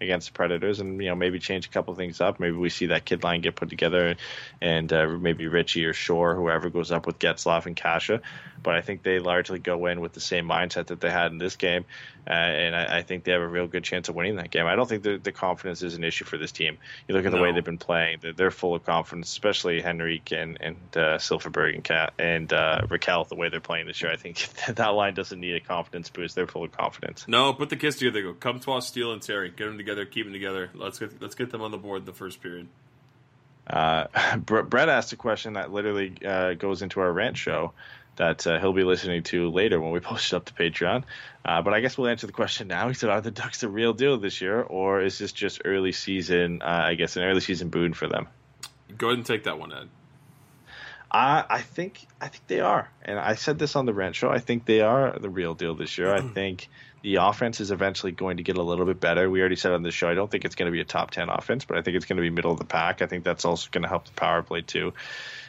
against 0.00 0.28
the 0.28 0.32
Predators, 0.32 0.80
and 0.80 1.00
you 1.00 1.08
know 1.08 1.14
maybe 1.14 1.38
change 1.38 1.66
a 1.66 1.70
couple 1.70 1.94
things 1.94 2.20
up. 2.20 2.40
Maybe 2.40 2.56
we 2.56 2.68
see 2.68 2.86
that 2.86 3.04
kid 3.04 3.22
line 3.22 3.40
get 3.40 3.56
put 3.56 3.70
together, 3.70 4.16
and 4.60 4.92
uh, 4.92 5.06
maybe 5.06 5.46
Ritchie 5.46 5.84
or 5.84 5.92
Shore, 5.92 6.34
whoever 6.34 6.70
goes 6.70 6.90
up 6.90 7.06
with 7.06 7.18
Getzlaf 7.18 7.66
and 7.66 7.76
Kase. 7.76 8.20
But 8.64 8.74
I 8.74 8.80
think 8.80 9.04
they 9.04 9.20
largely 9.20 9.60
go 9.60 9.86
in 9.86 10.00
with 10.00 10.12
the 10.14 10.20
same 10.20 10.48
mindset 10.48 10.86
that 10.86 11.00
they 11.00 11.10
had 11.10 11.30
in 11.30 11.38
this 11.38 11.54
game, 11.54 11.84
uh, 12.26 12.32
and 12.32 12.74
I, 12.74 12.98
I, 12.98 13.02
think 13.02 13.22
they 13.22 13.32
have 13.32 13.42
a 13.42 13.46
real 13.46 13.68
good 13.68 13.84
chance 13.84 14.08
of 14.08 14.14
winning 14.14 14.36
that 14.36 14.50
game. 14.50 14.66
I 14.66 14.74
don't 14.74 14.88
think 14.88 15.02
the, 15.02 15.18
the 15.18 15.30
confidence 15.30 15.82
is 15.82 15.94
an 15.94 16.02
issue 16.02 16.24
for 16.24 16.38
this 16.38 16.50
team. 16.50 16.78
You 17.06 17.14
look 17.14 17.26
at 17.26 17.30
the 17.30 17.36
no. 17.36 17.42
way 17.42 17.52
they've 17.52 17.62
been 17.62 17.78
playing; 17.78 18.18
they're, 18.22 18.32
they're, 18.32 18.50
full 18.50 18.74
of 18.74 18.84
confidence, 18.84 19.30
especially 19.30 19.84
Henrique 19.84 20.32
and 20.32 20.58
and 20.60 20.76
uh, 20.96 21.18
Silfverberg 21.18 21.74
and 21.74 21.84
Kat 21.84 22.14
and 22.18 22.52
uh, 22.52 22.80
Rakell. 22.88 23.28
The 23.28 23.36
way 23.36 23.50
they're 23.50 23.60
playing 23.60 23.86
this 23.86 24.02
year, 24.02 24.10
I 24.10 24.16
think 24.16 24.48
that 24.74 24.88
line 24.88 25.14
doesn't 25.14 25.38
need 25.38 25.54
a 25.54 25.60
confidence 25.60 26.08
boost. 26.08 26.34
They're 26.34 26.46
full 26.46 26.64
of 26.64 26.72
confidence. 26.72 27.26
No, 27.28 27.52
put 27.52 27.68
the 27.68 27.76
kids 27.76 27.96
together. 27.96 28.22
Go 28.22 28.32
come 28.32 28.58
to 28.60 28.72
us, 28.72 28.88
Steel 28.88 29.12
and 29.12 29.20
Terry. 29.20 29.50
Get 29.50 29.66
them 29.66 29.76
together. 29.76 30.06
Keep 30.06 30.26
them 30.26 30.32
together. 30.32 30.70
Let's 30.74 30.98
get 30.98 31.20
let's 31.20 31.34
get 31.34 31.50
them 31.50 31.60
on 31.60 31.70
the 31.70 31.78
board 31.78 32.06
the 32.06 32.12
first 32.12 32.42
period. 32.42 32.68
Uh, 33.66 34.36
Brett 34.38 34.88
asked 34.88 35.12
a 35.12 35.16
question 35.16 35.54
that 35.54 35.72
literally 35.72 36.14
uh, 36.24 36.54
goes 36.54 36.82
into 36.82 37.00
our 37.00 37.12
rant 37.12 37.36
show 37.36 37.72
that 38.16 38.46
uh, 38.46 38.58
he'll 38.60 38.72
be 38.72 38.84
listening 38.84 39.22
to 39.24 39.50
later 39.50 39.80
when 39.80 39.92
we 39.92 40.00
post 40.12 40.32
it 40.32 40.36
up 40.36 40.44
to 40.46 40.54
Patreon. 40.54 41.04
Uh, 41.44 41.62
but 41.62 41.74
I 41.74 41.80
guess 41.80 41.98
we'll 41.98 42.08
answer 42.08 42.26
the 42.26 42.32
question 42.32 42.68
now. 42.68 42.88
He 42.88 42.94
said, 42.94 43.10
"Are 43.10 43.20
the 43.20 43.30
Ducks 43.30 43.60
the 43.60 43.68
real 43.68 43.92
deal 43.92 44.18
this 44.18 44.40
year, 44.40 44.60
or 44.62 45.02
is 45.02 45.18
this 45.18 45.32
just 45.32 45.62
early 45.64 45.92
season? 45.92 46.62
Uh, 46.62 46.84
I 46.86 46.94
guess 46.94 47.16
an 47.16 47.24
early 47.24 47.40
season 47.40 47.68
boon 47.68 47.94
for 47.94 48.06
them." 48.06 48.28
Go 48.96 49.08
ahead 49.08 49.18
and 49.18 49.26
take 49.26 49.44
that 49.44 49.58
one, 49.58 49.72
Ed. 49.72 49.88
I, 51.14 51.44
I 51.48 51.60
think 51.60 52.06
I 52.20 52.26
think 52.26 52.46
they 52.48 52.60
are, 52.60 52.90
and 53.02 53.18
I 53.18 53.36
said 53.36 53.56
this 53.56 53.76
on 53.76 53.86
the 53.86 53.94
rent 53.94 54.16
show. 54.16 54.30
I 54.30 54.40
think 54.40 54.64
they 54.64 54.80
are 54.80 55.16
the 55.16 55.30
real 55.30 55.54
deal 55.54 55.76
this 55.76 55.96
year. 55.96 56.12
I 56.12 56.20
think 56.20 56.68
the 57.02 57.16
offense 57.16 57.60
is 57.60 57.70
eventually 57.70 58.10
going 58.10 58.38
to 58.38 58.42
get 58.42 58.56
a 58.56 58.62
little 58.62 58.84
bit 58.84 58.98
better. 58.98 59.30
We 59.30 59.38
already 59.38 59.54
said 59.54 59.72
on 59.72 59.82
the 59.82 59.92
show. 59.92 60.08
I 60.08 60.14
don't 60.14 60.28
think 60.28 60.44
it's 60.44 60.56
going 60.56 60.66
to 60.66 60.72
be 60.72 60.80
a 60.80 60.84
top 60.84 61.12
ten 61.12 61.28
offense, 61.28 61.64
but 61.64 61.78
I 61.78 61.82
think 61.82 61.96
it's 61.96 62.06
going 62.06 62.16
to 62.16 62.22
be 62.22 62.30
middle 62.30 62.50
of 62.50 62.58
the 62.58 62.64
pack. 62.64 63.00
I 63.00 63.06
think 63.06 63.22
that's 63.22 63.44
also 63.44 63.68
going 63.70 63.82
to 63.82 63.88
help 63.88 64.06
the 64.06 64.12
power 64.12 64.42
play 64.42 64.62
too. 64.62 64.92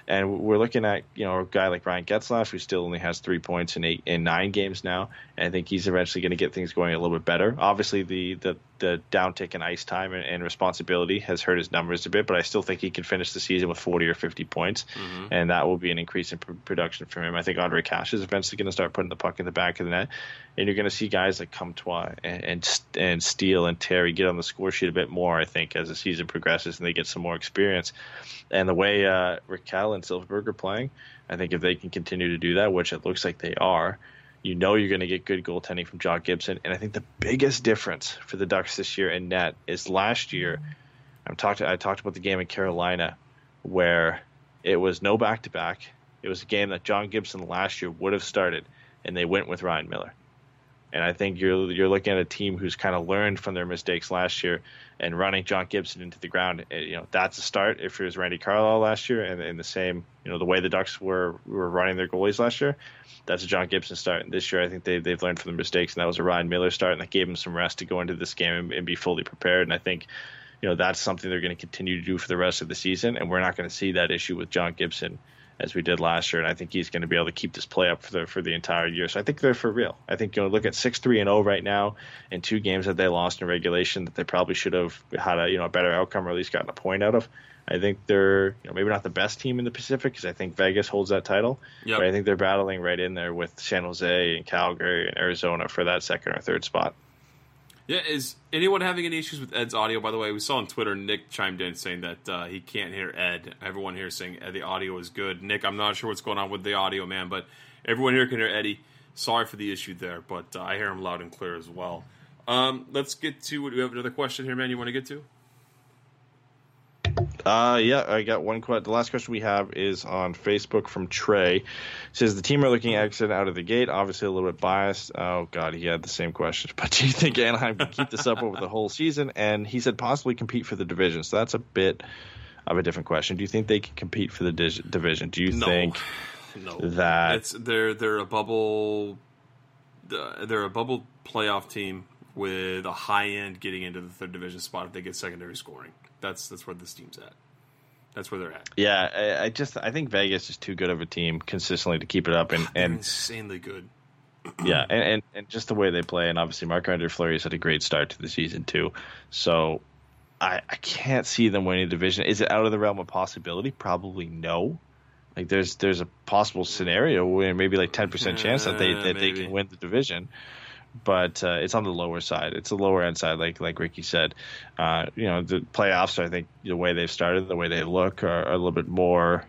And 0.08 0.40
we're 0.40 0.58
looking 0.58 0.86
at 0.86 1.04
you 1.16 1.26
know 1.26 1.40
a 1.40 1.46
guy 1.46 1.68
like 1.68 1.86
Ryan 1.86 2.06
Getzlaf, 2.06 2.52
who 2.52 2.60
still 2.60 2.86
only 2.86 3.00
has 3.00 3.20
three 3.20 3.40
points 3.40 3.76
in 3.76 3.84
eight 3.84 4.04
in 4.06 4.24
nine 4.24 4.52
games 4.52 4.84
now, 4.84 5.10
and 5.38 5.48
I 5.48 5.50
think 5.50 5.68
he's 5.68 5.88
eventually 5.88 6.22
going 6.22 6.32
to 6.32 6.36
get 6.36 6.54
things 6.54 6.74
going 6.74 6.94
a 6.94 7.00
little 7.00 7.18
bit 7.18 7.26
better. 7.26 7.56
Obviously, 7.58 8.04
the 8.04 8.36
the 8.36 8.58
the 8.80 9.02
downtick 9.12 9.56
in 9.56 9.62
ice 9.62 9.86
time 9.86 10.14
and, 10.14 10.26
and, 10.26 10.44
responsibility 10.44 11.20
has 11.20 11.42
hurt 11.42 11.58
his 11.58 11.72
numbers 11.72 12.06
a 12.06 12.10
bit, 12.10 12.28
but 12.28 12.36
I 12.36 12.42
still 12.42 12.62
think 12.62 12.82
he 12.82 12.90
can 12.90 13.04
finish 13.04 13.32
the 13.32 13.40
season 13.40 13.70
with 13.70 13.80
40 13.80 14.08
or 14.08 14.14
50 14.14 14.44
points, 14.46 14.86
mm-hmm. 14.94 15.28
and 15.32 15.50
that 15.50 15.66
will 15.66 15.78
be 15.78 15.92
an 15.92 16.00
increase 16.00 16.34
in 16.34 16.40
pr- 16.40 16.54
production 16.66 17.06
for 17.06 17.24
him. 17.24 17.36
I 17.36 17.42
think 17.42 17.58
Ondrej 17.58 17.86
Kase 17.86 18.14
is 18.14 18.22
eventually 18.22 18.58
going 18.58 18.66
to 18.66 18.72
start 18.72 18.94
putting 18.94 19.10
the 19.10 19.16
puck 19.16 19.40
in 19.40 19.46
the 19.46 19.52
back 19.52 19.80
of 19.80 19.86
the 19.86 19.92
net, 19.92 20.10
and 20.58 20.68
you're 20.68 20.76
going 20.76 20.90
to 20.90 20.96
see 20.96 21.08
guys 21.08 21.40
like 21.40 21.52
Comtois 21.52 22.14
and, 22.24 22.44
and 22.44 22.82
and 22.98 23.24
Steel 23.24 23.66
and 23.66 23.80
Terry 23.80 24.12
get 24.12 24.28
on 24.28 24.38
the 24.38 24.44
score 24.44 24.72
sheet 24.72 24.90
a 24.90 24.94
bit 24.94 25.10
more. 25.10 25.40
I 25.40 25.46
think 25.46 25.76
as 25.76 25.88
the 25.88 25.96
season 25.96 26.28
progresses 26.28 26.80
and 26.80 26.86
they 26.86 26.94
get 26.94 27.08
some 27.08 27.22
more 27.22 27.36
experience, 27.36 27.94
and 28.52 28.68
the 28.68 28.74
way 28.74 29.06
uh, 29.06 29.38
Rakell 29.48 29.95
and 29.96 30.04
Silfverberg 30.04 30.48
are 30.48 30.54
playing, 30.54 30.92
I 31.30 31.38
think 31.38 31.54
if 31.54 31.62
they 31.62 31.76
can 31.76 31.90
continue 31.90 32.30
to 32.30 32.38
do 32.38 32.56
that, 32.56 32.72
which 32.72 32.94
it 32.94 33.06
looks 33.06 33.26
like 33.26 33.40
they 33.40 33.56
are 33.56 33.98
you 34.46 34.54
know 34.54 34.76
you're 34.76 34.90
going 34.90 35.02
to 35.02 35.08
get 35.08 35.26
good 35.26 35.44
goaltending 35.44 35.88
from 35.88 35.98
John 35.98 36.22
Gibson. 36.22 36.60
And 36.64 36.72
I 36.72 36.78
think 36.78 36.94
the 36.94 37.04
biggest 37.20 37.64
difference 37.64 38.12
for 38.28 38.38
the 38.38 38.46
Ducks 38.46 38.76
this 38.76 38.96
year 38.96 39.10
in 39.10 39.28
net 39.28 39.56
is 39.66 39.90
last 39.90 40.34
year. 40.34 40.60
I'm 41.26 41.36
talked. 41.36 41.64
I 41.64 41.76
talked 41.78 42.02
about 42.02 42.14
the 42.14 42.20
game 42.20 42.40
in 42.40 42.46
Carolina 42.46 43.18
where 43.64 44.22
it 44.64 44.76
was 44.76 45.02
no 45.02 45.18
back 45.18 45.42
to 45.44 45.50
back. 45.50 45.82
It 46.22 46.30
was 46.30 46.44
a 46.44 46.46
game 46.46 46.70
that 46.70 46.84
John 46.84 47.10
Gibson 47.10 47.48
last 47.48 47.82
year 47.82 47.90
would 47.90 48.14
have 48.14 48.24
started, 48.24 48.66
and 49.04 49.18
they 49.18 49.26
went 49.26 49.48
with 49.48 49.64
Ryan 49.64 49.90
Miller. 49.90 50.14
And 50.94 51.04
I 51.04 51.14
think 51.14 51.40
you're 51.40 51.72
you're 51.72 51.90
looking 51.90 52.14
at 52.14 52.20
a 52.20 52.26
team 52.26 52.60
who's 52.60 52.76
kind 52.76 52.94
of 52.94 53.08
learned 53.08 53.40
from 53.40 53.56
their 53.56 53.66
mistakes 53.66 54.12
last 54.12 54.44
year 54.44 54.62
and 55.00 55.18
running 55.18 55.44
John 55.44 55.66
Gibson 55.70 56.02
into 56.02 56.20
the 56.20 56.28
ground. 56.28 56.66
Eh, 56.72 56.80
you 56.80 56.96
know 56.96 57.08
that's 57.12 57.38
a 57.38 57.42
start. 57.42 57.80
If 57.82 58.00
it 58.00 58.06
was 58.06 58.18
Randy 58.18 58.38
Carlyle 58.38 58.80
last 58.80 59.10
year 59.10 59.24
and 59.24 59.42
in 59.42 59.58
the 59.58 59.64
same 59.64 60.06
you 60.24 60.32
know 60.32 60.38
the 60.38 60.46
way 60.46 60.60
the 60.60 60.70
Ducks 60.70 61.00
were 61.00 61.36
were 61.46 61.70
running 61.70 61.98
their 61.98 62.08
goalies 62.08 62.40
last 62.40 62.62
year, 62.62 62.78
that's 63.26 63.44
a 63.44 63.48
John 63.48 63.68
Gibson 63.68 63.96
start. 63.96 64.24
And 64.24 64.32
this 64.32 64.52
year, 64.52 64.64
I 64.64 64.70
think 64.70 64.84
they 64.84 65.00
they've 65.00 65.22
learned 65.22 65.40
from 65.40 65.52
the 65.52 65.58
mistakes, 65.58 65.94
and 65.94 66.02
that 66.02 66.08
was 66.08 66.20
a 66.20 66.24
Ryan 66.24 66.50
Miller 66.50 66.72
start, 66.72 66.94
and 66.94 67.02
that 67.02 67.10
gave 67.10 67.28
him 67.28 67.36
some 67.36 67.56
rest 67.56 67.80
to 67.80 67.86
go 67.86 68.02
into 68.02 68.16
this 68.16 68.34
game 68.34 68.54
and, 68.54 68.72
and 68.72 68.86
be 68.86 68.96
fully 68.96 69.24
prepared. 69.24 69.64
And 69.64 69.74
I 69.74 69.78
think 69.78 70.08
you 70.62 70.70
know 70.70 70.76
that's 70.76 71.00
something 71.00 71.30
they're 71.30 71.42
going 71.42 71.56
to 71.56 71.60
continue 71.60 72.00
to 72.00 72.06
do 72.06 72.18
for 72.18 72.28
the 72.28 72.38
rest 72.38 72.62
of 72.62 72.68
the 72.68 72.76
season, 72.76 73.18
and 73.18 73.30
we're 73.30 73.42
not 73.42 73.56
going 73.56 73.70
to 73.70 73.76
see 73.76 73.94
that 73.94 74.12
issue 74.12 74.36
with 74.36 74.50
John 74.50 74.74
Gibson 74.74 75.20
as 75.60 75.74
we 75.74 75.82
did 75.82 76.00
last 76.00 76.34
year, 76.34 76.42
and 76.42 76.52
I 76.52 76.54
think 76.54 76.74
he's 76.74 76.90
going 76.90 77.02
to 77.02 77.08
be 77.08 77.16
able 77.16 77.28
to 77.28 77.32
keep 77.32 77.54
this 77.54 77.66
play 77.66 77.90
up 77.90 78.04
for 78.04 78.12
the 78.12 78.28
for 78.28 78.42
the 78.42 78.54
entire 78.54 78.88
year. 78.88 79.08
So 79.08 79.20
I 79.20 79.24
think 79.24 79.40
they're 79.40 79.54
for 79.54 79.72
real. 79.72 79.98
I 80.08 80.16
think 80.16 80.36
you 80.36 80.44
know 80.44 80.50
look 80.50 80.66
at 80.66 80.76
six 80.76 81.00
three 81.00 81.20
and 81.20 81.28
zero 81.28 81.38
oh 81.38 81.42
right 81.42 81.64
now, 81.64 81.96
and 82.32 82.44
two 82.44 82.60
games 82.60 82.86
that 82.88 82.98
they 82.98 83.08
lost 83.08 83.42
in 83.42 83.48
regulation 83.48 84.06
that 84.06 84.16
they 84.16 84.24
probably 84.24 84.56
should 84.56 84.74
have 84.74 85.02
had 85.18 85.40
a 85.40 85.50
you 85.50 85.58
know 85.58 85.66
a 85.66 85.70
better 85.70 85.94
outcome 85.94 86.28
or 86.28 86.32
at 86.32 86.36
least 86.36 86.52
gotten 86.52 86.70
a 86.70 86.74
point 86.74 87.04
out 87.04 87.16
of. 87.16 87.28
I 87.68 87.80
think 87.80 88.00
they're 88.06 88.50
you 88.50 88.70
know 88.70 88.74
maybe 88.74 88.90
not 88.90 89.04
the 89.04 89.10
best 89.10 89.40
team 89.40 89.60
in 89.60 89.66
the 89.66 89.72
Pacific 89.72 90.14
because 90.14 90.26
I 90.26 90.34
think 90.34 90.56
Vegas 90.56 90.88
holds 90.88 91.10
that 91.10 91.26
title, 91.26 91.60
yep. 91.84 92.00
but 92.00 92.08
I 92.08 92.12
think 92.12 92.26
they're 92.26 92.36
battling 92.36 92.82
right 92.82 93.00
in 93.00 93.14
there 93.14 93.34
with 93.34 93.60
San 93.60 93.84
Jose 93.84 94.38
and 94.38 94.46
Calgary 94.46 95.08
and 95.08 95.18
Arizona 95.18 95.68
for 95.68 95.86
that 95.86 96.04
second 96.04 96.34
or 96.34 96.42
third 96.42 96.64
spot. 96.64 96.96
Yeah, 97.88 98.00
is 98.08 98.36
anyone 98.52 98.82
having 98.82 99.06
any 99.06 99.20
issues 99.20 99.40
with 99.40 99.54
Ed's 99.54 99.76
audio? 99.76 100.00
By 100.00 100.10
the 100.10 100.18
way, 100.18 100.32
we 100.32 100.40
saw 100.40 100.58
on 100.58 100.66
Twitter 100.66 100.96
Nick 100.96 101.30
chimed 101.30 101.62
in 101.62 101.76
saying 101.76 102.02
that 102.02 102.28
uh, 102.28 102.46
he 102.46 102.60
can't 102.60 102.92
hear 102.92 103.14
Ed. 103.16 103.54
Everyone 103.62 103.96
here 103.96 104.10
saying 104.10 104.40
the 104.52 104.64
audio 104.64 104.98
is 104.98 105.10
good. 105.10 105.44
Nick, 105.44 105.64
I'm 105.64 105.78
not 105.78 105.96
sure 105.96 106.10
what's 106.10 106.22
going 106.22 106.40
on 106.40 106.50
with 106.50 106.64
the 106.64 106.74
audio, 106.74 107.06
man, 107.06 107.30
but 107.30 107.46
everyone 107.86 108.16
here 108.16 108.26
can 108.26 108.40
hear 108.40 108.48
Eddie. 108.48 108.80
Sorry 109.14 109.46
for 109.46 109.58
the 109.58 109.72
issue 109.72 109.94
there, 109.94 110.20
but 110.20 110.56
uh, 110.56 110.64
I 110.64 110.78
hear 110.78 110.90
him 110.90 111.04
loud 111.04 111.22
and 111.22 111.32
clear 111.32 111.56
as 111.56 111.70
well. 111.70 112.04
Um, 112.48 112.88
let's 112.92 113.14
get 113.14 113.44
to. 113.44 113.70
Do 113.70 113.76
we 113.76 113.82
have 113.82 113.92
another 113.92 114.10
question 114.10 114.46
here, 114.46 114.56
man? 114.56 114.72
You 114.72 114.80
want 114.80 114.88
to 114.88 114.92
get 114.92 115.06
to? 115.08 115.24
Uh, 117.46 117.80
yeah, 117.82 118.04
I 118.08 118.24
got 118.24 118.44
one 118.44 118.62
question. 118.62 118.84
The 118.84 118.92
last 118.92 119.12
question 119.12 119.32
we 119.32 119.42
have 119.42 119.74
is 119.74 120.04
on 120.04 120.34
Facebook 120.34 120.88
from 120.88 121.08
Trey. 121.08 121.58
It 121.58 121.64
says 122.14 122.36
the 122.36 122.42
team 122.42 122.66
are 122.66 122.70
looking 122.70 122.96
exit 122.96 123.32
out 123.32 123.48
of 123.48 123.56
the 123.56 123.62
gate. 123.62 123.88
Obviously, 123.88 124.28
a 124.28 124.32
little 124.32 124.52
bit 124.52 124.60
biased. 124.60 125.12
Oh 125.16 125.48
God, 125.52 125.76
he 125.76 125.86
had 125.86 126.02
the 126.02 126.10
same 126.10 126.32
question. 126.32 126.72
But 126.76 126.92
do 126.92 127.06
you 127.06 127.12
think 127.12 127.38
Anaheim 127.38 127.78
can 127.78 127.88
keep 127.90 128.10
this 128.10 128.28
up 128.28 128.42
over 128.42 128.60
the 128.60 128.68
whole 128.68 128.90
season? 128.90 129.32
And 129.36 129.66
he 129.66 129.80
said 129.80 129.98
possibly 129.98 130.36
compete 130.36 130.66
for 130.66 130.76
the 130.76 130.86
division. 130.86 131.24
So 131.24 131.38
that's 131.38 131.54
a 131.54 131.60
bit 131.60 132.04
of 132.68 132.78
a 132.78 132.84
different 132.84 133.08
question. 133.08 133.38
Do 133.38 133.44
you 133.44 133.48
think 133.48 133.68
they 133.68 133.80
can 133.80 133.96
compete 133.96 134.32
for 134.32 134.44
the 134.44 134.52
division? 134.52 135.30
Do 135.30 135.44
you 135.44 135.52
no. 135.52 135.66
think 135.66 135.98
no. 136.56 136.80
that 136.82 137.36
it's 137.36 137.52
they're 137.52 137.94
they're 137.94 138.18
a 138.18 138.26
bubble? 138.26 139.18
They're 140.08 140.64
a 140.64 140.70
bubble 140.70 141.06
playoff 141.26 141.70
team 141.70 142.06
with 142.36 142.86
a 142.86 142.92
high 142.92 143.30
end 143.30 143.60
getting 143.60 143.84
into 143.84 144.02
the 144.02 144.10
third 144.10 144.32
division 144.32 144.60
spot 144.60 144.88
if 144.88 144.94
they 144.94 145.02
get 145.02 145.16
secondary 145.16 145.56
scoring. 145.56 145.92
That's 146.26 146.48
that's 146.48 146.66
where 146.66 146.76
this 146.76 146.94
team's 146.94 147.18
at. 147.18 147.34
That's 148.16 148.32
where 148.32 148.40
they're 148.40 148.54
at. 148.54 148.70
Yeah, 148.78 149.10
I, 149.14 149.46
I 149.46 149.50
just 149.50 149.78
I 149.78 149.92
think 149.92 150.10
Vegas 150.10 150.50
is 150.50 150.58
too 150.58 150.74
good 150.74 150.90
of 150.90 151.02
a 151.02 151.06
team 151.06 151.40
consistently 151.40 152.00
to 152.00 152.06
keep 152.06 152.28
it 152.28 152.34
up, 152.34 152.52
and, 152.52 152.68
and 152.76 152.94
insanely 152.96 153.60
good. 153.60 153.90
yeah, 154.64 154.86
and, 154.90 155.04
and, 155.04 155.24
and 155.34 155.50
just 155.50 155.68
the 155.68 155.76
way 155.76 155.90
they 155.92 156.02
play, 156.02 156.30
and 156.30 156.38
obviously 156.38 156.68
Marc-Andre 156.68 157.10
Fleury 157.10 157.34
has 157.34 157.44
had 157.44 157.54
a 157.54 157.58
great 157.58 157.82
start 157.84 158.12
to 158.12 158.22
the 158.22 158.30
season 158.30 158.64
too. 158.64 158.94
So 159.30 159.82
I 160.40 160.62
I 160.68 160.76
can't 160.78 161.26
see 161.26 161.50
them 161.50 161.66
winning 161.66 161.86
the 161.86 161.92
division. 161.92 162.26
Is 162.26 162.42
it 162.42 162.52
out 162.52 162.66
of 162.66 162.72
the 162.72 162.80
realm 162.80 163.00
of 163.00 163.08
possibility? 163.08 163.72
Probably 163.72 164.28
no. 164.28 164.80
Like 165.36 165.50
there's 165.50 165.76
there's 165.76 166.02
a 166.02 166.08
possible 166.26 166.64
scenario 166.64 167.26
where 167.26 167.54
maybe 167.54 167.78
like 167.78 167.92
ten 167.92 168.10
percent 168.10 168.38
chance 168.38 168.66
that 168.66 168.78
they 168.78 168.94
that 169.04 169.20
they 169.20 169.34
can 169.34 169.52
win 169.52 169.68
the 169.70 169.76
division, 169.76 170.30
but 171.04 171.44
uh, 171.44 171.58
it's 171.62 171.76
on 171.76 171.84
the 171.84 171.90
lower 171.94 172.22
side. 172.22 172.54
It's 172.54 172.70
the 172.70 172.78
lower 172.78 173.04
end 173.04 173.18
side, 173.18 173.38
like 173.40 173.60
like 173.60 173.80
Ricky 173.80 174.02
said. 174.02 174.36
Uh, 174.78 175.08
you 175.16 175.26
know 175.26 175.42
the 175.42 175.60
playoffs. 175.60 176.20
I 176.20 176.30
think 176.30 176.48
the 176.64 176.76
way 176.78 176.94
they've 176.94 177.12
started, 177.12 177.48
the 177.48 177.56
way 177.56 177.68
they 177.68 177.84
look, 177.84 178.24
are, 178.24 178.28
are 178.44 178.52
a 178.52 178.58
little 178.58 178.72
bit 178.72 178.88
more 178.88 179.46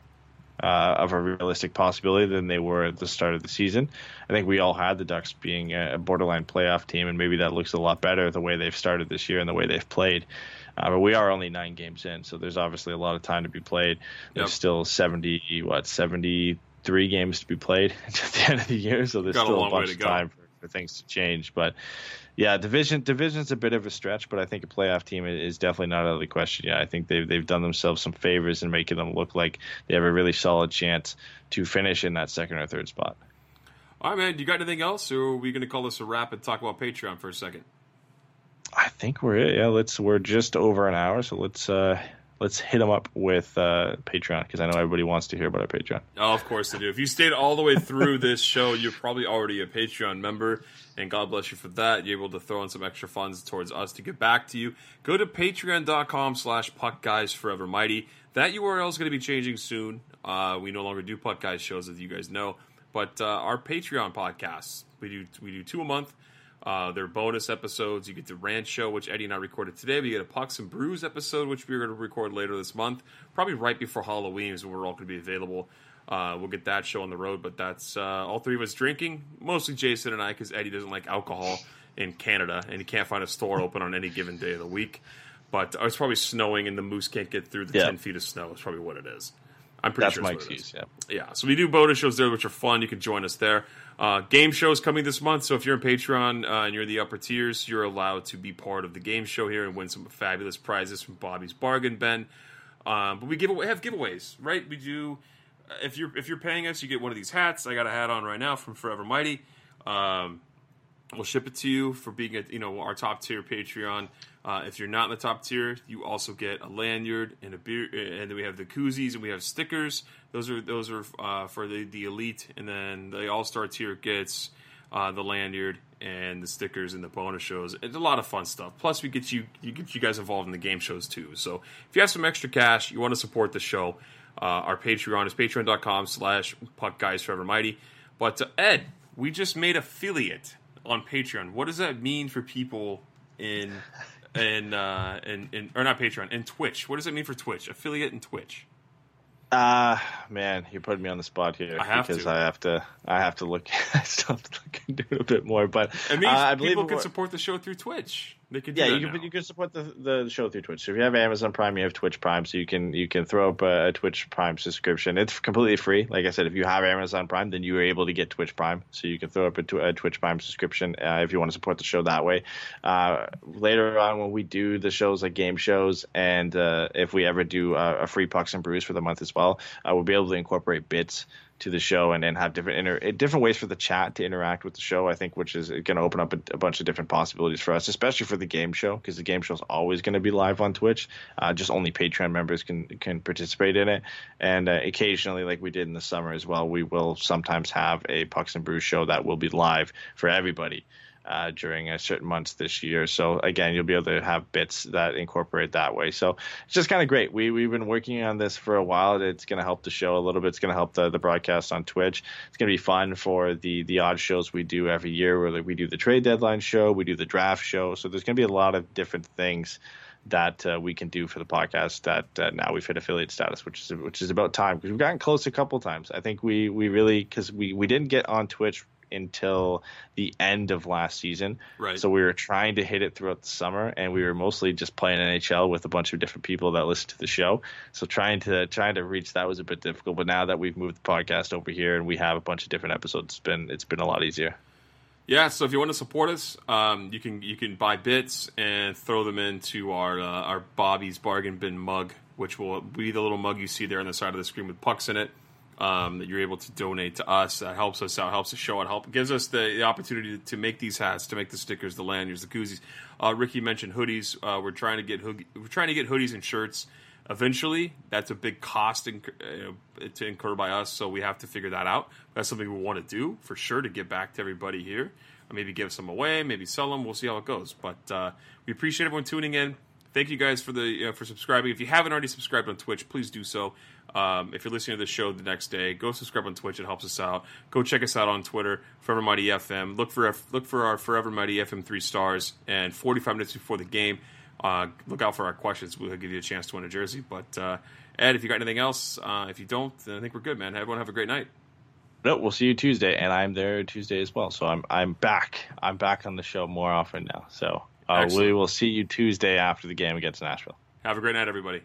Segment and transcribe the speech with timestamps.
[0.63, 3.91] uh, of a realistic possibility than they were at the start of the season.
[4.29, 7.37] I think we all had the Ducks being a a borderline playoff team, and maybe
[7.39, 9.89] that looks a lot better the way they've started this year and the way they've
[9.89, 10.27] played.
[10.79, 13.45] Uh, but we are only nine games in, so there's obviously a lot of time
[13.45, 13.99] to be played.
[14.35, 14.57] There's Yep.
[14.57, 19.23] still 70, what, 73 games to be played at the end of the year, so
[19.23, 20.05] there's Got still a long way bunch to of go.
[20.05, 20.31] time
[20.61, 21.55] for, things to change.
[21.55, 21.75] But
[22.37, 25.59] yeah, division division's a bit of a stretch, but I think a playoff team is
[25.59, 26.67] definitely not out of the question.
[26.69, 29.95] Yeah, I think they've they've done themselves some favors in making them look like they
[29.95, 31.17] have a really solid chance
[31.51, 33.17] to finish in that second or third spot.
[34.01, 34.39] All right, man.
[34.39, 36.61] You got anything else, or are we going to call this a wrap and talk
[36.61, 37.65] about Patreon for a second?
[38.75, 39.57] I think we're it.
[39.57, 42.01] Yeah, let's we're just over an hour, so let's uh
[42.39, 45.63] let's hit them up with uh Patreon because I know everybody wants to hear about
[45.63, 46.01] our Patreon.
[46.17, 46.89] Oh, of course they do.
[46.89, 50.63] If you stayed all the way through this show, you're probably already a Patreon member,
[50.97, 52.07] and God bless you for that.
[52.07, 54.75] You're able to throw in some extra funds towards us to get back to you.
[55.03, 58.09] Go to patreon.com slash puck guys forever mighty.
[58.35, 60.03] That URL is going to be changing soon.
[60.25, 62.57] Uh, we no longer do puck guys shows, as you guys know,
[62.93, 66.13] but uh, our Patreon podcasts we do we do two a month.
[66.67, 68.09] Uh, they're bonus episodes.
[68.09, 70.01] You get the Ranch Show, which Eddie and I recorded today.
[70.01, 73.05] We get a Pucks and Brews episode, which we're going to record later this month,
[73.35, 75.69] probably right before Halloween is when we're all going to be available.
[76.09, 78.75] Uh, we'll get that show on the road, but that's uh, all three of us
[78.75, 81.59] drinking, mostly Jason and I, because Eddie doesn't like alcohol
[81.97, 84.67] in Canada, and he can't find a store open on any given day of the
[84.67, 85.03] week.
[85.53, 87.85] But uh, it's probably snowing, and the moose can't get through the Yeah.
[87.87, 88.53] 10 feet of snow.
[88.53, 89.33] Is probably what it is.
[89.87, 90.61] I'm pretty That's sure my that's what it is.
[90.63, 90.83] excuse.
[91.09, 91.17] Yeah.
[91.27, 92.83] Yeah, so we do bonus shows there, which are fun.
[92.83, 93.65] You can join us there.
[93.99, 96.89] Uh, game shows coming this month, so if you're in Patreon uh, and you're in
[96.89, 99.89] the upper tiers, you're allowed to be part of the game show here and win
[99.89, 102.27] some fabulous prizes from Bobby's Bargain Bin.
[102.85, 104.69] Um, but we give away have giveaways, right?
[104.69, 105.19] We do.
[105.83, 107.67] If you're if you're paying us, you get one of these hats.
[107.67, 109.43] I got a hat on right now from Forever Mighty.
[109.87, 110.41] Um,
[111.15, 114.09] We'll ship it to you for being at you know our top tier Patreon.
[114.47, 117.59] Uh, if you're not in the top tier, you also get a lanyard and a
[117.59, 120.05] beer, and then we have the koozies and we have stickers.
[120.31, 123.97] Those are those are uh, for the the elite, and then the all star tier
[123.97, 124.51] gets
[124.93, 127.75] uh, the lanyard and the stickers and the bonus shows.
[127.83, 128.75] It's a lot of fun stuff.
[128.79, 131.35] Plus, we get you you get you guys involved in the game shows too.
[131.35, 133.97] So if you have some extra cash, you want to support the show,
[134.41, 137.79] uh, our Patreon is patreon.com slash puck guys forever mighty.
[138.17, 138.87] But uh, Ed,
[139.17, 141.53] we just made affiliate on Patreon.
[141.53, 143.03] What does that mean for people
[143.39, 143.73] in
[144.37, 146.89] in uh and, in or not Patreon and Twitch?
[146.89, 147.69] What does it mean for Twitch?
[147.69, 148.67] Affiliate and Twitch.
[149.53, 152.31] Ah, man, you're putting me on the spot here I have because to.
[152.31, 152.85] I have to.
[153.07, 153.69] I have to look.
[153.95, 155.69] I still have to look into it a bit more.
[155.69, 158.36] But It means uh, I believe people can support the show through Twitch.
[158.49, 159.23] They could Yeah, you can now.
[159.23, 160.85] you can support the the show through Twitch.
[160.85, 163.25] So if you have Amazon Prime, you have Twitch Prime, so you can you can
[163.25, 165.19] throw up a, a Twitch Prime subscription.
[165.19, 166.07] It's completely free.
[166.09, 168.55] Like I said, if you have Amazon Prime, then you are able to get Twitch
[168.55, 171.41] Prime, so you can throw up a, tw- a Twitch Prime subscription uh, if you
[171.41, 172.45] want to support the show that way.
[172.85, 177.27] Uh, later on, when we do the shows like game shows, and uh, if we
[177.27, 180.05] ever do a, a free pucks and brews for the month as well, uh, we'll
[180.05, 181.27] be able to incorporate bits
[181.61, 184.25] to the show and then have different inter- eh, different ways for the chat to
[184.25, 185.09] interact with the show.
[185.09, 187.75] I think, which is going to open up a, a bunch of different possibilities for
[187.75, 190.31] us, especially for the game show, because the game show is always going to be
[190.31, 191.09] live on Twitch.
[191.39, 194.03] Uh, just only Patreon members can can participate in it,
[194.41, 198.03] and uh, occasionally, like we did in the summer as well, we will sometimes have
[198.09, 200.85] a Pucks and Brews show that will be live for everybody.
[201.27, 203.09] Uh, during uh, certain months this year.
[203.09, 206.13] So again, you'll be able to have bits that incorporate that way.
[206.13, 207.33] So it's just kind of great.
[207.33, 209.21] We we've been working on this for a while.
[209.21, 210.49] It's going to help the show a little bit.
[210.49, 212.23] It's going to help the, the broadcast on Twitch.
[212.47, 215.41] It's going to be fun for the the odd shows we do every year.
[215.41, 217.97] Where we do the trade deadline show, we do the draft show.
[217.97, 219.81] So there's going to be a lot of different things
[220.27, 223.65] that uh, we can do for the podcast that uh, now we've hit affiliate status,
[223.65, 226.11] which is which is about time because we've gotten close a couple times.
[226.11, 229.83] I think we we really because we we didn't get on Twitch until
[230.15, 231.59] the end of last season.
[231.79, 231.99] Right.
[231.99, 234.97] So we were trying to hit it throughout the summer, and we were mostly just
[234.97, 237.63] playing NHL with a bunch of different people that listen to the show.
[237.93, 240.17] So trying to trying to reach that was a bit difficult.
[240.17, 242.69] But now that we've moved the podcast over here and we have a bunch of
[242.69, 244.57] different episodes, it's been it's been a lot easier.
[245.27, 248.49] Yeah, so if you want to support us, um, you can you can buy bits
[248.57, 253.21] and throw them into our uh, our Bobby's Bargain Bin mug, which will be the
[253.21, 255.31] little mug you see there on the side of the screen with pucks in it.
[255.79, 257.59] Um, that you're able to donate to us.
[257.59, 260.45] That helps us out, helps the show out, help gives us the, the opportunity to,
[260.47, 262.81] to make these hats, to make the stickers, the lanyards, the koozies.
[263.23, 264.39] Uh, Ricky mentioned hoodies.
[264.43, 266.87] Uh, we're trying to get hood- we're trying to get hoodies and shirts
[267.29, 271.47] Eventually, that's a big cost inc- uh, to incur by us, so we have to
[271.47, 272.09] figure that out.
[272.35, 275.13] That's something we want to do for sure to get back to everybody here.
[275.53, 277.05] Maybe give some away, maybe sell them.
[277.05, 277.73] We'll see how it goes.
[277.73, 278.31] But uh,
[278.65, 279.77] we appreciate everyone tuning in.
[280.13, 281.71] Thank you guys for the uh, for subscribing.
[281.71, 283.75] If you haven't already subscribed on Twitch, please do so.
[284.17, 286.81] Um, if you're listening to the show the next day, go subscribe on Twitch.
[286.81, 287.45] It helps us out.
[287.71, 289.99] Go check us out on Twitter, Forever Mighty FM.
[289.99, 292.55] Look for look for our Forever Mighty FM three stars.
[292.67, 294.21] And 45 minutes before the game,
[294.65, 295.99] uh, look out for our questions.
[295.99, 297.23] We'll give you a chance to win a jersey.
[297.29, 297.77] But uh,
[298.19, 300.59] Ed, if you got anything else, uh, if you don't, then I think we're good,
[300.59, 300.75] man.
[300.75, 301.49] Everyone have a great night.
[302.25, 304.51] No, we'll see you Tuesday, and I'm there Tuesday as well.
[304.51, 305.61] So I'm I'm back.
[305.83, 307.49] I'm back on the show more often now.
[307.51, 310.79] So uh, we will see you Tuesday after the game against Nashville.
[311.05, 311.83] Have a great night, everybody.